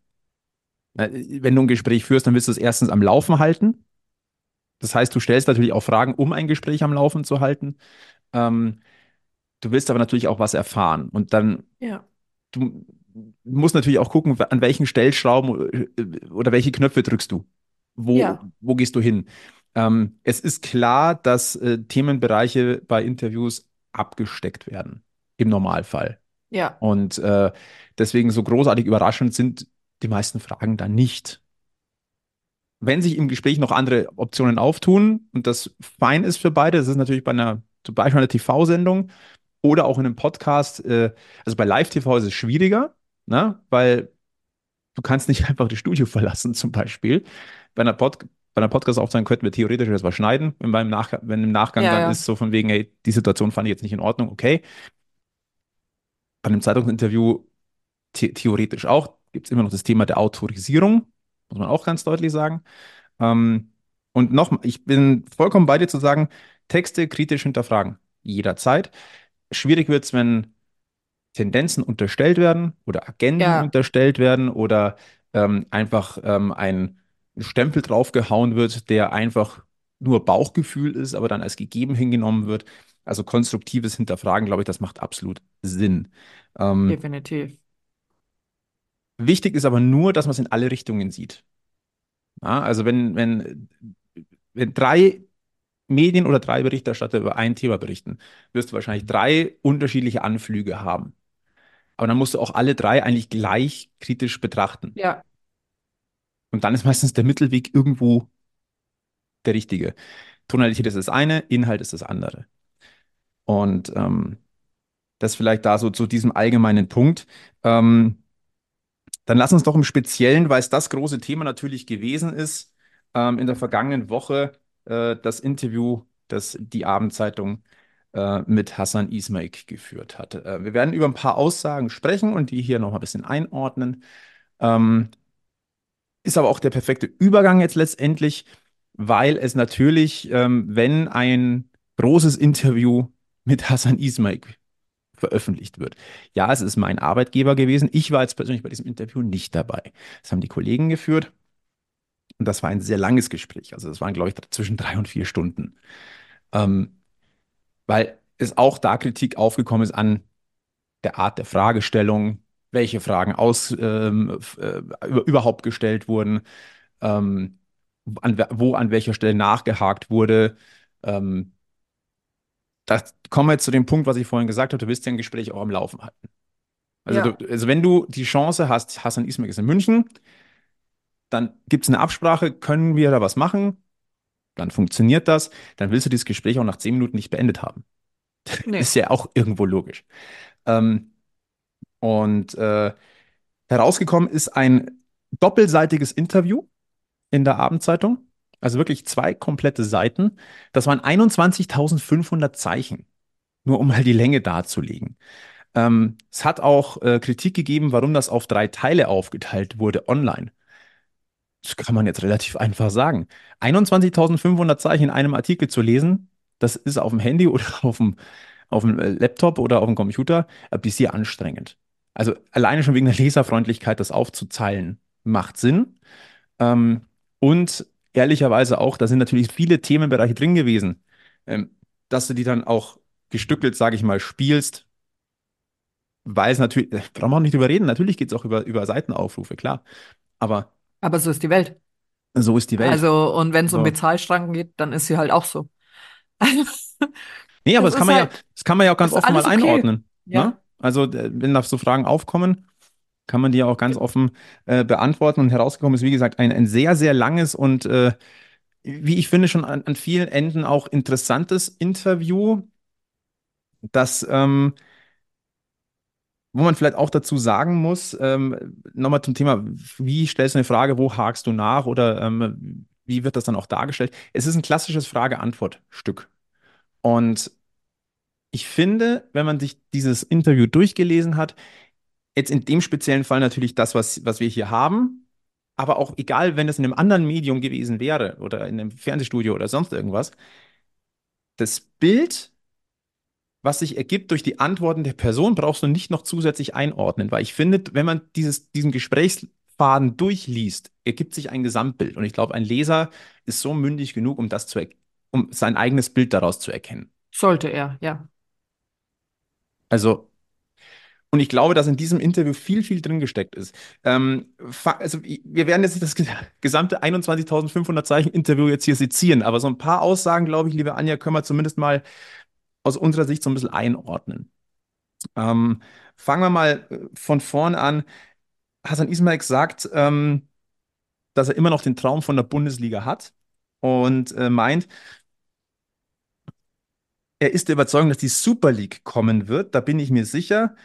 Wenn 0.93 1.55
du 1.55 1.61
ein 1.61 1.67
Gespräch 1.67 2.05
führst, 2.05 2.27
dann 2.27 2.33
willst 2.33 2.47
du 2.47 2.51
es 2.51 2.57
erstens 2.57 2.89
am 2.89 3.01
Laufen 3.01 3.39
halten. 3.39 3.85
Das 4.79 4.95
heißt, 4.95 5.13
du 5.15 5.19
stellst 5.19 5.47
natürlich 5.47 5.73
auch 5.73 5.83
Fragen, 5.83 6.15
um 6.15 6.33
ein 6.33 6.47
Gespräch 6.47 6.83
am 6.83 6.93
Laufen 6.93 7.23
zu 7.23 7.39
halten. 7.39 7.77
Ähm, 8.33 8.81
du 9.61 9.71
willst 9.71 9.89
aber 9.89 9.99
natürlich 9.99 10.27
auch 10.27 10.39
was 10.39 10.53
erfahren. 10.53 11.09
Und 11.09 11.33
dann 11.33 11.63
ja, 11.79 12.05
du 12.51 12.85
musst 13.43 13.75
natürlich 13.75 13.99
auch 13.99 14.09
gucken, 14.09 14.39
an 14.41 14.61
welchen 14.61 14.85
Stellschrauben 14.85 15.89
äh, 15.97 16.27
oder 16.29 16.51
welche 16.51 16.71
Knöpfe 16.71 17.03
drückst 17.03 17.31
du. 17.31 17.45
Wo, 17.95 18.19
ja, 18.19 18.49
wo 18.61 18.75
gehst 18.75 18.95
du 18.95 19.01
hin? 19.01 19.27
Ähm, 19.75 20.19
es 20.23 20.39
ist 20.39 20.63
klar, 20.63 21.15
dass 21.15 21.55
äh, 21.57 21.83
Themenbereiche 21.83 22.81
bei 22.87 23.03
Interviews 23.03 23.69
abgesteckt 23.91 24.67
werden, 24.67 25.03
im 25.37 25.49
Normalfall. 25.49 26.20
Ja, 26.51 26.77
Und 26.79 27.17
äh, 27.17 27.51
deswegen 27.97 28.29
so 28.29 28.43
großartig 28.43 28.85
überraschend 28.85 29.33
sind 29.33 29.67
die 30.03 30.07
meisten 30.07 30.39
Fragen 30.39 30.77
dann 30.77 30.93
nicht. 30.93 31.41
Wenn 32.79 33.01
sich 33.01 33.17
im 33.17 33.27
Gespräch 33.27 33.57
noch 33.57 33.71
andere 33.71 34.09
Optionen 34.17 34.57
auftun 34.57 35.29
und 35.33 35.47
das 35.47 35.75
fein 35.99 36.23
ist 36.23 36.37
für 36.37 36.51
beide, 36.51 36.77
das 36.77 36.87
ist 36.87 36.97
natürlich 36.97 37.23
bei 37.23 37.31
einer, 37.31 37.61
zum 37.83 37.95
Beispiel 37.95 38.17
einer 38.17 38.27
TV-Sendung 38.27 39.11
oder 39.61 39.85
auch 39.85 39.97
in 39.97 40.05
einem 40.05 40.15
Podcast, 40.15 40.83
äh, 40.85 41.13
also 41.45 41.55
bei 41.55 41.65
Live-TV 41.65 42.17
ist 42.17 42.25
es 42.25 42.33
schwieriger, 42.33 42.95
ne? 43.27 43.61
Weil 43.69 44.11
du 44.95 45.01
kannst 45.01 45.29
nicht 45.29 45.45
einfach 45.49 45.67
das 45.67 45.79
Studio 45.79 46.05
verlassen, 46.05 46.53
zum 46.53 46.71
Beispiel. 46.71 47.23
Bei 47.75 47.81
einer, 47.81 47.93
Pod 47.93 48.19
bei 48.53 48.61
einer 48.61 48.69
Podcast-Aufzeichnung 48.69 49.25
könnten 49.25 49.45
wir 49.45 49.51
theoretisch 49.51 49.89
das 49.89 50.03
was 50.03 50.15
schneiden, 50.15 50.55
wenn, 50.59 50.71
beim 50.71 50.89
Nach 50.89 51.13
wenn 51.21 51.43
im 51.43 51.51
Nachgang 51.51 51.83
ja, 51.85 51.91
dann 51.91 52.01
ja, 52.01 52.11
ist, 52.11 52.25
so 52.25 52.35
von 52.35 52.51
wegen, 52.51 52.69
hey, 52.69 52.93
die 53.05 53.11
Situation 53.11 53.51
fand 53.51 53.67
ich 53.67 53.71
jetzt 53.71 53.83
nicht 53.83 53.93
in 53.93 53.99
Ordnung, 54.01 54.29
okay. 54.29 54.63
Bei 56.41 56.49
einem 56.49 56.61
Zeitungsinterview 56.61 57.43
the 58.15 58.33
theoretisch 58.33 58.85
auch, 58.85 59.17
gibt 59.31 59.47
es 59.47 59.51
immer 59.51 59.63
noch 59.63 59.71
das 59.71 59.83
Thema 59.83 60.05
der 60.05 60.17
Autorisierung, 60.17 61.07
muss 61.49 61.59
man 61.59 61.69
auch 61.69 61.85
ganz 61.85 62.03
deutlich 62.03 62.31
sagen. 62.31 62.63
Ähm, 63.19 63.71
und 64.13 64.33
nochmal, 64.33 64.61
ich 64.63 64.85
bin 64.85 65.25
vollkommen 65.35 65.65
bei 65.65 65.77
dir 65.77 65.87
zu 65.87 65.99
sagen, 65.99 66.29
Texte 66.67 67.07
kritisch 67.07 67.43
hinterfragen, 67.43 67.97
jederzeit. 68.23 68.91
Schwierig 69.51 69.89
wird 69.89 70.05
es, 70.05 70.13
wenn 70.13 70.53
Tendenzen 71.33 71.83
unterstellt 71.83 72.37
werden 72.37 72.73
oder 72.85 73.07
Agenden 73.07 73.41
ja, 73.41 73.61
unterstellt 73.61 74.19
werden 74.19 74.49
oder 74.49 74.97
ähm, 75.33 75.65
einfach 75.69 76.17
ähm, 76.23 76.51
ein 76.51 76.99
Stempel 77.37 77.81
draufgehauen 77.81 78.55
wird, 78.55 78.89
der 78.89 79.13
einfach 79.13 79.63
nur 79.99 80.25
Bauchgefühl 80.25 80.95
ist, 80.95 81.15
aber 81.15 81.27
dann 81.29 81.41
als 81.41 81.55
gegeben 81.55 81.95
hingenommen 81.95 82.47
wird. 82.47 82.65
Also 83.05 83.23
konstruktives 83.23 83.95
Hinterfragen, 83.95 84.45
glaube 84.45 84.61
ich, 84.63 84.65
das 84.65 84.79
macht 84.79 85.01
absolut 85.01 85.41
Sinn. 85.61 86.09
Ähm, 86.59 87.03
definitiv. 87.03 87.57
wichtig 89.17 89.55
ist 89.55 89.65
aber 89.65 89.79
nur, 89.79 90.13
dass 90.13 90.25
man 90.25 90.31
es 90.31 90.39
in 90.39 90.51
alle 90.51 90.71
Richtungen 90.71 91.11
sieht. 91.11 91.43
Ja, 92.43 92.61
also 92.61 92.85
wenn, 92.85 93.15
wenn, 93.15 93.69
wenn 94.53 94.73
drei 94.73 95.21
Medien 95.87 96.27
oder 96.27 96.39
drei 96.39 96.63
Berichterstatter 96.63 97.19
über 97.19 97.37
ein 97.37 97.55
Thema 97.55 97.77
berichten, 97.77 98.19
wirst 98.53 98.71
du 98.71 98.75
wahrscheinlich 98.75 99.07
drei 99.07 99.57
unterschiedliche 99.61 100.23
Anflüge 100.23 100.81
haben. 100.81 101.15
Aber 101.97 102.07
dann 102.07 102.17
musst 102.17 102.35
du 102.35 102.39
auch 102.41 102.53
alle 102.55 102.75
drei 102.75 103.03
eigentlich 103.03 103.29
gleich 103.29 103.91
kritisch 103.99 104.41
betrachten. 104.41 104.95
Ja, 104.95 105.23
Und 106.51 106.63
dann 106.63 106.73
ist 106.73 106.85
meistens 106.85 107.11
der 107.13 107.23
Mittelweg 107.25 107.73
irgendwo 107.75 108.29
der 109.45 109.53
richtige. 109.53 109.95
Tonalität 110.47 110.87
ist 110.87 110.97
das 110.97 111.09
eine, 111.09 111.39
Inhalt 111.49 111.81
ist 111.81 111.93
das 111.93 112.03
andere. 112.03 112.47
Und 113.45 113.91
ähm, 113.95 114.37
das 115.19 115.35
vielleicht 115.35 115.65
da 115.65 115.77
so 115.77 115.89
zu 115.91 116.07
diesem 116.07 116.35
allgemeinen 116.35 116.89
Punkt. 116.89 117.27
Ähm, 117.63 118.23
dann 119.25 119.37
lass 119.37 119.53
uns 119.53 119.63
doch 119.63 119.75
im 119.75 119.83
Speziellen, 119.83 120.49
weil 120.49 120.59
es 120.59 120.69
das 120.69 120.89
große 120.89 121.19
Thema 121.19 121.43
natürlich 121.43 121.85
gewesen 121.87 122.33
ist, 122.33 122.73
ähm, 123.13 123.39
in 123.39 123.47
der 123.47 123.55
vergangenen 123.55 124.09
Woche 124.09 124.53
äh, 124.85 125.15
das 125.21 125.39
Interview, 125.39 126.03
das 126.27 126.57
die 126.59 126.85
Abendzeitung 126.85 127.63
äh, 128.13 128.41
mit 128.45 128.77
Hassan 128.77 129.11
Ismail 129.11 129.49
geführt 129.67 130.17
hatte. 130.19 130.43
Äh, 130.45 130.63
wir 130.63 130.73
werden 130.73 130.93
über 130.93 131.05
ein 131.05 131.13
paar 131.13 131.35
Aussagen 131.37 131.89
sprechen 131.89 132.33
und 132.33 132.51
die 132.51 132.61
hier 132.61 132.79
noch 132.79 132.91
mal 132.91 132.97
ein 132.97 133.01
bisschen 133.01 133.25
einordnen. 133.25 134.03
Ähm, 134.59 135.09
Ist 136.23 136.37
aber 136.37 136.49
auch 136.49 136.59
der 136.59 136.69
perfekte 136.69 137.07
Übergang 137.07 137.61
jetzt 137.61 137.75
letztendlich, 137.75 138.45
weil 138.93 139.37
es 139.37 139.55
natürlich, 139.55 140.29
ähm, 140.31 140.67
wenn 140.69 141.07
ein 141.07 141.69
großes 141.97 142.37
Interview 142.37 143.07
mit 143.45 143.69
Hassan 143.69 143.99
Ismail 143.99 144.41
veröffentlicht 145.17 145.79
wird. 145.79 145.95
Ja, 146.33 146.51
es 146.51 146.61
ist 146.61 146.77
mein 146.77 146.99
Arbeitgeber 146.99 147.55
gewesen. 147.55 147.89
Ich 147.93 148.11
war 148.11 148.21
jetzt 148.23 148.35
persönlich 148.35 148.63
bei 148.63 148.69
diesem 148.69 148.87
Interview 148.87 149.21
nicht 149.21 149.55
dabei. 149.55 149.93
Das 150.23 150.31
haben 150.31 150.41
die 150.41 150.47
Kollegen 150.47 150.89
geführt 150.89 151.31
und 152.37 152.47
das 152.47 152.63
war 152.63 152.69
ein 152.69 152.81
sehr 152.81 152.97
langes 152.97 153.29
Gespräch. 153.29 153.73
Also 153.73 153.89
das 153.89 154.01
waren, 154.01 154.13
glaube 154.13 154.29
ich, 154.29 154.35
zwischen 154.51 154.77
drei 154.77 154.97
und 154.97 155.07
vier 155.07 155.25
Stunden. 155.25 155.75
Ähm, 156.53 156.97
weil 157.87 158.19
es 158.37 158.57
auch 158.57 158.77
da 158.79 158.97
Kritik 158.97 159.37
aufgekommen 159.37 159.83
ist 159.83 159.93
an 159.93 160.23
der 161.03 161.19
Art 161.19 161.37
der 161.37 161.45
Fragestellung, 161.45 162.43
welche 162.71 163.01
Fragen 163.01 163.33
aus, 163.35 163.75
ähm, 163.79 164.39
äh, 164.59 164.79
über, 165.07 165.27
überhaupt 165.27 165.63
gestellt 165.63 166.07
wurden, 166.07 166.41
ähm, 167.01 167.59
an, 168.21 168.37
wo 168.51 168.75
an 168.75 168.91
welcher 168.91 169.13
Stelle 169.13 169.35
nachgehakt 169.35 170.09
wurde. 170.11 170.57
Ähm, 171.03 171.53
das 172.85 173.15
kommen 173.29 173.49
wir 173.49 173.53
jetzt 173.53 173.65
zu 173.65 173.71
dem 173.71 173.85
Punkt, 173.85 174.07
was 174.07 174.17
ich 174.17 174.27
vorhin 174.27 174.47
gesagt 174.47 174.73
habe, 174.73 174.79
du 174.79 174.87
willst 174.87 175.05
ja 175.05 175.11
ein 175.11 175.17
Gespräch 175.17 175.51
auch 175.51 175.61
am 175.61 175.69
Laufen 175.69 176.01
halten. 176.01 176.29
Also, 177.03 177.19
ja, 177.19 177.31
du, 177.31 177.49
also 177.49 177.67
wenn 177.67 177.81
du 177.81 178.05
die 178.09 178.23
Chance 178.23 178.69
hast, 178.69 179.03
Hassan 179.03 179.25
Ismail 179.25 179.49
ist 179.49 179.59
in 179.59 179.65
München, 179.65 180.05
dann 181.29 181.53
gibt 181.69 181.85
es 181.85 181.89
eine 181.89 181.99
Absprache, 181.99 182.51
können 182.51 182.95
wir 182.95 183.11
da 183.11 183.21
was 183.21 183.35
machen? 183.35 183.83
Dann 184.55 184.69
funktioniert 184.71 185.27
das. 185.27 185.49
Dann 185.77 185.91
willst 185.91 186.05
du 186.05 186.09
dieses 186.09 186.25
Gespräch 186.25 186.59
auch 186.59 186.63
nach 186.63 186.75
zehn 186.77 186.95
Minuten 186.95 187.15
nicht 187.15 187.29
beendet 187.29 187.61
haben. 187.61 187.85
nee, 188.65 188.79
Ist 188.79 188.95
ja 188.95 189.09
auch 189.09 189.29
irgendwo 189.33 189.65
logisch. 189.65 190.03
Ähm, 190.65 191.11
und 191.99 192.55
äh, 192.55 192.93
herausgekommen 193.69 194.29
ist 194.29 194.49
ein 194.49 195.03
doppelseitiges 195.39 196.11
Interview 196.11 196.67
in 197.31 197.45
der 197.45 197.57
Abendzeitung. 197.57 198.30
Also 198.61 198.77
wirklich 198.77 199.05
zwei 199.05 199.33
komplette 199.33 199.83
Seiten. 199.83 200.37
Das 200.73 200.87
waren 200.87 201.01
21.500 201.01 202.53
Zeichen, 202.53 203.07
nur 203.65 203.79
um 203.79 203.87
mal 203.89 204.03
die 204.03 204.13
Länge 204.13 204.41
darzulegen. 204.41 205.17
Ähm, 205.75 206.17
es 206.31 206.45
hat 206.45 206.59
auch 206.61 207.01
äh, 207.01 207.19
Kritik 207.19 207.55
gegeben, 207.55 207.91
warum 207.93 208.13
das 208.13 208.29
auf 208.29 208.47
drei 208.47 208.67
Teile 208.67 209.07
aufgeteilt 209.09 209.79
wurde 209.79 210.07
online. 210.09 210.51
Das 211.63 211.75
kann 211.75 211.93
man 211.95 212.05
jetzt 212.07 212.23
relativ 212.23 212.55
einfach 212.55 212.89
sagen. 212.89 213.27
21.500 213.59 214.77
Zeichen 214.77 215.03
in 215.05 215.09
einem 215.11 215.35
Artikel 215.35 215.67
zu 215.67 215.81
lesen, 215.81 216.29
das 216.59 216.75
ist 216.75 216.97
auf 216.97 217.11
dem 217.11 217.19
Handy 217.19 217.47
oder 217.47 217.63
auf 217.83 217.97
dem, 217.97 218.15
auf 218.69 218.83
dem 218.83 218.99
äh, 218.99 219.09
Laptop 219.09 219.59
oder 219.59 219.79
auf 219.81 219.85
dem 219.87 219.95
Computer 219.95 220.47
ein 220.71 220.81
bisschen 220.81 221.11
anstrengend. 221.11 221.77
Also 222.13 222.35
alleine 222.51 222.83
schon 222.83 222.95
wegen 222.95 223.05
der 223.05 223.15
Leserfreundlichkeit, 223.15 223.99
das 223.99 224.11
aufzuzeilen, 224.11 224.99
macht 225.23 225.57
Sinn. 225.57 225.99
Ähm, 226.59 227.01
und 227.39 227.85
ehrlicherweise 228.13 228.79
auch, 228.79 228.97
da 228.97 229.07
sind 229.07 229.19
natürlich 229.19 229.51
viele 229.51 229.81
Themenbereiche 229.81 230.33
drin 230.35 230.55
gewesen, 230.55 231.03
ähm, 231.47 231.75
dass 232.09 232.27
du 232.27 232.33
die 232.33 232.43
dann 232.43 232.63
auch 232.63 232.99
gestückelt, 233.29 233.75
sage 233.75 233.95
ich 233.95 234.03
mal, 234.03 234.19
spielst, 234.19 234.85
weil 236.23 236.51
es 236.51 236.59
natürlich, 236.59 236.91
äh, 236.93 237.01
brauchen 237.13 237.31
wir 237.31 237.37
auch 237.37 237.39
nicht 237.41 237.53
drüber 237.53 237.69
reden, 237.69 237.85
natürlich 237.85 238.17
geht 238.17 238.31
es 238.31 238.37
auch 238.37 238.45
über, 238.45 238.65
über 238.65 238.85
Seitenaufrufe, 238.85 239.55
klar. 239.55 239.83
Aber 240.39 240.73
aber 241.01 241.19
so 241.19 241.29
ist 241.31 241.43
die 241.43 241.49
Welt. 241.49 241.79
so 242.35 242.57
ist 242.57 242.71
die 242.71 242.79
Welt. 242.79 242.91
Also, 242.91 243.35
und 243.35 243.53
wenn 243.53 243.65
es 243.67 243.73
um 243.73 243.83
So. 243.83 243.83
Bezahlschranken 243.83 244.53
geht, 244.53 244.73
dann 244.77 244.93
ist 244.93 245.07
sie 245.07 245.17
halt 245.17 245.31
auch 245.31 245.45
so. 245.45 245.69
Nee, 247.65 247.77
aber 247.77 247.87
Das 247.87 247.95
das 247.95 247.95
kann 247.95 248.07
man 248.07 248.15
ja, 248.15 248.29
halt, 248.29 248.45
das 248.55 248.63
kann 248.63 248.77
man 248.77 248.85
ja 248.85 248.93
auch 248.93 248.97
ganz 248.97 249.13
offen 249.13 249.33
mal 249.33 249.45
okay. 249.45 249.45
einordnen. 249.45 250.05
Ne? 250.31 250.53
Ja, 250.53 250.59
Also, 250.79 251.03
äh, 251.05 251.29
wenn 251.33 251.53
da 251.53 251.61
so 251.63 251.77
Fragen 251.77 252.05
aufkommen, 252.05 252.67
kann 253.27 253.41
man 253.41 253.51
die 253.51 253.59
ja 253.59 253.65
auch 253.65 253.77
ganz 253.77 253.97
offen 253.97 254.31
äh, 254.65 254.83
beantworten. 254.83 255.41
Und 255.41 255.51
herausgekommen 255.51 255.95
ist, 255.95 256.01
wie 256.03 256.11
gesagt, 256.11 256.39
ein, 256.39 256.51
ein 256.51 256.67
sehr, 256.67 256.95
sehr 256.95 257.13
langes 257.13 257.55
und, 257.55 257.85
äh, 257.85 258.13
wie 258.83 259.17
ich 259.17 259.29
finde, 259.29 259.47
schon 259.47 259.65
an, 259.65 259.83
an 259.85 259.95
vielen 259.95 260.27
Enden 260.29 260.65
auch 260.65 260.87
interessantes 260.87 261.69
Interview, 261.69 262.63
das, 263.91 264.25
ähm, 264.29 264.73
wo 266.53 266.63
man 266.63 266.75
vielleicht 266.75 266.95
auch 266.95 267.09
dazu 267.09 267.37
sagen 267.37 267.75
muss, 267.75 268.17
ähm, 268.19 268.75
nochmal 268.93 269.21
zum 269.21 269.33
Thema, 269.33 269.63
wie 269.97 270.27
stellst 270.27 270.55
du 270.55 270.59
eine 270.59 270.63
Frage, 270.65 270.97
wo 270.97 271.15
hakst 271.15 271.47
du 271.47 271.53
nach 271.53 271.85
oder 271.85 272.21
ähm, 272.21 272.87
wie 273.05 273.23
wird 273.23 273.35
das 273.35 273.45
dann 273.45 273.55
auch 273.55 273.65
dargestellt? 273.67 274.13
Es 274.33 274.45
ist 274.47 274.55
ein 274.55 274.61
klassisches 274.61 275.07
Frage-Antwort-Stück. 275.07 276.29
Und 277.01 277.51
ich 278.51 278.67
finde, 278.67 279.29
wenn 279.33 279.45
man 279.45 279.59
sich 279.59 279.77
dieses 279.93 280.23
Interview 280.23 280.67
durchgelesen 280.67 281.37
hat, 281.37 281.55
jetzt 282.35 282.51
in 282.51 282.65
dem 282.65 282.81
speziellen 282.81 283.23
Fall 283.23 283.39
natürlich 283.39 283.75
das, 283.75 283.95
was, 283.95 284.23
was 284.25 284.39
wir 284.39 284.47
hier 284.47 284.69
haben, 284.69 285.27
aber 285.75 285.97
auch 285.97 286.13
egal, 286.17 286.55
wenn 286.57 286.69
es 286.69 286.79
in 286.79 286.85
einem 286.85 286.93
anderen 286.93 287.25
Medium 287.25 287.61
gewesen 287.61 287.99
wäre 287.99 288.37
oder 288.39 288.67
in 288.67 288.79
einem 288.79 288.91
Fernsehstudio 288.91 289.53
oder 289.53 289.67
sonst 289.67 289.93
irgendwas, 289.93 290.31
das 291.57 291.79
Bild, 291.79 292.51
was 293.61 293.79
sich 293.79 293.97
ergibt 293.97 294.31
durch 294.31 294.43
die 294.43 294.59
Antworten 294.59 295.03
der 295.03 295.13
Person, 295.13 295.55
brauchst 295.55 295.83
du 295.83 295.87
nicht 295.87 296.09
noch 296.09 296.23
zusätzlich 296.23 296.73
einordnen, 296.75 297.31
weil 297.31 297.43
ich 297.43 297.53
finde, 297.53 297.83
wenn 297.93 298.05
man 298.05 298.21
dieses, 298.35 298.71
diesen 298.71 298.91
Gesprächsfaden 298.91 300.17
durchliest, 300.17 300.91
ergibt 301.05 301.35
sich 301.35 301.51
ein 301.51 301.63
Gesamtbild. 301.63 302.17
Und 302.17 302.23
ich 302.23 302.33
glaube, 302.33 302.55
ein 302.55 302.63
Leser 302.63 303.11
ist 303.45 303.61
so 303.61 303.73
mündig 303.73 304.13
genug, 304.13 304.39
um 304.39 304.49
das 304.49 304.67
zu, 304.67 304.87
um 305.31 305.49
sein 305.51 305.77
eigenes 305.77 306.09
Bild 306.09 306.33
daraus 306.33 306.59
zu 306.59 306.71
erkennen. 306.71 307.11
Sollte 307.31 307.67
er, 307.69 307.97
ja. 308.01 308.27
Also, 309.89 310.30
und 311.31 311.39
ich 311.39 311.49
glaube, 311.49 311.73
dass 311.73 311.87
in 311.87 311.95
diesem 311.95 312.19
Interview 312.19 312.53
viel, 312.53 312.83
viel 312.83 313.01
drin 313.01 313.19
gesteckt 313.21 313.55
ist. 313.55 313.73
Ähm, 314.03 314.47
also, 314.85 315.19
wir 315.23 315.65
werden 315.67 315.83
jetzt 315.83 316.01
das 316.01 316.15
gesamte 316.59 317.03
21.500 317.03 318.03
Zeichen 318.03 318.29
Interview 318.29 318.67
jetzt 318.67 318.83
hier 318.85 318.95
sezieren, 318.97 319.41
aber 319.41 319.59
so 319.61 319.67
ein 319.67 319.77
paar 319.77 320.01
Aussagen, 320.01 320.45
glaube 320.45 320.69
ich, 320.69 320.75
liebe 320.75 320.95
Anja, 320.95 321.15
können 321.17 321.35
wir 321.35 321.43
zumindest 321.43 321.77
mal 321.77 322.03
aus 322.83 322.97
unserer 322.97 323.25
Sicht 323.25 323.43
so 323.43 323.49
ein 323.49 323.53
bisschen 323.53 323.69
einordnen. 323.69 324.51
Ähm, 325.35 325.81
fangen 326.17 326.43
wir 326.43 326.49
mal 326.49 326.87
äh, 326.89 326.99
von 327.15 327.41
vorn 327.41 327.75
an. 327.75 328.03
Hassan 328.85 329.09
Ismail 329.09 329.41
sagt, 329.41 329.89
ähm, 329.93 330.47
dass 331.33 331.49
er 331.49 331.57
immer 331.57 331.69
noch 331.71 331.81
den 331.83 331.95
Traum 331.95 332.21
von 332.21 332.35
der 332.37 332.43
Bundesliga 332.43 333.05
hat 333.05 333.33
und 333.81 334.33
äh, 334.33 334.49
meint, 334.49 334.87
er 337.39 337.51
ist 337.53 337.67
der 337.67 337.73
Überzeugung, 337.73 338.09
dass 338.09 338.17
die 338.19 338.27
Super 338.27 338.71
League 338.71 339.03
kommen 339.03 339.47
wird. 339.47 339.73
Da 339.75 339.81
bin 339.81 339.99
ich 339.99 340.11
mir 340.11 340.25
sicher. 340.25 340.75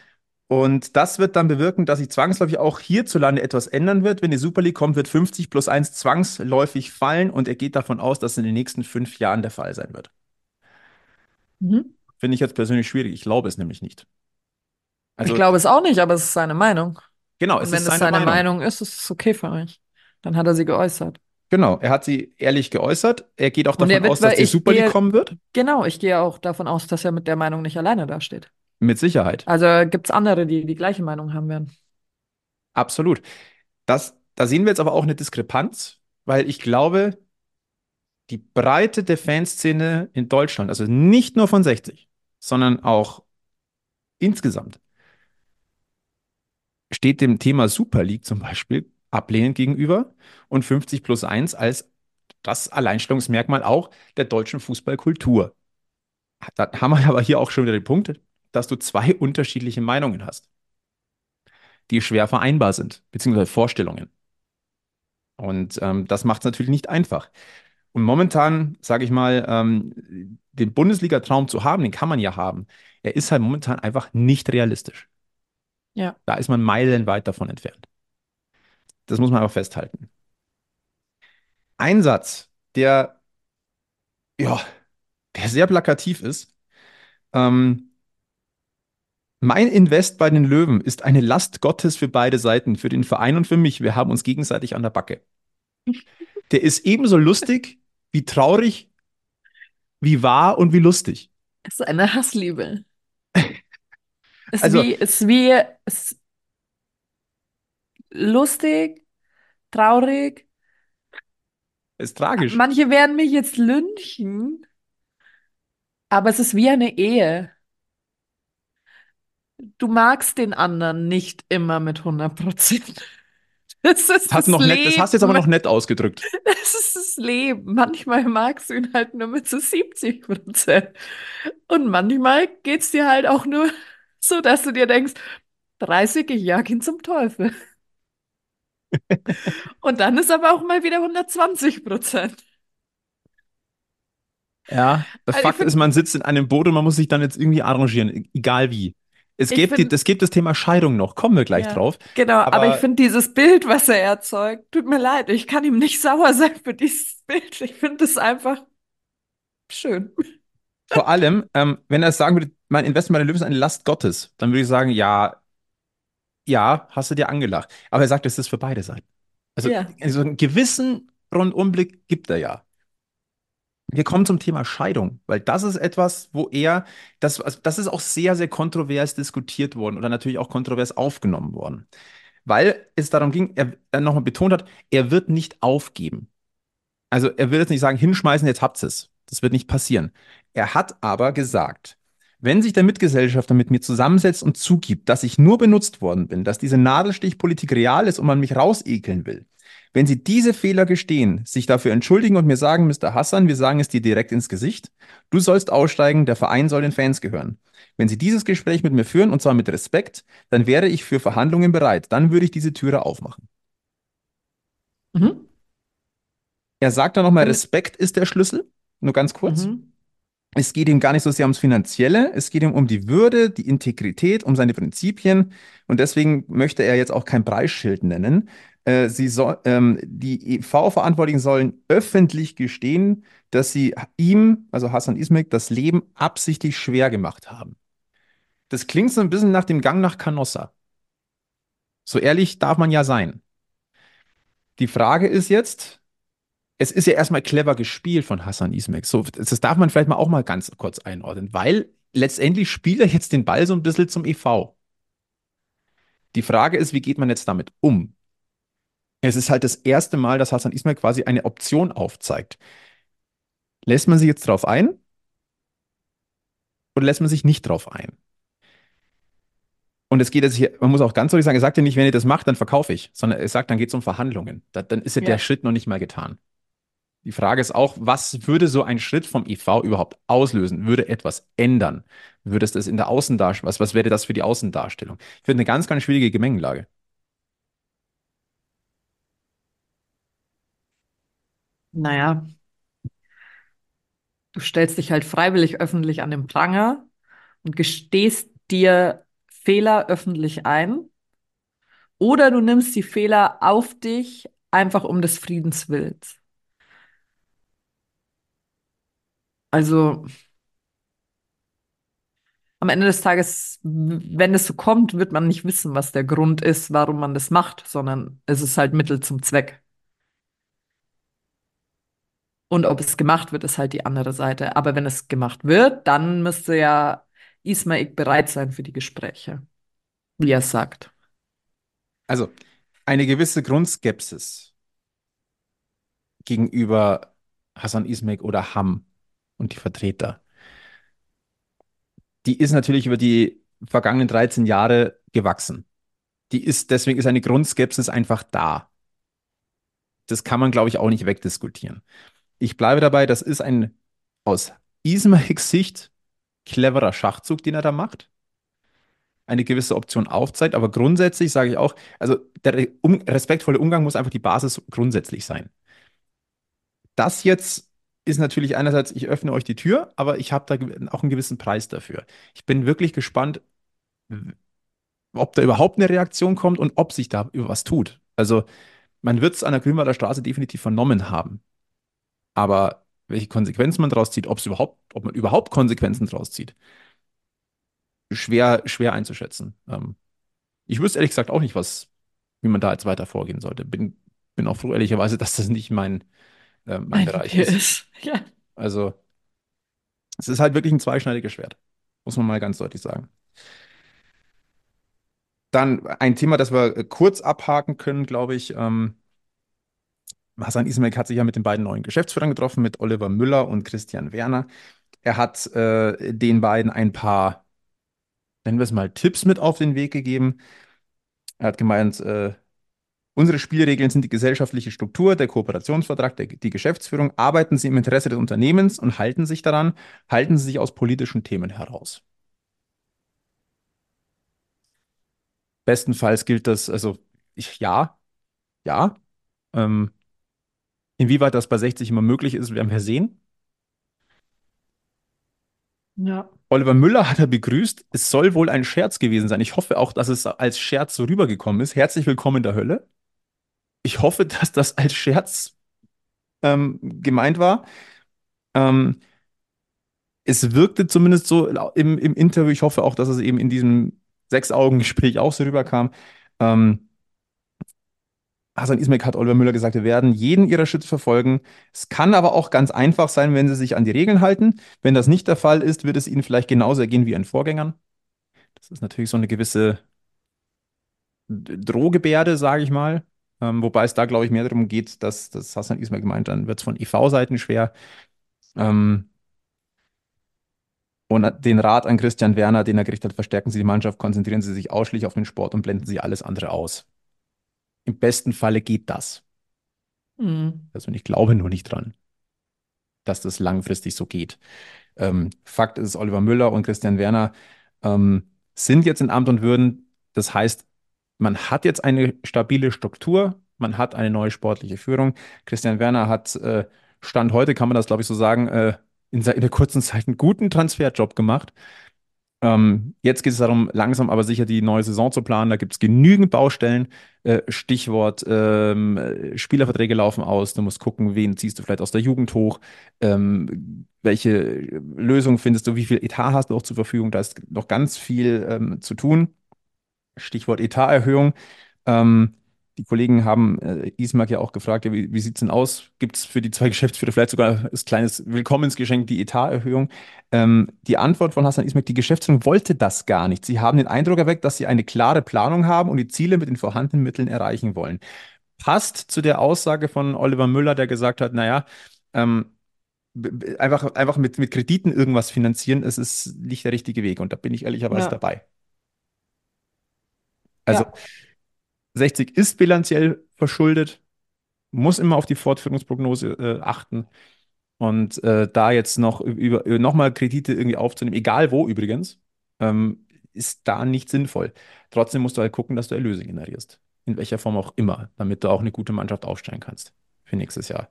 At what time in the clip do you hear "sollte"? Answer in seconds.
393.62-393.84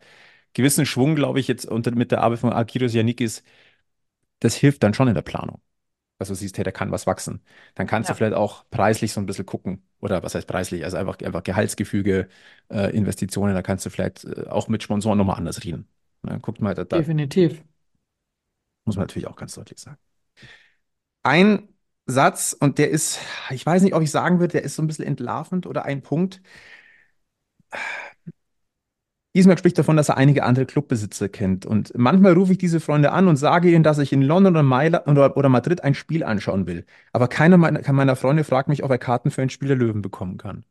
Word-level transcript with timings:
Gewissen 0.54 0.86
Schwung, 0.86 1.16
glaube 1.16 1.40
ich, 1.40 1.48
jetzt 1.48 1.66
unter, 1.66 1.92
mit 1.96 2.12
der 2.12 2.22
Arbeit 2.24 2.40
von 2.40 2.54
Akiros 2.54 2.94
Yannikis, 2.94 3.44
das 4.40 4.56
hilft 4.56 4.84
dann 4.84 4.94
schon 4.94 5.08
in 5.10 5.16
der 5.16 5.22
Planung. 5.24 5.62
Dass 6.18 6.30
du 6.30 6.36
siehst, 6.36 6.58
hey, 6.58 6.64
da 6.64 6.72
kann 6.72 6.92
was 6.92 7.08
wachsen. 7.08 7.42
Dann 7.76 7.88
kannst 7.88 8.10
du 8.10 8.14
Ja. 8.14 8.16
vielleicht 8.16 8.36
auch 8.36 8.66
preislich 8.70 9.12
so 9.14 9.20
ein 9.20 9.26
bisschen 9.26 9.46
gucken. 9.46 9.84
Oder 10.00 10.24
was 10.24 10.34
heißt 10.36 10.48
preislich? 10.48 10.84
Also 10.86 10.98
einfach, 10.98 11.20
einfach 11.20 11.44
Gehaltsgefüge, 11.44 12.30
äh, 12.72 12.96
Investitionen, 12.96 13.54
da 13.54 13.62
kannst 13.62 13.86
du 13.86 13.90
vielleicht 13.90 14.24
äh, 14.26 14.48
auch 14.50 14.68
mit 14.70 14.82
Sponsoren 14.84 15.18
nochmal 15.18 15.38
anders 15.38 15.64
reden. 15.66 15.88
Na, 16.24 16.38
guckt 16.38 16.62
mal, 16.62 16.74
da, 16.74 16.86
da 16.86 17.04
Definitiv. 17.04 17.64
muss 18.86 18.96
man 18.96 19.04
natürlich 19.04 19.28
auch 19.28 19.36
ganz 19.36 19.54
deutlich 19.56 19.80
sagen. 19.80 19.98
Ein 21.24 21.70
Satz, 22.06 22.56
und 22.60 22.78
der 22.78 22.92
ist, 22.92 23.20
ich 23.50 23.66
weiß 23.66 23.82
nicht, 23.82 23.96
ob 23.96 24.04
ich 24.04 24.12
sagen 24.12 24.40
würde, 24.40 24.54
der 24.54 24.64
ist 24.64 24.76
so 24.76 24.84
ein 24.84 24.88
bisschen 24.88 25.06
entlarvend 25.06 25.66
oder 25.66 25.86
ein 25.86 26.02
Punkt. 26.04 26.42
Ismail 29.36 29.58
spricht 29.58 29.78
davon, 29.78 29.98
dass 29.98 30.10
er 30.10 30.18
einige 30.18 30.44
andere 30.44 30.66
Clubbesitzer 30.66 31.30
kennt. 31.30 31.66
Und 31.66 31.92
manchmal 31.98 32.34
rufe 32.34 32.54
ich 32.54 32.58
diese 32.58 32.80
Freunde 32.80 33.12
an 33.12 33.28
und 33.28 33.36
sage 33.38 33.72
ihnen, 33.72 33.84
dass 33.84 34.00
ich 34.00 34.14
in 34.14 34.22
London 34.22 34.54
oder, 34.56 34.64
Mailand 34.64 35.08
oder, 35.08 35.36
oder 35.38 35.50
Madrid 35.50 35.84
ein 35.84 35.94
Spiel 35.96 36.24
anschauen 36.24 36.68
will. 36.68 36.86
Aber 37.14 37.28
keiner 37.28 37.58
meiner, 37.58 37.92
meiner 37.94 38.16
Freunde 38.16 38.44
fragt 38.44 38.70
mich, 38.70 38.84
ob 38.84 38.92
er 38.92 38.98
Karten 38.98 39.32
für 39.32 39.42
ein 39.42 39.50
Spiel 39.50 39.68
der 39.70 39.78
Löwen 39.78 40.02
bekommen 40.02 40.38
kann. 40.38 40.64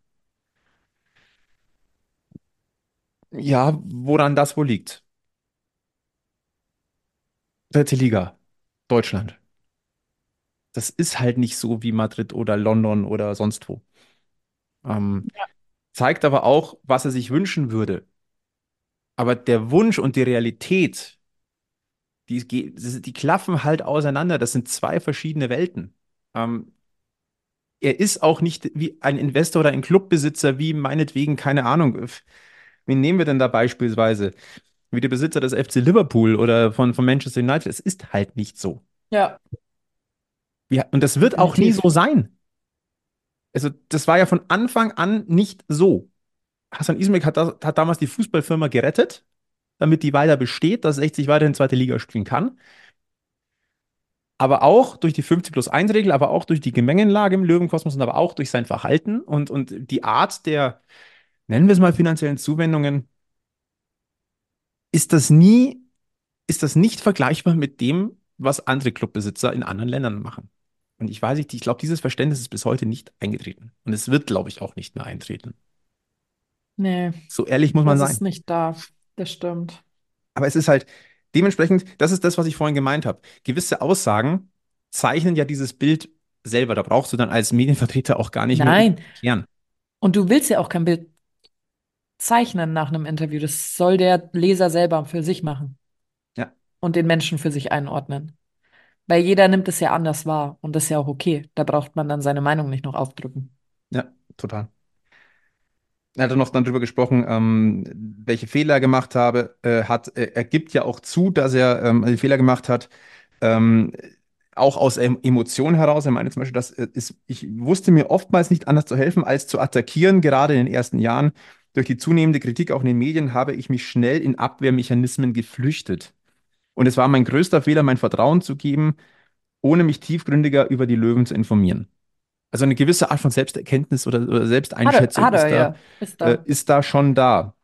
Ja, 3.32 3.78
woran 3.84 4.34
das 4.36 4.56
wohl 4.56 4.66
liegt? 4.66 5.04
Dritte 7.70 7.94
Liga, 7.96 8.38
Deutschland. 8.88 9.38
Das 10.72 10.90
ist 10.90 11.20
halt 11.20 11.38
nicht 11.38 11.56
so 11.56 11.82
wie 11.82 11.92
Madrid 11.92 12.32
oder 12.34 12.56
London 12.58 13.04
oder 13.06 13.34
sonst 13.34 13.66
wo. 13.68 13.80
Ähm, 14.84 15.28
zeigt 15.92 16.24
aber 16.24 16.44
auch, 16.44 16.78
was 16.84 17.04
er 17.04 17.10
sich 17.12 17.30
wünschen 17.30 17.70
würde. 17.72 18.06
Aber 19.16 19.34
der 19.36 19.70
Wunsch 19.70 19.98
und 19.98 20.16
die 20.16 20.22
Realität, 20.22 21.18
die, 22.28 22.46
die 22.46 23.12
klaffen 23.12 23.64
halt 23.64 23.82
auseinander. 23.82 24.38
Das 24.38 24.52
sind 24.52 24.68
zwei 24.68 25.00
verschiedene 25.00 25.48
Welten. 25.50 25.94
Ähm, 26.34 26.72
er 27.80 28.00
ist 28.00 28.22
auch 28.22 28.40
nicht 28.40 28.70
wie 28.74 28.96
ein 29.02 29.18
Investor 29.18 29.60
oder 29.60 29.70
ein 29.70 29.82
Clubbesitzer, 29.82 30.58
wie 30.58 30.72
meinetwegen, 30.72 31.36
keine 31.36 31.66
Ahnung. 31.66 32.06
Wen 32.86 33.00
nehmen 33.00 33.18
wir 33.18 33.26
denn 33.26 33.38
da 33.38 33.48
beispielsweise? 33.48 34.32
Wie 34.90 35.00
der 35.00 35.08
Besitzer 35.08 35.40
des 35.40 35.52
FC 35.52 35.80
Liverpool 35.80 36.36
oder 36.36 36.72
von, 36.72 36.94
von 36.94 37.04
Manchester 37.04 37.40
United. 37.40 37.66
Es 37.66 37.80
ist 37.80 38.12
halt 38.12 38.36
nicht 38.36 38.58
so. 38.58 38.82
Ja. 39.10 39.38
Ja, 40.70 40.86
und 40.92 41.02
das 41.02 41.20
wird 41.20 41.38
auch 41.38 41.56
nie 41.56 41.72
so 41.72 41.88
sein. 41.90 42.36
Also, 43.52 43.70
das 43.88 44.08
war 44.08 44.18
ja 44.18 44.26
von 44.26 44.40
Anfang 44.48 44.92
an 44.92 45.24
nicht 45.28 45.64
so. 45.68 46.10
Hassan 46.74 46.98
Ismail 46.98 47.24
hat, 47.24 47.36
hat 47.38 47.78
damals 47.78 47.98
die 47.98 48.06
Fußballfirma 48.06 48.68
gerettet, 48.68 49.24
damit 49.78 50.02
die 50.02 50.12
weiter 50.12 50.36
besteht, 50.36 50.84
dass 50.84 50.96
60 50.96 51.28
weiterhin 51.28 51.54
zweite 51.54 51.76
Liga 51.76 51.98
spielen 51.98 52.24
kann. 52.24 52.58
Aber 54.38 54.62
auch 54.62 54.96
durch 54.96 55.12
die 55.14 55.22
50 55.22 55.52
plus 55.52 55.68
1 55.68 55.94
Regel, 55.94 56.12
aber 56.12 56.30
auch 56.30 56.44
durch 56.44 56.60
die 56.60 56.72
Gemengenlage 56.72 57.34
im 57.36 57.44
Löwenkosmos 57.44 57.94
und 57.94 58.02
aber 58.02 58.16
auch 58.16 58.34
durch 58.34 58.50
sein 58.50 58.66
Verhalten 58.66 59.20
und, 59.20 59.50
und 59.50 59.90
die 59.90 60.02
Art 60.04 60.44
der, 60.46 60.82
nennen 61.48 61.68
wir 61.68 61.74
es 61.74 61.80
mal, 61.80 61.92
finanziellen 61.94 62.38
Zuwendungen, 62.38 63.08
ist 64.92 65.12
das 65.12 65.30
nie, 65.30 65.82
ist 66.46 66.62
das 66.62 66.76
nicht 66.76 67.00
vergleichbar 67.00 67.54
mit 67.56 67.80
dem, 67.80 68.18
was 68.38 68.66
andere 68.66 68.92
Clubbesitzer 68.92 69.52
in 69.52 69.62
anderen 69.62 69.88
Ländern 69.88 70.22
machen. 70.22 70.50
Und 70.98 71.10
ich 71.10 71.20
weiß 71.20 71.38
nicht, 71.38 71.52
ich 71.54 71.60
glaube, 71.60 71.80
dieses 71.80 72.00
Verständnis 72.00 72.40
ist 72.40 72.50
bis 72.50 72.64
heute 72.64 72.86
nicht 72.86 73.12
eingetreten. 73.20 73.72
Und 73.84 73.92
es 73.92 74.10
wird, 74.10 74.26
glaube 74.26 74.48
ich, 74.48 74.62
auch 74.62 74.76
nicht 74.76 74.94
mehr 74.94 75.04
eintreten. 75.06 75.54
Nee, 76.76 77.12
So 77.28 77.46
ehrlich 77.46 77.74
muss 77.74 77.84
man 77.84 77.98
das 77.98 78.08
sein. 78.08 78.16
ist 78.16 78.22
nicht 78.22 78.48
da. 78.50 78.74
Das 79.16 79.30
stimmt. 79.30 79.82
Aber 80.34 80.46
es 80.46 80.56
ist 80.56 80.68
halt 80.68 80.86
dementsprechend, 81.34 81.84
das 82.00 82.12
ist 82.12 82.24
das, 82.24 82.38
was 82.38 82.46
ich 82.46 82.56
vorhin 82.56 82.74
gemeint 82.74 83.06
habe. 83.06 83.20
Gewisse 83.44 83.80
Aussagen 83.80 84.50
zeichnen 84.90 85.36
ja 85.36 85.44
dieses 85.44 85.72
Bild 85.72 86.08
selber. 86.44 86.74
Da 86.74 86.82
brauchst 86.82 87.12
du 87.12 87.16
dann 87.16 87.30
als 87.30 87.52
Medienvertreter 87.52 88.18
auch 88.18 88.30
gar 88.30 88.46
nicht 88.46 88.62
mehr 88.62 88.72
Nein. 88.72 88.98
erklären. 88.98 89.44
Und 90.00 90.16
du 90.16 90.28
willst 90.28 90.50
ja 90.50 90.58
auch 90.58 90.68
kein 90.68 90.84
Bild 90.84 91.08
zeichnen 92.18 92.72
nach 92.72 92.88
einem 92.88 93.06
Interview. 93.06 93.40
Das 93.40 93.76
soll 93.76 93.96
der 93.96 94.30
Leser 94.32 94.70
selber 94.70 95.04
für 95.04 95.22
sich 95.22 95.42
machen. 95.42 95.78
Ja. 96.36 96.54
Und 96.80 96.96
den 96.96 97.06
Menschen 97.06 97.38
für 97.38 97.50
sich 97.50 97.72
einordnen. 97.72 98.36
Weil 99.06 99.22
jeder 99.22 99.48
nimmt 99.48 99.68
es 99.68 99.80
ja 99.80 99.92
anders 99.94 100.26
wahr. 100.26 100.58
Und 100.62 100.76
das 100.76 100.84
ist 100.84 100.90
ja 100.90 100.98
auch 100.98 101.08
okay. 101.08 101.50
Da 101.54 101.64
braucht 101.64 101.96
man 101.96 102.08
dann 102.08 102.22
seine 102.22 102.40
Meinung 102.40 102.70
nicht 102.70 102.84
noch 102.84 102.94
aufdrücken. 102.94 103.56
Ja, 103.90 104.12
total. 104.36 104.68
Er 106.16 106.24
hat 106.24 106.30
dann 106.30 106.38
noch 106.38 106.50
dann 106.50 106.64
drüber 106.64 106.80
gesprochen, 106.80 107.24
ähm, 107.28 107.84
welche 108.24 108.46
Fehler 108.46 108.74
er 108.74 108.80
gemacht 108.80 109.14
habe. 109.16 109.56
Äh, 109.62 109.84
hat, 109.84 110.16
äh, 110.16 110.30
er 110.34 110.44
gibt 110.44 110.72
ja 110.72 110.84
auch 110.84 111.00
zu, 111.00 111.30
dass 111.30 111.54
er 111.54 111.82
ähm, 111.82 112.18
Fehler 112.18 112.36
gemacht 112.36 112.68
hat. 112.68 112.88
Ähm, 113.40 113.92
auch 114.54 114.76
aus 114.76 114.96
em 114.96 115.18
Emotionen 115.22 115.76
heraus. 115.76 116.06
Er 116.06 116.12
meinte 116.12 116.32
zum 116.32 116.40
Beispiel, 116.40 116.54
dass 116.54 116.70
äh, 116.72 116.88
ist, 116.92 117.16
ich 117.26 117.46
wusste 117.58 117.90
mir 117.92 118.10
oftmals 118.10 118.50
nicht 118.50 118.68
anders 118.68 118.86
zu 118.86 118.96
helfen, 118.96 119.24
als 119.24 119.46
zu 119.48 119.58
attackieren, 119.60 120.20
gerade 120.20 120.54
in 120.54 120.66
den 120.66 120.74
ersten 120.74 120.98
Jahren. 120.98 121.32
Durch 121.72 121.86
die 121.86 121.96
zunehmende 121.96 122.40
Kritik 122.40 122.70
auch 122.70 122.80
in 122.80 122.86
den 122.86 122.98
Medien 122.98 123.34
habe 123.34 123.52
ich 123.54 123.68
mich 123.68 123.86
schnell 123.88 124.20
in 124.20 124.38
Abwehrmechanismen 124.38 125.32
geflüchtet. 125.32 126.14
Und 126.74 126.86
es 126.86 126.96
war 126.96 127.08
mein 127.08 127.24
größter 127.24 127.62
Fehler, 127.62 127.82
mein 127.82 127.96
Vertrauen 127.98 128.42
zu 128.42 128.56
geben, 128.56 128.96
ohne 129.62 129.84
mich 129.84 130.00
tiefgründiger 130.00 130.70
über 130.70 130.86
die 130.86 130.96
Löwen 130.96 131.26
zu 131.26 131.34
informieren. 131.34 131.88
Also 132.54 132.64
eine 132.66 132.76
gewisse 132.76 133.10
Art 133.10 133.18
von 133.18 133.32
Selbsterkenntnis 133.32 134.06
oder, 134.06 134.20
oder 134.22 134.46
Hat 134.84 134.94
er, 134.94 135.08
Selbsteinschätzung 135.08 135.24
hat 135.24 135.34
ist 135.34 135.42
er, 135.42 135.50
da, 135.50 135.56
ja. 135.56 135.74
Ist 135.98 136.20
äh, 136.20 136.34
da. 136.36 136.42
ist 136.44 136.68
da 136.68 136.82
schon 136.84 137.16
da. 137.16 137.56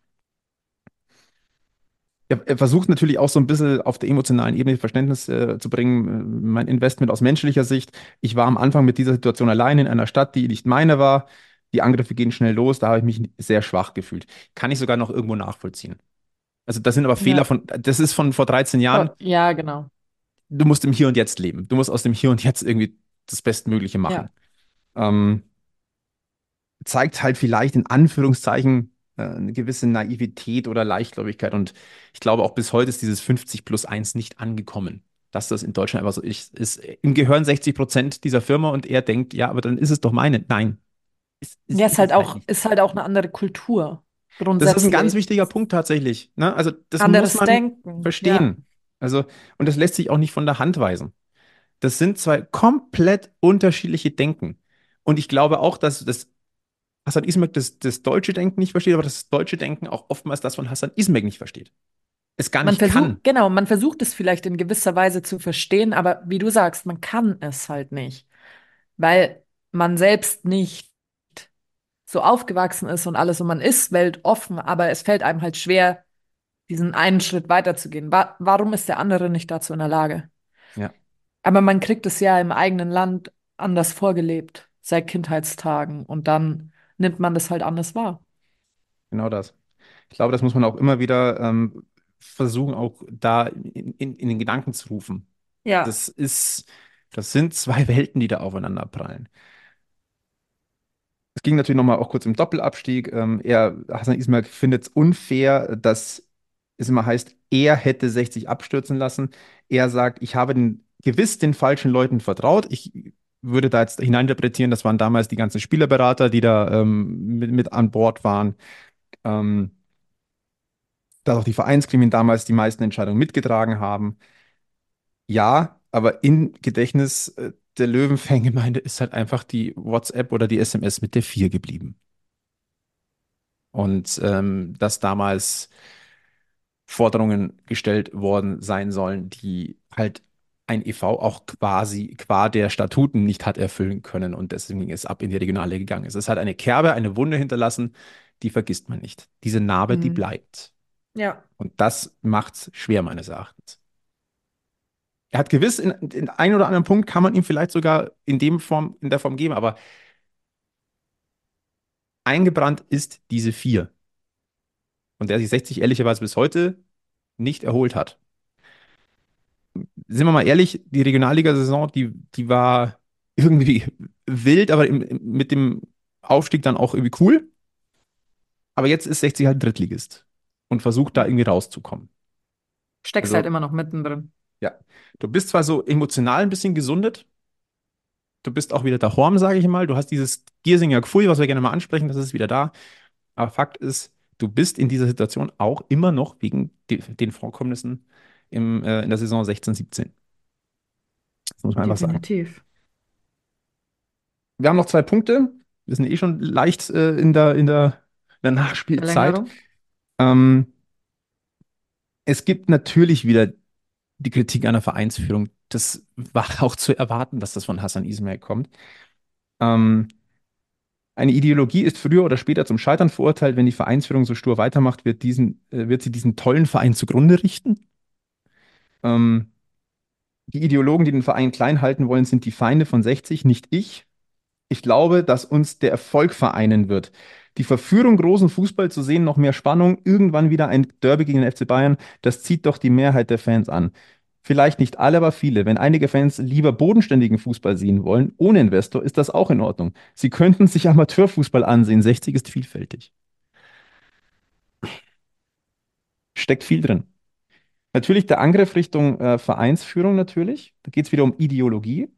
Er, 2.28 2.40
er 2.44 2.58
versucht 2.58 2.88
natürlich 2.88 3.18
auch 3.18 3.28
so 3.28 3.38
ein 3.38 3.46
bisschen 3.46 3.80
auf 3.82 3.98
der 3.98 4.08
emotionalen 4.08 4.56
Ebene 4.56 4.76
Verständnis 4.78 5.28
äh, 5.28 5.58
zu 5.60 5.70
bringen. 5.70 6.08
Äh, 6.08 6.46
Mein 6.46 6.66
Investment 6.68 7.12
aus 7.12 7.20
menschlicher 7.20 7.62
Sicht. 7.62 7.92
Ich 8.20 8.34
war 8.34 8.48
am 8.48 8.56
Anfang 8.56 8.84
mit 8.84 8.98
dieser 8.98 9.12
Situation 9.12 9.48
allein 9.48 9.78
in 9.78 9.86
einer 9.86 10.08
Stadt, 10.08 10.34
die 10.34 10.48
nicht 10.48 10.66
meine 10.66 10.98
war. 10.98 11.26
Die 11.72 11.82
Angriffe 11.82 12.16
gehen 12.16 12.32
schnell 12.32 12.54
los. 12.54 12.80
Da 12.80 12.88
habe 12.88 12.98
ich 12.98 13.04
mich 13.04 13.30
sehr 13.38 13.62
schwach 13.62 13.94
gefühlt. 13.94 14.26
Kann 14.56 14.72
ich 14.72 14.80
sogar 14.80 14.96
noch 14.96 15.10
irgendwo 15.10 15.36
nachvollziehen. 15.36 15.96
Also 16.66 16.80
das 16.80 16.96
sind 16.96 17.04
aber 17.04 17.16
Fehler 17.16 17.38
Ja. 17.38 17.44
von, 17.44 17.62
das 17.66 18.00
ist 18.00 18.12
von 18.12 18.32
vor 18.32 18.46
13 18.46 18.80
Jahren. 18.80 19.10
Ja, 19.20 19.52
genau. 19.52 19.86
Du 20.48 20.64
musst 20.64 20.84
im 20.84 20.92
Hier 20.92 21.08
und 21.08 21.16
Jetzt 21.16 21.38
leben. 21.38 21.68
Du 21.68 21.76
musst 21.76 21.90
aus 21.90 22.02
dem 22.02 22.12
Hier 22.12 22.30
und 22.30 22.42
Jetzt 22.42 22.62
irgendwie 22.62 22.98
das 23.26 23.40
Bestmögliche 23.42 23.98
machen. 23.98 24.30
Ähm, 24.96 25.44
zeigt 26.84 27.22
halt 27.22 27.38
vielleicht 27.38 27.76
in 27.76 27.86
Anführungszeichen 27.86 28.94
äh, 29.16 29.22
eine 29.22 29.52
gewisse 29.52 29.86
Naivität 29.86 30.68
oder 30.68 30.84
Leichtgläubigkeit. 30.84 31.54
Und 31.54 31.74
ich 32.14 32.20
glaube, 32.20 32.42
auch 32.42 32.54
bis 32.54 32.72
heute 32.72 32.88
ist 32.88 33.02
dieses 33.02 33.20
50 33.20 33.64
plus 33.64 33.84
1 33.84 34.14
nicht 34.14 34.40
angekommen. 34.40 35.02
Dass 35.30 35.46
das 35.48 35.62
in 35.62 35.72
Deutschland 35.72 36.04
einfach 36.04 36.14
so 36.14 36.22
ist, 36.22 36.58
ist 36.58 36.80
ihm 37.02 37.14
gehören 37.14 37.44
60 37.44 37.74
Prozent 37.76 38.24
dieser 38.24 38.40
Firma 38.40 38.70
und 38.70 38.86
er 38.86 39.00
denkt, 39.02 39.32
ja, 39.34 39.48
aber 39.48 39.60
dann 39.60 39.78
ist 39.78 39.90
es 39.90 40.00
doch 40.00 40.10
meine. 40.12 40.44
Nein. 40.48 40.78
Es, 41.40 41.58
es 41.68 41.76
Ja, 41.78 41.86
ist 41.86 41.98
halt 41.98 42.10
es 42.10 42.16
auch, 42.16 42.34
nicht. 42.36 42.48
ist 42.48 42.64
halt 42.64 42.80
auch 42.80 42.92
eine 42.92 43.02
andere 43.04 43.28
Kultur. 43.30 44.02
Das 44.58 44.72
ist 44.74 44.84
ein 44.84 44.90
ganz 44.90 45.14
wichtiger 45.14 45.46
Punkt 45.46 45.72
tatsächlich. 45.72 46.32
Ne? 46.36 46.54
Also 46.54 46.70
das 46.90 47.04
Anderes 47.04 47.34
muss 47.34 47.34
man 47.34 47.46
Denken. 47.46 48.14
Ja. 48.22 48.36
verstehen. 48.36 48.66
Also, 49.00 49.24
und 49.58 49.66
das 49.68 49.76
lässt 49.76 49.94
sich 49.94 50.10
auch 50.10 50.18
nicht 50.18 50.32
von 50.32 50.46
der 50.46 50.58
Hand 50.58 50.78
weisen. 50.78 51.12
Das 51.80 51.98
sind 51.98 52.18
zwei 52.18 52.42
komplett 52.42 53.32
unterschiedliche 53.40 54.10
Denken. 54.12 54.58
Und 55.04 55.18
ich 55.18 55.28
glaube 55.28 55.60
auch, 55.60 55.78
dass 55.78 56.04
das 56.04 56.28
Hassan 57.06 57.24
Ismail 57.24 57.48
das, 57.48 57.78
das 57.78 58.02
deutsche 58.02 58.32
Denken 58.32 58.60
nicht 58.60 58.72
versteht, 58.72 58.94
aber 58.94 59.02
das 59.02 59.28
deutsche 59.28 59.56
Denken 59.56 59.88
auch 59.88 60.06
oftmals 60.10 60.40
das 60.40 60.56
von 60.56 60.70
Hassan 60.70 60.92
Ismail 60.96 61.24
nicht 61.24 61.38
versteht. 61.38 61.72
Es 62.36 62.50
gar 62.50 62.64
Man 62.64 62.74
nicht 62.74 62.78
versucht, 62.78 62.94
kann. 62.94 63.20
genau, 63.22 63.48
man 63.50 63.66
versucht 63.66 64.02
es 64.02 64.14
vielleicht 64.14 64.46
in 64.46 64.56
gewisser 64.56 64.94
Weise 64.94 65.22
zu 65.22 65.38
verstehen, 65.38 65.92
aber 65.92 66.22
wie 66.26 66.38
du 66.38 66.50
sagst, 66.50 66.86
man 66.86 67.00
kann 67.00 67.36
es 67.40 67.68
halt 67.68 67.92
nicht, 67.92 68.26
weil 68.96 69.44
man 69.72 69.96
selbst 69.96 70.44
nicht 70.44 70.90
so 72.04 72.20
aufgewachsen 72.22 72.88
ist 72.88 73.06
und 73.06 73.16
alles 73.16 73.40
und 73.40 73.46
man 73.46 73.60
ist 73.60 73.92
weltoffen, 73.92 74.58
aber 74.58 74.90
es 74.90 75.02
fällt 75.02 75.22
einem 75.22 75.42
halt 75.42 75.56
schwer, 75.56 76.04
diesen 76.70 76.94
einen 76.94 77.20
Schritt 77.20 77.48
weiterzugehen. 77.48 78.12
Wa 78.12 78.36
warum 78.40 78.72
ist 78.74 78.88
der 78.88 78.98
andere 78.98 79.30
nicht 79.30 79.50
dazu 79.50 79.72
in 79.74 79.80
der 79.80 79.88
Lage? 79.88 80.30
Ja, 80.74 80.94
Aber 81.42 81.60
man 81.60 81.80
kriegt 81.80 82.06
es 82.06 82.20
ja 82.20 82.38
im 82.40 82.52
eigenen 82.52 82.90
Land 82.90 83.32
anders 83.56 83.92
vorgelebt, 83.92 84.69
seit 84.90 85.08
Kindheitstagen 85.08 86.06
und 86.06 86.28
dann 86.28 86.72
nimmt 86.98 87.20
man 87.20 87.34
das 87.34 87.50
halt 87.50 87.62
anders 87.62 87.94
wahr. 87.96 88.22
genau 89.10 89.28
das. 89.28 89.54
Ich 90.10 90.16
glaube, 90.16 90.32
das 90.32 90.42
muss 90.42 90.54
man 90.54 90.64
auch 90.64 90.76
immer 90.76 90.98
wieder 90.98 91.40
ähm, 91.40 91.84
versuchen, 92.20 92.74
auch 92.74 93.02
da 93.10 93.46
in, 93.48 93.94
in, 93.94 94.16
in 94.16 94.28
den 94.28 94.38
Gedanken 94.38 94.72
zu 94.74 94.88
rufen. 94.90 95.28
Ja. 95.64 95.82
Das 95.82 96.08
ist, 96.08 96.66
das 97.12 97.32
sind 97.32 97.54
zwei 97.54 97.88
Welten, 97.88 98.20
die 98.20 98.28
da 98.28 98.38
aufeinander 98.38 98.86
prallen. 98.86 99.28
Es 101.34 101.42
ging 101.42 101.56
natürlich 101.56 101.76
nochmal 101.76 101.98
auch 101.98 102.10
kurz 102.10 102.26
im 102.26 102.34
Doppelabstieg. 102.34 103.12
Ähm, 103.12 103.40
er, 103.44 103.76
Hassan 103.90 104.18
Ismail 104.18 104.44
findet 104.44 104.82
es 104.84 104.88
unfair, 104.88 105.76
dass 105.76 106.28
es 106.76 106.88
immer 106.88 107.06
heißt, 107.06 107.36
er 107.50 107.76
hätte 107.76 108.10
60 108.10 108.48
abstürzen 108.48 108.96
lassen. 108.96 109.30
Er 109.68 109.88
sagt, 109.90 110.22
ich 110.22 110.34
habe 110.34 110.54
den, 110.54 110.84
gewiss 111.02 111.38
den 111.38 111.54
falschen 111.54 111.90
Leuten 111.90 112.20
vertraut. 112.20 112.66
Ich 112.70 112.92
würde 113.42 113.70
da 113.70 113.80
jetzt 113.82 114.00
hineininterpretieren, 114.00 114.70
das 114.70 114.84
waren 114.84 114.98
damals 114.98 115.28
die 115.28 115.36
ganzen 115.36 115.60
Spielerberater, 115.60 116.30
die 116.30 116.40
da 116.40 116.82
ähm, 116.82 117.38
mit, 117.38 117.50
mit 117.52 117.72
an 117.72 117.90
Bord 117.90 118.24
waren. 118.24 118.56
Ähm, 119.24 119.72
dass 121.24 121.38
auch 121.38 121.44
die 121.44 121.52
Vereinsgremien 121.54 122.10
damals 122.10 122.44
die 122.44 122.52
meisten 122.52 122.82
Entscheidungen 122.82 123.18
mitgetragen 123.18 123.78
haben. 123.80 124.18
Ja, 125.26 125.80
aber 125.92 126.22
im 126.24 126.52
Gedächtnis 126.62 127.28
äh, 127.28 127.52
der 127.78 127.86
Löwen-Fangemeinde 127.86 128.80
ist 128.80 129.00
halt 129.00 129.12
einfach 129.12 129.44
die 129.44 129.72
WhatsApp 129.76 130.32
oder 130.32 130.48
die 130.48 130.58
SMS 130.58 131.00
mit 131.02 131.14
der 131.14 131.22
4 131.22 131.48
geblieben. 131.50 131.96
Und 133.72 134.20
ähm, 134.22 134.74
dass 134.78 134.98
damals 135.00 135.68
Forderungen 136.86 137.60
gestellt 137.66 138.12
worden 138.12 138.60
sein 138.62 138.90
sollen, 138.92 139.30
die 139.30 139.78
halt 139.96 140.22
ein 140.70 140.86
e.V. 140.86 141.20
auch 141.20 141.46
quasi 141.46 142.14
qua 142.16 142.48
der 142.48 142.70
Statuten 142.70 143.24
nicht 143.24 143.44
hat 143.46 143.58
erfüllen 143.58 144.02
können 144.02 144.34
und 144.34 144.52
deswegen 144.52 144.88
es 144.90 145.04
ab 145.06 145.22
in 145.22 145.30
die 145.30 145.36
Regionale 145.36 145.78
gegangen 145.78 146.04
ist. 146.06 146.14
Es 146.14 146.28
hat 146.28 146.38
eine 146.38 146.54
Kerbe, 146.54 146.92
eine 146.94 147.16
Wunde 147.16 147.36
hinterlassen, 147.36 147.94
die 148.42 148.50
vergisst 148.50 148.88
man 148.88 149.00
nicht. 149.00 149.28
Diese 149.44 149.60
Narbe, 149.60 149.98
die 149.98 150.10
Mhm. 150.10 150.14
bleibt. 150.14 150.72
Ja. 151.14 151.42
Und 151.58 151.72
das 151.80 152.16
macht 152.22 152.54
es 152.54 152.70
schwer, 152.72 153.02
meines 153.02 153.28
Erachtens. 153.28 153.80
Er 155.30 155.38
hat 155.40 155.48
gewiss, 155.50 155.78
in, 155.78 155.90
in 156.12 156.28
einem 156.28 156.56
oder 156.56 156.66
anderen 156.66 156.84
Punkt 156.84 157.08
kann 157.08 157.22
man 157.22 157.34
ihm 157.34 157.44
vielleicht 157.44 157.70
sogar 157.70 158.10
in 158.24 158.38
dem 158.38 158.58
Form, 158.60 158.96
in 159.00 159.10
der 159.10 159.18
Form 159.20 159.36
geben, 159.36 159.54
aber 159.54 159.76
eingebrannt 162.24 162.82
ist 162.88 163.20
diese 163.30 163.52
vier. 163.52 163.92
Und 165.18 165.30
der 165.30 165.38
sich 165.38 165.48
60 165.48 165.80
ehrlicherweise 165.80 166.20
bis 166.20 166.36
heute 166.36 166.82
nicht 167.38 167.64
erholt 167.64 167.94
hat. 167.94 168.18
Sind 170.08 170.26
wir 170.26 170.32
mal 170.32 170.46
ehrlich, 170.46 170.82
die 170.86 171.02
Regionalliga-Saison, 171.02 171.88
die, 171.92 172.12
die 172.34 172.48
war 172.48 172.98
irgendwie 173.36 173.84
wild, 174.26 174.70
aber 174.70 174.86
im, 174.86 175.02
im, 175.02 175.20
mit 175.22 175.50
dem 175.52 175.82
Aufstieg 176.22 176.62
dann 176.62 176.76
auch 176.76 176.94
irgendwie 176.94 177.16
cool. 177.20 177.48
Aber 178.74 178.86
jetzt 178.88 179.06
ist 179.06 179.20
60 179.20 179.46
halt 179.46 179.62
Drittligist 179.62 180.26
und 180.68 180.82
versucht 180.82 181.16
da 181.16 181.24
irgendwie 181.24 181.42
rauszukommen. 181.44 182.08
Steckst 183.06 183.28
Also- 183.30 183.36
halt 183.36 183.46
immer 183.46 183.60
noch 183.60 183.72
mittendrin. 183.72 184.32
Ja, 184.62 184.78
du 185.18 185.28
bist 185.28 185.48
zwar 185.48 185.64
so 185.64 185.84
emotional 185.86 186.42
ein 186.42 186.50
bisschen 186.50 186.74
gesundet, 186.74 187.26
du 188.42 188.50
bist 188.52 188.72
auch 188.72 188.84
wieder 188.84 188.98
daheim, 188.98 189.38
sage 189.38 189.58
ich 189.58 189.66
mal. 189.68 189.86
Du 189.86 189.96
hast 189.96 190.06
dieses 190.08 190.44
Giersinger 190.62 191.00
Gefühl, 191.00 191.28
was 191.28 191.38
wir 191.38 191.46
gerne 191.46 191.60
mal 191.60 191.70
ansprechen, 191.70 192.08
das 192.08 192.16
ist 192.16 192.34
wieder 192.34 192.46
da. 192.46 192.72
Aber 193.34 193.50
Fakt 193.50 193.76
ist, 193.78 194.12
du 194.38 194.48
bist 194.48 194.78
in 194.78 194.88
dieser 194.88 195.06
Situation 195.06 195.52
auch 195.58 195.82
immer 195.88 196.12
noch 196.12 196.36
wegen 196.40 196.72
de 196.90 196.98
den 197.14 197.32
Vorkommnissen 197.32 198.06
im, 198.50 198.84
äh, 198.84 199.02
in 199.02 199.08
der 199.08 199.18
Saison 199.18 199.44
16, 199.44 199.74
17. 199.74 200.12
Das 201.54 201.64
muss 201.64 201.74
man 201.74 201.84
einfach 201.84 201.96
sagen. 201.96 202.20
Definitiv. 202.20 202.64
Wir 204.58 204.68
haben 204.68 204.76
noch 204.76 204.86
zwei 204.86 205.02
Punkte. 205.02 205.52
Wir 205.86 205.96
sind 205.96 206.10
eh 206.10 206.16
schon 206.16 206.40
leicht 206.40 206.90
äh, 206.90 207.16
in 207.16 207.32
der, 207.32 207.54
in 207.54 207.66
der, 207.66 208.02
in 208.42 208.42
der 208.42 208.52
Nachspielzeit. 208.52 209.40
Ähm, 210.18 210.72
es 212.24 212.44
gibt 212.44 212.68
natürlich 212.68 213.26
wieder 213.26 213.52
die 214.18 214.30
Kritik 214.30 214.66
an 214.66 214.74
der 214.74 214.82
Vereinsführung. 214.82 215.48
Das 215.68 216.06
war 216.16 216.46
auch 216.62 216.76
zu 216.76 216.96
erwarten, 216.96 217.40
dass 217.40 217.54
das 217.54 217.64
von 217.64 217.80
Hassan 217.82 218.04
Ismail 218.04 218.38
kommt. 218.38 218.68
Ähm, 219.60 220.08
eine 221.14 221.32
Ideologie 221.32 221.82
ist 221.82 221.98
früher 221.98 222.24
oder 222.24 222.36
später 222.36 222.64
zum 222.64 222.78
Scheitern 222.78 223.08
verurteilt. 223.08 223.56
Wenn 223.56 223.66
die 223.66 223.72
Vereinsführung 223.72 224.24
so 224.24 224.34
stur 224.34 224.58
weitermacht, 224.58 225.04
wird, 225.04 225.22
diesen, 225.22 225.60
äh, 225.70 225.88
wird 225.88 226.02
sie 226.02 226.10
diesen 226.12 226.36
tollen 226.36 226.66
Verein 226.66 226.94
zugrunde 226.94 227.42
richten. 227.42 227.80
Ähm, 229.02 229.52
die 230.46 230.62
Ideologen, 230.64 231.04
die 231.04 231.12
den 231.12 231.22
Verein 231.22 231.52
klein 231.52 231.80
halten 231.80 232.08
wollen, 232.08 232.24
sind 232.24 232.44
die 232.44 232.50
Feinde 232.52 232.86
von 232.86 233.02
60, 233.02 233.44
nicht 233.44 233.68
ich. 233.70 234.06
Ich 234.68 234.82
glaube, 234.82 235.24
dass 235.24 235.44
uns 235.44 235.78
der 235.80 235.90
Erfolg 235.90 236.34
vereinen 236.34 236.88
wird. 236.88 237.12
Die 237.58 237.64
Verführung, 237.64 238.16
großen 238.16 238.48
Fußball 238.48 238.90
zu 238.90 239.02
sehen, 239.02 239.24
noch 239.24 239.36
mehr 239.36 239.52
Spannung, 239.52 239.98
irgendwann 240.04 240.50
wieder 240.50 240.68
ein 240.68 240.88
Derby 241.02 241.24
gegen 241.26 241.40
den 241.40 241.48
FC 241.48 241.66
Bayern, 241.66 241.96
das 242.22 242.42
zieht 242.42 242.66
doch 242.66 242.78
die 242.78 242.90
Mehrheit 242.90 243.30
der 243.30 243.38
Fans 243.38 243.68
an. 243.68 243.92
Vielleicht 244.42 244.80
nicht 244.80 244.98
alle, 244.98 245.18
aber 245.18 245.32
viele. 245.32 245.66
Wenn 245.66 245.78
einige 245.78 246.08
Fans 246.08 246.38
lieber 246.38 246.72
bodenständigen 246.72 247.38
Fußball 247.38 247.76
sehen 247.76 248.04
wollen, 248.04 248.34
ohne 248.38 248.60
Investor, 248.60 249.02
ist 249.04 249.18
das 249.18 249.30
auch 249.30 249.50
in 249.50 249.60
Ordnung. 249.60 249.92
Sie 250.14 250.30
könnten 250.30 250.66
sich 250.68 250.88
Amateurfußball 250.88 251.64
ansehen. 251.64 252.02
60 252.02 252.34
ist 252.36 252.48
vielfältig. 252.50 253.12
Steckt 256.34 256.64
viel 256.64 256.80
drin. 256.80 257.04
Natürlich 257.92 258.26
der 258.26 258.40
Angriff 258.40 258.76
Richtung 258.76 259.20
äh, 259.20 259.38
Vereinsführung 259.38 260.14
natürlich. 260.16 260.74
Da 260.82 260.90
geht 260.90 261.06
es 261.06 261.12
wieder 261.12 261.24
um 261.24 261.34
Ideologie, 261.38 262.08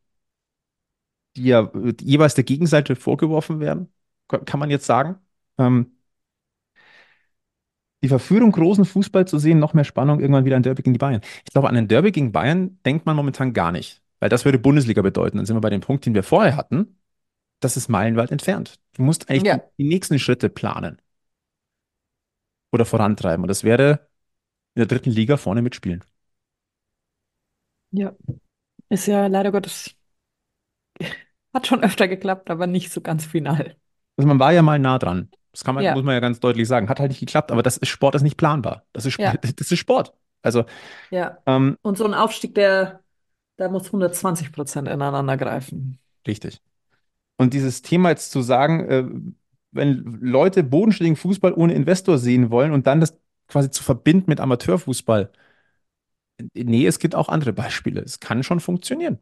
die 1.37 1.45
ja 1.45 1.63
äh, 1.75 1.95
jeweils 2.01 2.35
der 2.35 2.45
Gegenseite 2.45 2.97
vorgeworfen 2.97 3.61
werden, 3.61 3.93
Ka- 4.29 4.39
kann 4.39 4.61
man 4.61 4.71
jetzt 4.71 4.87
sagen. 4.87 5.17
Ähm, 5.59 5.93
die 8.03 8.09
Verführung, 8.09 8.51
großen 8.53 8.85
Fußball 8.85 9.27
zu 9.27 9.39
sehen, 9.39 9.59
noch 9.59 9.75
mehr 9.75 9.85
Spannung, 9.85 10.21
irgendwann 10.21 10.45
wieder 10.45 10.57
ein 10.57 10.63
Derby 10.63 10.83
gegen 10.83 10.95
die 10.95 10.99
Bayern. 10.99 11.21
Ich 11.45 11.53
glaube, 11.53 11.69
an 11.69 11.77
ein 11.77 11.89
Derby 11.89 12.11
gegen 12.13 12.33
Bayern 12.33 12.79
denkt 12.85 13.07
man 13.07 13.15
momentan 13.17 13.53
gar 13.53 13.71
nicht, 13.73 14.03
weil 14.21 14.29
das 14.29 14.45
würde 14.45 14.59
Bundesliga 14.59 15.03
bedeuten. 15.03 15.37
Dann 15.37 15.47
sind 15.47 15.57
wir 15.57 15.61
bei 15.61 15.71
dem 15.71 15.81
Punkt, 15.81 16.05
den 16.07 16.15
wir 16.15 16.23
vorher 16.25 16.57
hatten. 16.57 16.97
Das 17.61 17.77
ist 17.77 17.89
meilenweit 17.89 18.33
entfernt. 18.33 18.81
Du 18.95 19.03
musst 19.03 19.31
eigentlich 19.31 19.45
Ja. 19.45 19.59
die, 19.59 19.85
die 19.85 19.89
nächsten 19.89 20.19
Schritte 20.19 20.51
planen 20.51 20.99
oder 22.73 22.85
vorantreiben. 22.85 23.43
Und 23.45 23.49
das 23.49 23.65
wäre 23.65 24.09
in 24.75 24.81
der 24.81 24.87
dritten 24.87 25.11
Liga 25.11 25.37
vorne 25.37 25.63
mitspielen. 25.63 26.05
Ja. 27.91 28.15
Ist 28.89 29.07
ja 29.07 29.27
leider 29.27 29.53
Gottes. 29.53 29.97
Hat 31.55 31.67
schon 31.67 31.83
öfter 31.83 32.09
geklappt, 32.09 32.51
aber 32.51 32.67
nicht 32.67 32.93
so 32.93 33.01
ganz 33.01 33.25
final. 33.25 33.77
Also 34.17 34.29
man 34.29 34.39
war 34.39 34.53
ja 34.53 34.63
mal 34.63 34.79
nah 34.79 34.99
dran. 34.99 35.31
Das 35.53 35.65
kann 35.65 35.75
man, 35.75 35.85
Ja. 35.85 35.95
muss 35.95 36.03
man 36.05 36.15
ja 36.15 36.21
ganz 36.21 36.41
deutlich 36.41 36.67
sagen. 36.67 36.89
Hat 36.89 36.99
halt 36.99 37.11
nicht 37.11 37.21
geklappt, 37.21 37.53
aber 37.53 37.63
das 37.63 37.77
ist 37.77 37.89
Sport, 37.89 38.15
das 38.15 38.21
ist 38.23 38.25
nicht 38.25 38.37
planbar. 38.39 38.85
Das 38.93 39.05
ist, 39.05 39.19
Ja. 39.19 39.35
das 39.57 39.71
ist 39.71 39.79
Sport. 39.79 40.15
Also, 40.43 40.65
Ja. 41.11 41.39
ähm, 41.47 41.77
Und 41.83 41.99
so 41.99 42.05
ein 42.07 42.15
Aufstieg, 42.15 42.55
der, 42.55 43.01
da 43.57 43.69
muss 43.69 43.93
120 43.93 44.53
Prozent 44.53 44.89
ineinander 44.89 45.37
greifen. 45.37 45.99
richtig. 46.27 46.61
Und 47.37 47.55
dieses 47.55 47.83
Thema 47.83 48.11
jetzt 48.11 48.31
zu 48.31 48.43
sagen, 48.43 48.81
äh, 48.89 49.05
wenn 49.73 50.19
Leute 50.21 50.63
bodenständigen 50.63 51.17
Fußball 51.17 51.53
ohne 51.55 51.75
Investor 51.75 52.19
sehen 52.19 52.51
wollen 52.51 52.73
und 52.73 52.87
dann 52.87 53.01
das 53.01 53.19
quasi 53.53 53.71
zu 53.71 53.83
verbinden 53.85 54.27
mit 54.29 54.41
Amateurfußball. 54.41 55.31
Nee, 56.55 56.87
es 56.87 56.99
gibt 56.99 57.15
auch 57.15 57.29
andere 57.29 57.53
Beispiele. 57.53 58.01
Es 58.01 58.21
kann 58.21 58.43
schon 58.43 58.61
funktionieren. 58.61 59.19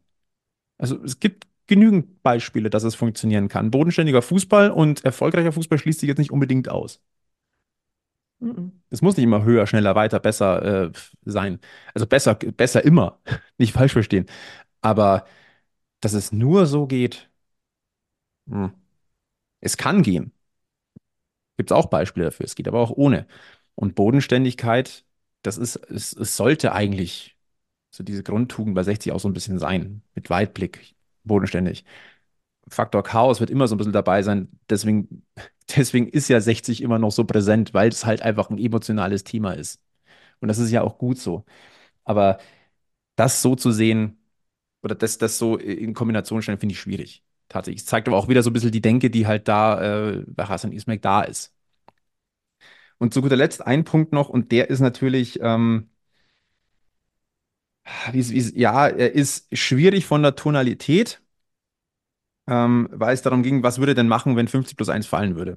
Also 0.79 1.03
es 1.03 1.19
gibt 1.19 1.47
genügend 1.67 2.23
Beispiele, 2.23 2.69
dass 2.69 2.83
es 2.83 2.95
funktionieren 2.95 3.47
kann. 3.49 3.71
Bodenständiger 3.71 4.21
Fußball 4.21 4.71
und 4.71 5.05
erfolgreicher 5.05 5.53
Fußball 5.53 5.79
schließt 5.79 6.01
sich 6.01 6.09
jetzt 6.09 6.19
nicht 6.19 6.31
unbedingt 6.31 6.69
aus. 6.69 7.01
Mhm. 8.39 8.81
Es 8.89 9.01
muss 9.01 9.17
nicht 9.17 9.23
immer 9.25 9.43
höher, 9.43 9.67
schneller, 9.67 9.95
weiter, 9.95 10.19
besser 10.19 10.85
äh, 10.87 10.91
sein. 11.25 11.59
Also 11.93 12.07
besser, 12.07 12.35
besser 12.35 12.83
immer. 12.83 13.19
Nicht 13.57 13.73
falsch 13.73 13.93
verstehen. 13.93 14.25
Aber 14.81 15.25
dass 16.01 16.13
es 16.13 16.31
nur 16.31 16.67
so 16.67 16.87
geht, 16.87 17.29
hm. 18.49 18.71
es 19.61 19.77
kann 19.77 20.03
gehen. 20.03 20.33
Gibt 21.57 21.71
es 21.71 21.77
auch 21.77 21.87
Beispiele 21.87 22.25
dafür. 22.25 22.45
Es 22.45 22.55
geht 22.55 22.67
aber 22.67 22.79
auch 22.79 22.91
ohne. 22.91 23.27
Und 23.81 23.95
Bodenständigkeit, 23.95 25.05
das 25.41 25.57
ist, 25.57 25.75
es, 25.75 26.13
es 26.13 26.37
sollte 26.37 26.73
eigentlich 26.73 27.35
so 27.91 28.03
diese 28.03 28.23
Grundtugend 28.23 28.75
bei 28.75 28.83
60 28.83 29.11
auch 29.11 29.19
so 29.19 29.27
ein 29.29 29.33
bisschen 29.33 29.59
sein. 29.59 30.03
Mit 30.15 30.29
Weitblick, 30.29 30.95
bodenständig. 31.23 31.83
Faktor 32.69 33.03
Chaos 33.03 33.39
wird 33.39 33.49
immer 33.49 33.67
so 33.67 33.75
ein 33.75 33.79
bisschen 33.79 33.93
dabei 33.93 34.23
sein. 34.23 34.49
Deswegen, 34.69 35.25
deswegen 35.77 36.07
ist 36.09 36.29
ja 36.29 36.41
60 36.41 36.81
immer 36.83 36.99
noch 36.99 37.11
so 37.11 37.25
präsent, 37.25 37.73
weil 37.73 37.89
es 37.89 38.05
halt 38.05 38.21
einfach 38.21 38.49
ein 38.51 38.59
emotionales 38.59 39.23
Thema 39.23 39.53
ist. 39.53 39.81
Und 40.41 40.49
das 40.49 40.59
ist 40.59 40.71
ja 40.71 40.83
auch 40.83 40.97
gut 40.99 41.19
so. 41.19 41.45
Aber 42.05 42.39
das 43.15 43.41
so 43.41 43.55
zu 43.55 43.71
sehen 43.71 44.19
oder 44.83 44.95
das, 44.95 45.17
das 45.19 45.37
so 45.39 45.57
in 45.57 45.93
Kombination 45.95 46.41
stellen, 46.43 46.59
finde 46.59 46.73
ich 46.73 46.81
schwierig. 46.81 47.23
Tatsächlich. 47.49 47.81
Es 47.83 47.87
zeigt 47.87 48.07
aber 48.09 48.17
auch 48.17 48.29
wieder 48.29 48.43
so 48.43 48.51
ein 48.51 48.53
bisschen 48.53 48.71
die 48.71 48.81
Denke, 48.81 49.09
die 49.11 49.27
halt 49.27 49.47
da 49.47 50.11
äh, 50.11 50.25
bei 50.27 50.45
Hassan 50.45 50.73
Ismail 50.73 50.99
da 50.99 51.23
ist. 51.23 51.53
Und 53.01 53.15
zu 53.15 53.23
guter 53.23 53.35
Letzt 53.35 53.65
ein 53.65 53.83
Punkt 53.83 54.13
noch, 54.13 54.29
und 54.29 54.51
der 54.51 54.69
ist 54.69 54.79
natürlich, 54.79 55.39
ähm, 55.41 55.89
wie, 58.11 58.29
wie, 58.29 58.59
ja, 58.59 58.87
er 58.87 59.13
ist 59.15 59.47
schwierig 59.57 60.05
von 60.05 60.21
der 60.21 60.35
Tonalität, 60.35 61.19
ähm, 62.47 62.87
weil 62.91 63.13
es 63.15 63.23
darum 63.23 63.41
ging, 63.41 63.63
was 63.63 63.79
würde 63.79 63.95
denn 63.95 64.07
machen, 64.07 64.35
wenn 64.35 64.47
50 64.47 64.77
plus 64.77 64.89
1 64.89 65.07
fallen 65.07 65.35
würde. 65.35 65.53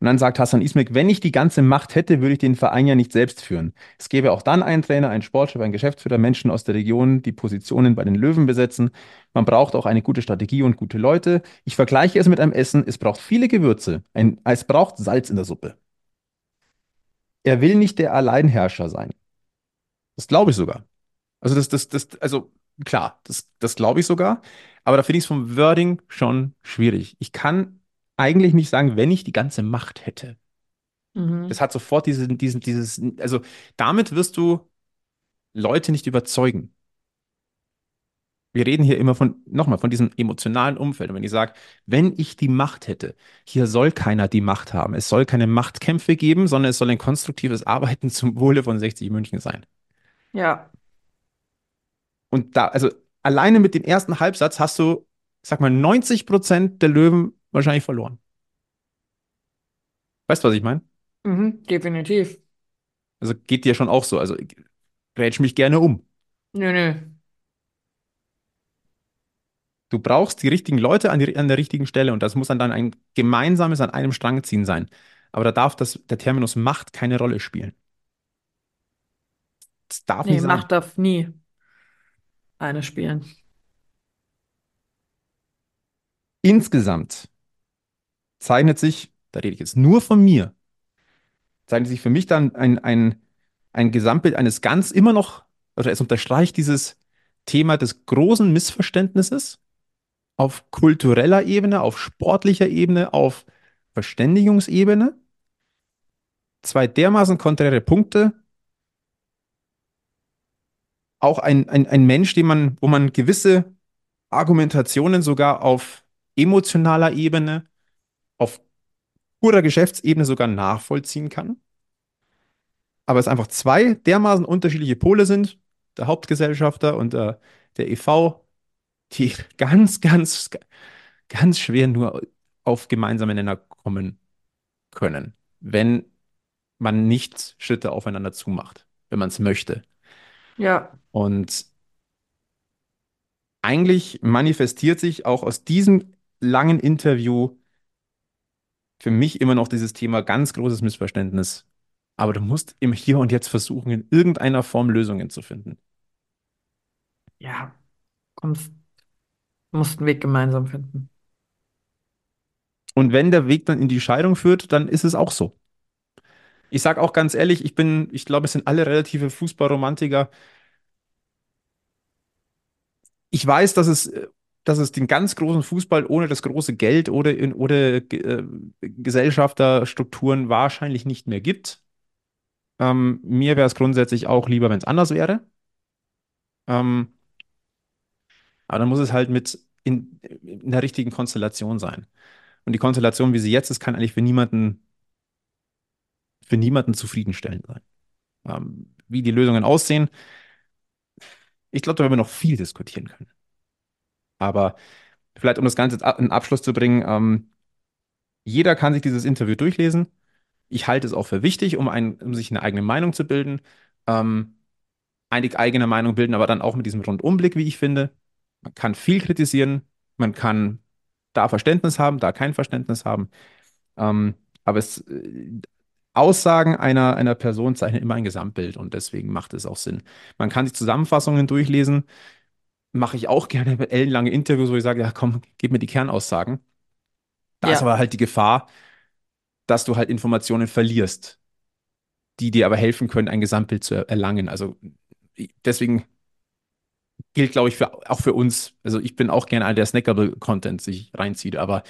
Und 0.00 0.06
dann 0.06 0.18
sagt 0.18 0.40
Hassan 0.40 0.62
Ismek, 0.62 0.94
wenn 0.94 1.08
ich 1.08 1.20
die 1.20 1.32
ganze 1.32 1.62
Macht 1.62 1.94
hätte, 1.94 2.20
würde 2.20 2.32
ich 2.32 2.40
den 2.40 2.56
Verein 2.56 2.88
ja 2.88 2.96
nicht 2.96 3.12
selbst 3.12 3.42
führen. 3.42 3.74
Es 3.98 4.08
gäbe 4.08 4.32
auch 4.32 4.42
dann 4.42 4.64
einen 4.64 4.82
Trainer, 4.82 5.10
einen 5.10 5.22
Sportchef, 5.22 5.62
einen 5.62 5.72
Geschäftsführer, 5.72 6.18
Menschen 6.18 6.50
aus 6.50 6.64
der 6.64 6.74
Region, 6.74 7.22
die 7.22 7.32
Positionen 7.32 7.94
bei 7.94 8.04
den 8.04 8.16
Löwen 8.16 8.46
besetzen. 8.46 8.90
Man 9.34 9.44
braucht 9.44 9.76
auch 9.76 9.86
eine 9.86 10.02
gute 10.02 10.22
Strategie 10.22 10.62
und 10.64 10.76
gute 10.76 10.98
Leute. 10.98 11.42
Ich 11.64 11.76
vergleiche 11.76 12.18
es 12.18 12.28
mit 12.28 12.40
einem 12.40 12.52
Essen. 12.52 12.84
Es 12.86 12.98
braucht 12.98 13.20
viele 13.20 13.46
Gewürze. 13.48 14.02
Ein, 14.14 14.40
es 14.44 14.64
braucht 14.64 14.98
Salz 14.98 15.30
in 15.30 15.36
der 15.36 15.44
Suppe. 15.44 15.76
Er 17.44 17.60
will 17.60 17.74
nicht 17.74 17.98
der 17.98 18.14
Alleinherrscher 18.14 18.88
sein. 18.88 19.10
Das 20.16 20.26
glaube 20.26 20.50
ich 20.50 20.56
sogar. 20.56 20.84
Also 21.40 21.56
das, 21.56 21.68
das, 21.68 21.88
das, 21.88 22.08
also 22.20 22.52
klar, 22.84 23.20
das, 23.24 23.48
das 23.58 23.74
glaube 23.74 24.00
ich 24.00 24.06
sogar. 24.06 24.42
Aber 24.84 24.96
da 24.96 25.02
finde 25.02 25.18
ich 25.18 25.24
es 25.24 25.28
vom 25.28 25.56
Wording 25.56 26.00
schon 26.08 26.54
schwierig. 26.62 27.16
Ich 27.18 27.32
kann 27.32 27.80
eigentlich 28.16 28.54
nicht 28.54 28.68
sagen, 28.68 28.96
wenn 28.96 29.10
ich 29.10 29.24
die 29.24 29.32
ganze 29.32 29.62
Macht 29.62 30.06
hätte. 30.06 30.36
Mhm. 31.14 31.48
Das 31.48 31.60
hat 31.60 31.72
sofort 31.72 32.06
diesen, 32.06 32.38
diesen, 32.38 32.60
dieses, 32.60 33.00
also 33.18 33.40
damit 33.76 34.12
wirst 34.14 34.36
du 34.36 34.68
Leute 35.52 35.92
nicht 35.92 36.06
überzeugen. 36.06 36.74
Wir 38.52 38.66
reden 38.66 38.82
hier 38.82 38.98
immer 38.98 39.14
von, 39.14 39.36
nochmal, 39.46 39.78
von 39.78 39.90
diesem 39.90 40.10
emotionalen 40.16 40.76
Umfeld. 40.76 41.10
Und 41.10 41.16
wenn 41.16 41.24
ich 41.24 41.30
sage, 41.30 41.54
wenn 41.86 42.12
ich 42.18 42.36
die 42.36 42.48
Macht 42.48 42.86
hätte, 42.86 43.14
hier 43.46 43.66
soll 43.66 43.92
keiner 43.92 44.28
die 44.28 44.42
Macht 44.42 44.74
haben. 44.74 44.94
Es 44.94 45.08
soll 45.08 45.24
keine 45.24 45.46
Machtkämpfe 45.46 46.16
geben, 46.16 46.48
sondern 46.48 46.70
es 46.70 46.78
soll 46.78 46.90
ein 46.90 46.98
konstruktives 46.98 47.66
Arbeiten 47.66 48.10
zum 48.10 48.38
Wohle 48.38 48.62
von 48.62 48.78
60 48.78 49.10
München 49.10 49.38
sein. 49.38 49.64
Ja. 50.32 50.70
Und 52.30 52.56
da, 52.56 52.68
also 52.68 52.90
alleine 53.22 53.60
mit 53.60 53.74
dem 53.74 53.84
ersten 53.84 54.20
Halbsatz 54.20 54.60
hast 54.60 54.78
du, 54.78 55.06
sag 55.42 55.60
mal, 55.60 55.70
90 55.70 56.26
Prozent 56.26 56.82
der 56.82 56.88
Löwen 56.88 57.32
wahrscheinlich 57.52 57.84
verloren. 57.84 58.18
Weißt 60.28 60.42
du, 60.44 60.48
was 60.48 60.54
ich 60.54 60.62
meine? 60.62 60.82
Mhm, 61.24 61.62
definitiv. 61.64 62.38
Also 63.20 63.34
geht 63.46 63.64
dir 63.64 63.74
schon 63.74 63.88
auch 63.88 64.04
so. 64.04 64.18
Also 64.18 64.36
grätsch 65.14 65.40
mich 65.40 65.54
gerne 65.54 65.80
um. 65.80 66.04
Nö, 66.52 66.72
nö. 66.72 67.11
Du 69.92 69.98
brauchst 69.98 70.42
die 70.42 70.48
richtigen 70.48 70.78
Leute 70.78 71.10
an, 71.10 71.18
die, 71.18 71.36
an 71.36 71.48
der 71.48 71.58
richtigen 71.58 71.86
Stelle 71.86 72.14
und 72.14 72.22
das 72.22 72.34
muss 72.34 72.48
dann, 72.48 72.58
dann 72.58 72.72
ein 72.72 72.96
gemeinsames 73.14 73.82
an 73.82 73.90
einem 73.90 74.12
Strang 74.12 74.42
ziehen 74.42 74.64
sein. 74.64 74.88
Aber 75.32 75.44
da 75.44 75.52
darf 75.52 75.76
das, 75.76 76.00
der 76.08 76.16
Terminus 76.16 76.56
Macht 76.56 76.94
keine 76.94 77.18
Rolle 77.18 77.40
spielen. 77.40 77.74
Das 79.88 80.04
darf 80.06 80.26
Nee, 80.26 80.32
nicht 80.32 80.40
sein. 80.40 80.48
Macht 80.48 80.72
darf 80.72 80.96
nie 80.96 81.28
eine 82.58 82.82
spielen. 82.82 83.26
Insgesamt 86.42 87.28
zeichnet 88.38 88.78
sich, 88.78 89.12
da 89.30 89.40
rede 89.40 89.54
ich 89.54 89.60
jetzt 89.60 89.76
nur 89.76 90.00
von 90.00 90.22
mir, 90.22 90.54
zeichnet 91.66 91.88
sich 91.88 92.00
für 92.00 92.10
mich 92.10 92.26
dann 92.26 92.54
ein, 92.54 92.78
ein, 92.78 93.22
ein 93.72 93.90
Gesamtbild 93.90 94.34
eines 94.34 94.60
ganz 94.60 94.90
immer 94.90 95.12
noch, 95.12 95.44
oder 95.76 95.90
es 95.90 96.00
unterstreicht 96.00 96.56
dieses 96.56 96.98
Thema 97.46 97.76
des 97.76 98.06
großen 98.06 98.52
Missverständnisses 98.52 99.61
auf 100.36 100.70
kultureller 100.70 101.44
Ebene, 101.44 101.80
auf 101.82 101.98
sportlicher 101.98 102.68
Ebene, 102.68 103.12
auf 103.12 103.44
Verständigungsebene. 103.92 105.18
Zwei 106.62 106.86
dermaßen 106.86 107.38
konträre 107.38 107.80
Punkte. 107.80 108.32
Auch 111.18 111.38
ein, 111.38 111.68
ein, 111.68 111.86
ein 111.86 112.06
Mensch, 112.06 112.34
den 112.34 112.46
man, 112.46 112.76
wo 112.80 112.88
man 112.88 113.12
gewisse 113.12 113.74
Argumentationen 114.30 115.22
sogar 115.22 115.62
auf 115.62 116.04
emotionaler 116.36 117.12
Ebene, 117.12 117.68
auf 118.38 118.60
purer 119.40 119.62
Geschäftsebene 119.62 120.24
sogar 120.24 120.48
nachvollziehen 120.48 121.28
kann. 121.28 121.60
Aber 123.06 123.20
es 123.20 123.28
einfach 123.28 123.48
zwei 123.48 123.94
dermaßen 123.94 124.44
unterschiedliche 124.44 124.96
Pole 124.96 125.26
sind, 125.26 125.58
der 125.96 126.06
Hauptgesellschafter 126.06 126.96
und 126.96 127.12
der, 127.12 127.40
der 127.76 127.90
EV, 127.90 128.41
die 129.12 129.34
ganz, 129.56 130.00
ganz, 130.00 130.50
ganz 131.28 131.58
schwer 131.58 131.88
nur 131.88 132.22
auf 132.64 132.88
gemeinsame 132.88 133.34
Nenner 133.34 133.56
kommen 133.56 134.18
können, 134.90 135.34
wenn 135.60 136.04
man 136.78 137.08
nicht 137.08 137.54
Schritte 137.58 137.92
aufeinander 137.92 138.32
zumacht, 138.32 138.86
wenn 139.10 139.18
man 139.18 139.28
es 139.28 139.38
möchte. 139.38 139.82
Ja. 140.58 140.98
Und 141.10 141.66
eigentlich 143.62 144.20
manifestiert 144.22 145.00
sich 145.00 145.24
auch 145.26 145.42
aus 145.42 145.64
diesem 145.64 146.14
langen 146.40 146.80
Interview 146.80 147.56
für 149.00 149.10
mich 149.10 149.40
immer 149.40 149.54
noch 149.54 149.68
dieses 149.68 149.92
Thema 149.92 150.22
ganz 150.22 150.52
großes 150.52 150.82
Missverständnis. 150.82 151.66
Aber 152.16 152.32
du 152.32 152.40
musst 152.40 152.76
im 152.80 152.92
Hier 152.92 153.18
und 153.18 153.32
Jetzt 153.32 153.48
versuchen, 153.48 153.90
in 153.90 154.06
irgendeiner 154.10 154.62
Form 154.62 154.90
Lösungen 154.90 155.30
zu 155.30 155.42
finden. 155.42 155.78
Ja. 157.38 157.74
Kommst, 158.34 158.72
musst 159.72 159.98
einen 159.98 160.06
Weg 160.06 160.20
gemeinsam 160.20 160.66
finden. 160.66 161.08
Und 162.94 163.12
wenn 163.12 163.30
der 163.30 163.48
Weg 163.48 163.66
dann 163.66 163.80
in 163.80 163.88
die 163.88 164.00
Scheidung 164.00 164.36
führt, 164.36 164.72
dann 164.72 164.88
ist 164.88 165.04
es 165.04 165.14
auch 165.14 165.30
so. 165.30 165.58
Ich 166.70 166.82
sage 166.82 167.00
auch 167.00 167.12
ganz 167.12 167.34
ehrlich, 167.34 167.64
ich 167.64 167.74
bin, 167.74 168.08
ich 168.12 168.24
glaube, 168.24 168.46
es 168.46 168.52
sind 168.52 168.66
alle 168.66 168.86
relative 168.86 169.30
Fußballromantiker. 169.30 170.30
Ich 173.30 173.46
weiß, 173.46 173.74
dass 173.74 173.86
es, 173.86 174.12
dass 174.64 174.78
es 174.78 174.92
den 174.92 175.06
ganz 175.06 175.36
großen 175.36 175.62
Fußball 175.62 176.06
ohne 176.06 176.28
das 176.28 176.42
große 176.42 176.76
Geld 176.76 177.08
oder 177.08 177.36
in, 177.36 177.52
oder 177.52 177.96
äh, 177.96 178.44
Gesellschafterstrukturen 178.80 180.48
wahrscheinlich 180.48 181.04
nicht 181.06 181.26
mehr 181.28 181.40
gibt. 181.40 181.82
Ähm, 182.78 183.20
mir 183.24 183.56
wäre 183.56 183.66
es 183.66 183.74
grundsätzlich 183.74 184.26
auch 184.26 184.48
lieber, 184.48 184.70
wenn 184.70 184.78
es 184.78 184.84
anders 184.84 185.10
wäre. 185.10 185.46
Ähm, 186.66 187.12
aber 188.72 188.80
dann 188.80 188.88
muss 188.88 189.00
es 189.00 189.12
halt 189.12 189.30
mit 189.30 189.58
in, 189.84 190.18
in 190.42 190.70
der 190.72 190.82
richtigen 190.82 191.10
Konstellation 191.10 191.78
sein. 191.78 192.06
Und 192.64 192.74
die 192.74 192.80
Konstellation, 192.80 193.34
wie 193.34 193.38
sie 193.40 193.52
jetzt 193.52 193.70
ist, 193.70 193.80
kann 193.80 193.96
eigentlich 193.96 194.14
für 194.14 194.22
niemanden, 194.22 194.82
für 196.46 196.56
niemanden 196.56 196.94
zufriedenstellend 196.94 197.66
sein. 197.66 197.80
Ähm, 198.46 198.94
wie 199.08 199.22
die 199.22 199.32
Lösungen 199.32 199.64
aussehen, 199.64 200.10
ich 201.70 201.82
glaube, 201.82 201.96
da 201.96 202.04
werden 202.04 202.12
wir 202.12 202.16
noch 202.16 202.28
viel 202.28 202.56
diskutieren 202.56 203.08
können. 203.08 203.28
Aber 204.38 204.76
vielleicht, 205.38 205.58
um 205.58 205.64
das 205.64 205.76
Ganze 205.76 205.98
in 206.18 206.30
Abschluss 206.30 206.62
zu 206.62 206.72
bringen, 206.72 207.04
ähm, 207.06 207.50
jeder 208.44 208.76
kann 208.76 208.94
sich 208.94 209.02
dieses 209.02 209.24
Interview 209.24 209.56
durchlesen. 209.56 210.08
Ich 210.68 210.88
halte 210.88 211.06
es 211.06 211.14
auch 211.14 211.26
für 211.28 211.42
wichtig, 211.42 211.78
um, 211.78 211.88
ein, 211.88 212.16
um 212.22 212.34
sich 212.34 212.50
eine 212.52 212.62
eigene 212.62 212.82
Meinung 212.82 213.12
zu 213.12 213.26
bilden. 213.26 213.62
Ähm, 214.06 214.56
eigene 215.30 215.86
Meinung 215.86 216.14
bilden, 216.14 216.34
aber 216.34 216.46
dann 216.46 216.62
auch 216.62 216.76
mit 216.76 216.86
diesem 216.86 217.02
Rundumblick, 217.02 217.56
wie 217.56 217.66
ich 217.66 217.78
finde. 217.78 218.12
Man 218.62 218.74
kann 218.74 218.94
viel 218.94 219.20
kritisieren, 219.20 219.82
man 220.18 220.32
kann 220.34 220.80
da 221.34 221.48
Verständnis 221.48 221.98
haben, 221.98 222.18
da 222.20 222.32
kein 222.32 222.54
Verständnis 222.54 223.04
haben. 223.04 223.30
Ähm, 223.96 224.34
aber 224.64 224.78
es, 224.78 224.98
äh, 225.08 225.60
Aussagen 226.14 226.76
einer, 226.76 227.16
einer 227.16 227.34
Person 227.36 227.76
zeichnen 227.76 228.02
immer 228.02 228.14
ein 228.16 228.24
Gesamtbild 228.24 228.76
und 228.76 228.94
deswegen 228.94 229.32
macht 229.32 229.54
es 229.54 229.66
auch 229.66 229.76
Sinn. 229.78 230.02
Man 230.38 230.50
kann 230.50 230.66
sich 230.66 230.74
Zusammenfassungen 230.76 231.46
durchlesen. 231.46 232.04
Mache 232.92 233.16
ich 233.18 233.28
auch 233.28 233.48
gerne 233.48 233.78
ellenlange 233.90 234.30
Interviews, 234.30 234.70
wo 234.70 234.76
ich 234.76 234.82
sage, 234.84 235.02
ja 235.02 235.12
komm, 235.12 235.42
gib 235.58 235.72
mir 235.72 235.78
die 235.80 235.86
Kernaussagen. 235.86 236.60
Da 237.60 237.70
Ja. 237.70 237.74
ist 237.74 237.82
aber 237.82 237.98
halt 237.98 238.12
die 238.12 238.16
Gefahr, 238.18 238.68
dass 239.66 239.84
du 239.84 239.96
halt 239.96 240.10
Informationen 240.10 240.66
verlierst, 240.66 241.40
die 242.40 242.50
dir 242.50 242.66
aber 242.66 242.76
helfen 242.76 243.08
können, 243.08 243.28
ein 243.28 243.40
Gesamtbild 243.40 243.84
zu 243.84 243.94
er- 243.94 244.08
erlangen. 244.10 244.48
Also 244.48 244.76
deswegen 245.64 246.04
gilt, 247.34 247.52
glaube 247.52 247.68
ich, 247.68 247.76
für, 247.76 248.10
auch 248.10 248.20
für 248.20 248.32
uns. 248.34 248.74
Also 248.82 249.00
ich 249.00 249.16
bin 249.16 249.30
auch 249.30 249.46
gerne 249.46 249.64
einer, 249.66 249.74
der 249.74 249.86
Snackable-Content 249.86 250.80
sich 250.80 251.10
reinzieht, 251.14 251.56
aber 251.56 251.82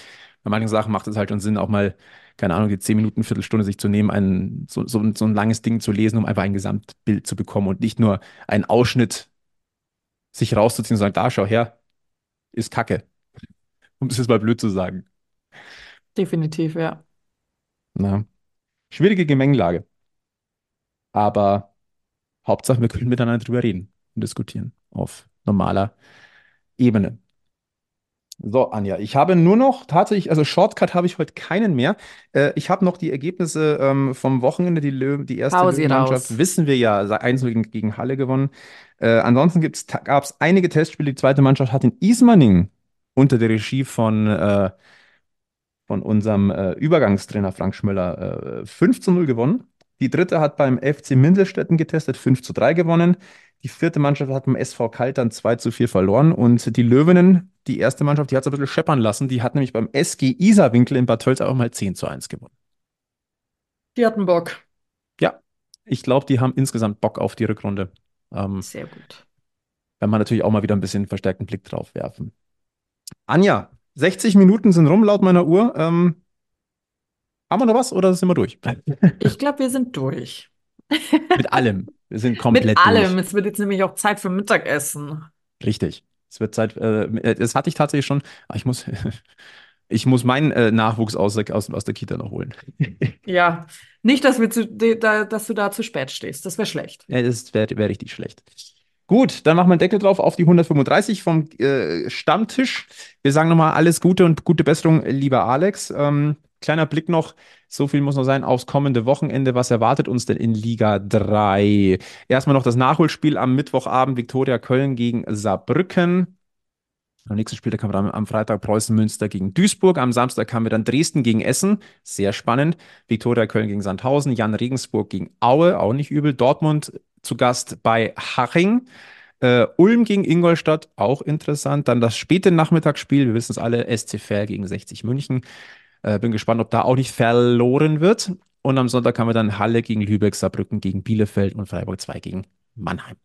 bei 0.43 0.51
manchen 0.51 0.69
Sachen 0.69 0.93
macht 0.93 1.07
es 1.07 1.17
halt 1.17 1.31
schon 1.31 1.41
Sinn, 1.41 1.57
auch 1.57 1.69
mal, 1.69 1.97
keine 2.37 2.55
Ahnung, 2.55 2.69
die 2.69 2.79
10 2.79 2.97
Minuten, 2.97 3.25
Viertelstunde 3.25 3.65
sich 3.65 3.79
zu 3.79 3.89
nehmen, 3.89 4.11
ein, 4.11 4.67
so, 4.69 4.87
so, 4.87 5.03
so 5.15 5.25
ein 5.27 5.35
langes 5.35 5.63
Ding 5.63 5.81
zu 5.81 5.93
lesen, 5.93 6.19
um 6.19 6.27
einfach 6.27 6.43
ein 6.43 6.55
Gesamtbild 6.55 7.27
zu 7.27 7.37
bekommen 7.37 7.69
und 7.69 7.81
nicht 7.81 8.01
nur 8.01 8.21
einen 8.49 8.65
Ausschnitt 8.65 9.29
sich 10.33 10.57
rauszuziehen 10.57 10.97
und 10.97 10.99
sagen, 10.99 11.15
da, 11.15 11.31
schau 11.31 11.47
her, 11.47 11.79
ist 12.53 12.71
Kacke. 12.71 13.05
Um 14.01 14.09
es 14.09 14.19
jetzt 14.19 14.29
mal 14.29 14.41
blöd 14.41 14.61
zu 14.61 14.69
sagen. 14.69 15.07
Definitiv, 16.17 16.75
ja. 16.75 17.05
Na, 17.95 18.25
schwierige 18.91 19.27
Gemengelage. 19.27 19.87
Aber 21.13 21.75
Hauptsache, 22.47 22.81
wir 22.83 22.89
können 22.89 23.09
miteinander 23.11 23.45
drüber 23.45 23.63
reden 23.63 23.93
und 24.15 24.23
diskutieren 24.25 24.75
auf 24.93 25.29
normaler 25.45 25.95
Ebene. 26.79 27.19
So, 28.45 28.71
Anja, 28.71 28.99
ich 28.99 29.15
habe 29.15 29.37
nur 29.37 29.57
noch 29.57 29.87
tatsächlich, 29.87 30.31
also 30.31 30.45
Shortcut 30.45 30.95
habe 30.95 31.07
ich 31.07 31.19
heute 31.19 31.33
keinen 31.35 31.75
mehr. 31.75 31.97
Äh, 32.33 32.53
ich 32.57 32.71
habe 32.71 32.85
noch 32.85 32.97
die 32.97 33.13
Ergebnisse 33.13 33.79
ähm, 33.81 34.15
vom 34.17 34.43
Wochenende. 34.43 34.81
Die, 34.81 34.91
Löwen, 34.91 35.27
die 35.27 35.39
erste 35.39 35.59
Löwenmannschaft 35.59 36.31
raus. 36.31 36.39
wissen 36.39 36.67
wir 36.67 36.77
ja, 36.77 37.03
1 37.03 37.43
gegen, 37.43 37.63
gegen 37.71 37.97
Halle 37.97 38.17
gewonnen. 38.17 38.51
Äh, 38.99 39.19
ansonsten 39.21 39.61
gab 39.61 40.25
es 40.25 40.41
einige 40.41 40.69
Testspiele. 40.69 41.13
Die 41.13 41.21
zweite 41.21 41.41
Mannschaft 41.41 41.73
hat 41.73 41.85
in 41.85 41.97
Ismaning 42.01 42.71
unter 43.15 43.39
der 43.39 43.49
Regie 43.49 43.85
von, 43.85 44.27
äh, 44.27 44.71
von 45.87 46.03
unserem 46.03 46.51
äh, 46.51 46.73
Übergangstrainer 46.73 47.53
Frank 47.53 47.77
Schmöller 47.77 48.63
äh, 48.63 48.67
5 48.67 49.01
zu 49.03 49.13
0 49.13 49.27
gewonnen. 49.27 49.65
Die 50.01 50.11
dritte 50.11 50.41
hat 50.41 50.57
beim 50.57 50.79
FC 50.79 51.13
Mindelstetten 51.13 51.77
getestet, 51.77 52.17
5 52.17 52.43
zu 52.43 52.53
3 52.53 52.75
gewonnen. 52.75 53.17
Die 53.63 53.69
vierte 53.69 54.01
Mannschaft 54.01 54.33
hat 54.33 54.47
beim 54.47 54.57
SV 54.57 54.89
Kaltern 54.89 55.31
2 55.31 55.57
zu 55.57 55.71
4 55.71 55.89
verloren. 55.89 56.33
Und 56.33 56.77
die 56.77 56.83
Löwinnen, 56.83 57.53
die 57.69 57.79
erste 57.79 58.03
Mannschaft, 58.03 58.31
die 58.31 58.37
hat 58.37 58.43
es 58.43 58.49
ein 58.49 58.51
bisschen 58.51 58.67
scheppern 58.67 58.99
lassen. 58.99 59.29
Die 59.29 59.43
hat 59.43 59.55
nämlich 59.55 59.73
beim 59.73 59.89
SG 59.93 60.35
Isarwinkel 60.39 60.97
in 60.97 61.07
Bad 61.07 61.23
Tölz 61.23 61.41
auch 61.41 61.55
mal 61.55 61.71
10 61.71 61.95
zu 61.95 62.07
1 62.07 62.29
gewonnen. 62.29 62.55
Die 63.97 64.05
hatten 64.05 64.27
Bock. 64.27 64.57
Ja, 65.21 65.41
ich 65.85 66.03
glaube, 66.03 66.27
die 66.27 66.41
haben 66.41 66.55
insgesamt 66.57 67.01
Bock 67.01 67.19
auf 67.19 67.37
die 67.37 67.45
Rückrunde. 67.45 67.93
Ähm, 68.33 68.63
Sehr 68.63 68.87
gut. 68.87 69.27
wenn 70.01 70.11
man 70.11 70.19
natürlich 70.19 70.43
auch 70.43 70.51
mal 70.51 70.63
wieder 70.63 70.75
ein 70.75 70.81
bisschen 70.81 71.07
verstärkten 71.07 71.47
Blick 71.47 71.63
drauf 71.65 71.95
werfen. 71.95 72.33
Anja, 73.27 73.71
60 73.95 74.35
Minuten 74.37 74.73
sind 74.73 74.87
rum 74.87 75.05
laut 75.05 75.23
meiner 75.23 75.47
Uhr. 75.47 75.75
Ähm, 75.77 76.23
haben 77.51 77.61
wir 77.61 77.67
noch 77.67 77.75
was 77.75 77.93
oder 77.93 78.15
sind 78.15 78.29
wir 78.29 78.35
durch? 78.35 78.59
Ich 79.21 79.39
glaube, 79.39 79.59
wir 79.61 79.71
sind 79.71 79.97
durch. 79.97 80.51
Mit 81.37 81.53
allem. 81.53 81.89
Wir 82.13 82.19
sind 82.19 82.37
komplett 82.37 82.67
Mit 82.67 82.79
allem. 82.79 83.15
durch. 83.15 83.27
Es 83.27 83.33
wird 83.33 83.47
jetzt 83.47 83.59
nämlich 83.59 83.83
auch 83.83 83.95
Zeit 83.95 84.21
für 84.21 84.29
Mittagessen. 84.29 85.25
Richtig. 85.65 86.05
Es 86.29 86.41
wird 86.41 86.55
Zeit, 86.55 86.77
äh, 86.77 87.35
das 87.35 87.55
hatte 87.55 87.71
ich 87.71 87.75
tatsächlich 87.75 88.05
schon. 88.05 88.23
Ah, 88.49 88.55
ich 88.55 88.67
muss, 88.67 88.85
ich 89.89 90.05
muss 90.05 90.23
meinen 90.23 90.53
äh, 90.53 90.71
Nachwuchs 90.71 91.17
aus 91.17 91.35
der, 91.35 91.57
aus, 91.57 91.71
aus 91.71 91.85
der 91.85 91.95
Kita 91.95 92.19
noch 92.19 92.31
holen. 92.31 92.55
Ja, 93.25 93.67
nicht, 94.03 94.25
dass, 94.25 94.41
wir 94.41 94.51
zu, 94.51 94.67
da, 94.67 95.25
dass 95.25 95.47
du 95.47 95.55
da 95.55 95.71
zu 95.71 95.83
spät 95.83 96.11
stehst. 96.11 96.45
Das 96.45 96.59
wäre 96.59 96.67
schlecht. 96.67 97.05
Ja, 97.09 97.23
das 97.23 97.55
wäre 97.55 97.75
wär 97.79 97.89
richtig 97.89 98.13
schlecht. 98.13 98.43
Gut, 99.07 99.47
dann 99.47 99.57
machen 99.57 99.69
wir 99.69 99.75
einen 99.75 99.79
Deckel 99.79 100.01
drauf 100.01 100.19
auf 100.19 100.37
die 100.37 100.43
135 100.43 101.23
vom 101.23 101.49
äh, 101.59 102.11
Stammtisch. 102.11 102.89
Wir 103.23 103.33
sagen 103.33 103.49
nochmal 103.49 103.73
alles 103.73 104.03
Gute 104.03 104.27
und 104.27 104.45
gute 104.45 104.65
Besserung, 104.65 105.03
lieber 105.07 105.45
Alex. 105.45 105.91
Ähm, 105.97 106.37
kleiner 106.63 106.87
Blick 106.87 107.09
noch, 107.09 107.35
so 107.69 107.89
viel 107.89 108.01
muss 108.01 108.17
noch 108.17 108.25
sein, 108.25 108.45
aufs 108.45 108.67
kommende 108.67 109.05
Wochenende. 109.07 109.55
Was 109.55 109.71
erwartet 109.71 110.09
uns 110.09 110.27
denn 110.27 110.37
in 110.39 110.55
Liga 110.55 110.99
3? 110.99 111.99
Erstmal 112.29 112.55
noch 112.55 112.63
das 112.63 112.77
Nachholspiel 112.77 113.37
am 113.37 113.55
Mittwochabend, 113.55 114.17
Viktoria 114.17 114.59
Köln 114.59 114.97
gegen 114.97 115.25
Saarbrücken. 115.29 116.39
Am 117.29 117.37
nächsten 117.37 117.57
Spieltag 117.57 117.83
haben 117.83 117.93
wir 117.93 117.99
am, 117.99 118.11
am 118.11 118.27
Freitag 118.27 118.61
Preußen 118.63 118.97
Münster 118.97 119.29
gegen 119.29 119.55
Duisburg. 119.55 119.99
Am 119.99 120.13
Samstag 120.13 120.53
haben 120.53 120.65
wir 120.65 120.71
dann 120.71 120.85
Dresden 120.85 121.23
gegen 121.23 121.41
Essen. 121.41 121.79
Sehr 122.03 122.33
spannend. 122.33 122.77
Viktoria 123.07 123.47
Köln 123.47 123.69
gegen 123.69 123.81
Sandhausen. 123.81 124.33
Jan 124.33 124.55
Regensburg 124.55 125.09
gegen 125.11 125.31
Aue. 125.39 125.79
Auch 125.79 125.93
nicht 125.93 126.11
übel. 126.11 126.35
Dortmund 126.35 127.01
zu 127.23 127.37
Gast 127.37 127.83
bei 127.83 128.13
Haching. 128.19 128.87
Äh, 129.39 129.67
Ulm 129.77 130.05
gegen 130.05 130.25
Ingolstadt. 130.25 130.89
Auch 130.97 131.23
interessant. 131.23 131.87
Dann 131.87 132.01
das 132.01 132.17
späte 132.17 132.51
Nachmittagsspiel. 132.51 133.27
Wir 133.29 133.35
wissen 133.35 133.53
es 133.53 133.59
alle. 133.59 133.87
SC 133.97 134.19
Verl 134.19 134.47
gegen 134.47 134.67
60 134.67 135.05
München. 135.05 135.43
Äh, 136.03 136.19
bin 136.19 136.33
gespannt, 136.33 136.61
ob 136.61 136.71
da 136.71 136.83
auch 136.83 136.97
nicht 136.97 137.13
verloren 137.13 138.01
wird. 138.01 138.33
Und 138.63 138.79
am 138.79 138.89
Sonntag 138.89 139.19
haben 139.19 139.29
wir 139.29 139.35
dann 139.35 139.59
Halle 139.59 139.83
gegen 139.83 140.03
Lübeck, 140.03 140.35
Saarbrücken 140.35 140.81
gegen 140.81 141.03
Bielefeld 141.03 141.55
und 141.55 141.67
Freiburg 141.67 142.01
2 142.01 142.21
gegen 142.21 142.47
Mannheim. 142.75 143.17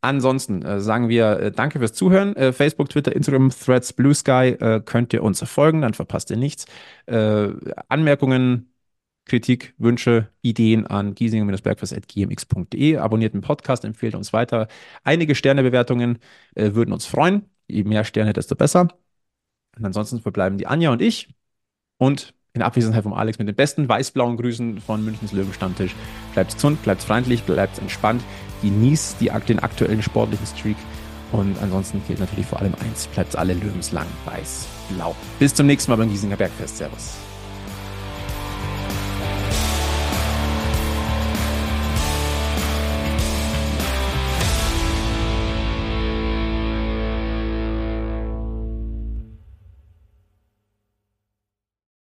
Ansonsten 0.00 0.62
äh, 0.62 0.80
sagen 0.80 1.08
wir 1.08 1.38
äh, 1.38 1.52
danke 1.52 1.78
fürs 1.78 1.92
Zuhören. 1.92 2.34
Äh, 2.34 2.52
Facebook, 2.52 2.88
Twitter, 2.88 3.14
Instagram, 3.14 3.50
Threads, 3.50 3.92
Blue 3.92 4.14
Sky 4.14 4.56
äh, 4.58 4.80
könnt 4.84 5.12
ihr 5.12 5.22
uns 5.22 5.42
folgen, 5.44 5.82
dann 5.82 5.94
verpasst 5.94 6.30
ihr 6.30 6.36
nichts. 6.36 6.66
Äh, 7.06 7.50
Anmerkungen, 7.88 8.72
Kritik, 9.26 9.74
Wünsche, 9.78 10.28
Ideen 10.42 10.86
an 10.88 11.14
giesinger-bergfest.gmx.de. 11.14 12.96
Abonniert 12.96 13.34
den 13.34 13.40
Podcast, 13.42 13.84
empfehlt 13.84 14.16
uns 14.16 14.32
weiter. 14.32 14.66
Einige 15.04 15.36
Sternebewertungen 15.36 16.18
äh, 16.56 16.74
würden 16.74 16.92
uns 16.92 17.06
freuen. 17.06 17.46
Je 17.68 17.84
mehr 17.84 18.04
Sterne, 18.04 18.32
desto 18.32 18.56
besser. 18.56 18.88
Und 19.76 19.84
ansonsten 19.86 20.20
verbleiben 20.20 20.58
die 20.58 20.66
Anja 20.66 20.90
und 20.90 21.00
ich. 21.00 21.28
Und 22.02 22.34
in 22.52 22.62
Abwesenheit 22.62 23.04
vom 23.04 23.12
Alex 23.12 23.38
mit 23.38 23.46
den 23.46 23.54
besten 23.54 23.88
weiß-blauen 23.88 24.36
Grüßen 24.36 24.80
von 24.80 25.04
Münchens 25.04 25.30
Löwenstammtisch. 25.30 25.94
Bleibt 26.32 26.52
gesund, 26.52 26.82
bleibt 26.82 27.00
freundlich, 27.00 27.44
bleibt 27.44 27.78
entspannt, 27.78 28.24
genießt 28.60 29.20
die, 29.20 29.30
den 29.46 29.60
aktuellen 29.60 30.02
sportlichen 30.02 30.44
Streak. 30.44 30.76
Und 31.30 31.56
ansonsten 31.62 32.02
gilt 32.08 32.18
natürlich 32.18 32.46
vor 32.46 32.58
allem 32.58 32.74
eins: 32.84 33.06
bleibt 33.06 33.36
alle 33.36 33.54
löwenslang 33.54 34.08
weiß-blau. 34.24 35.14
Bis 35.38 35.54
zum 35.54 35.68
nächsten 35.68 35.92
Mal 35.92 35.96
beim 35.96 36.10
Giesinger 36.10 36.36
Bergfest. 36.36 36.78
Servus. 36.78 37.21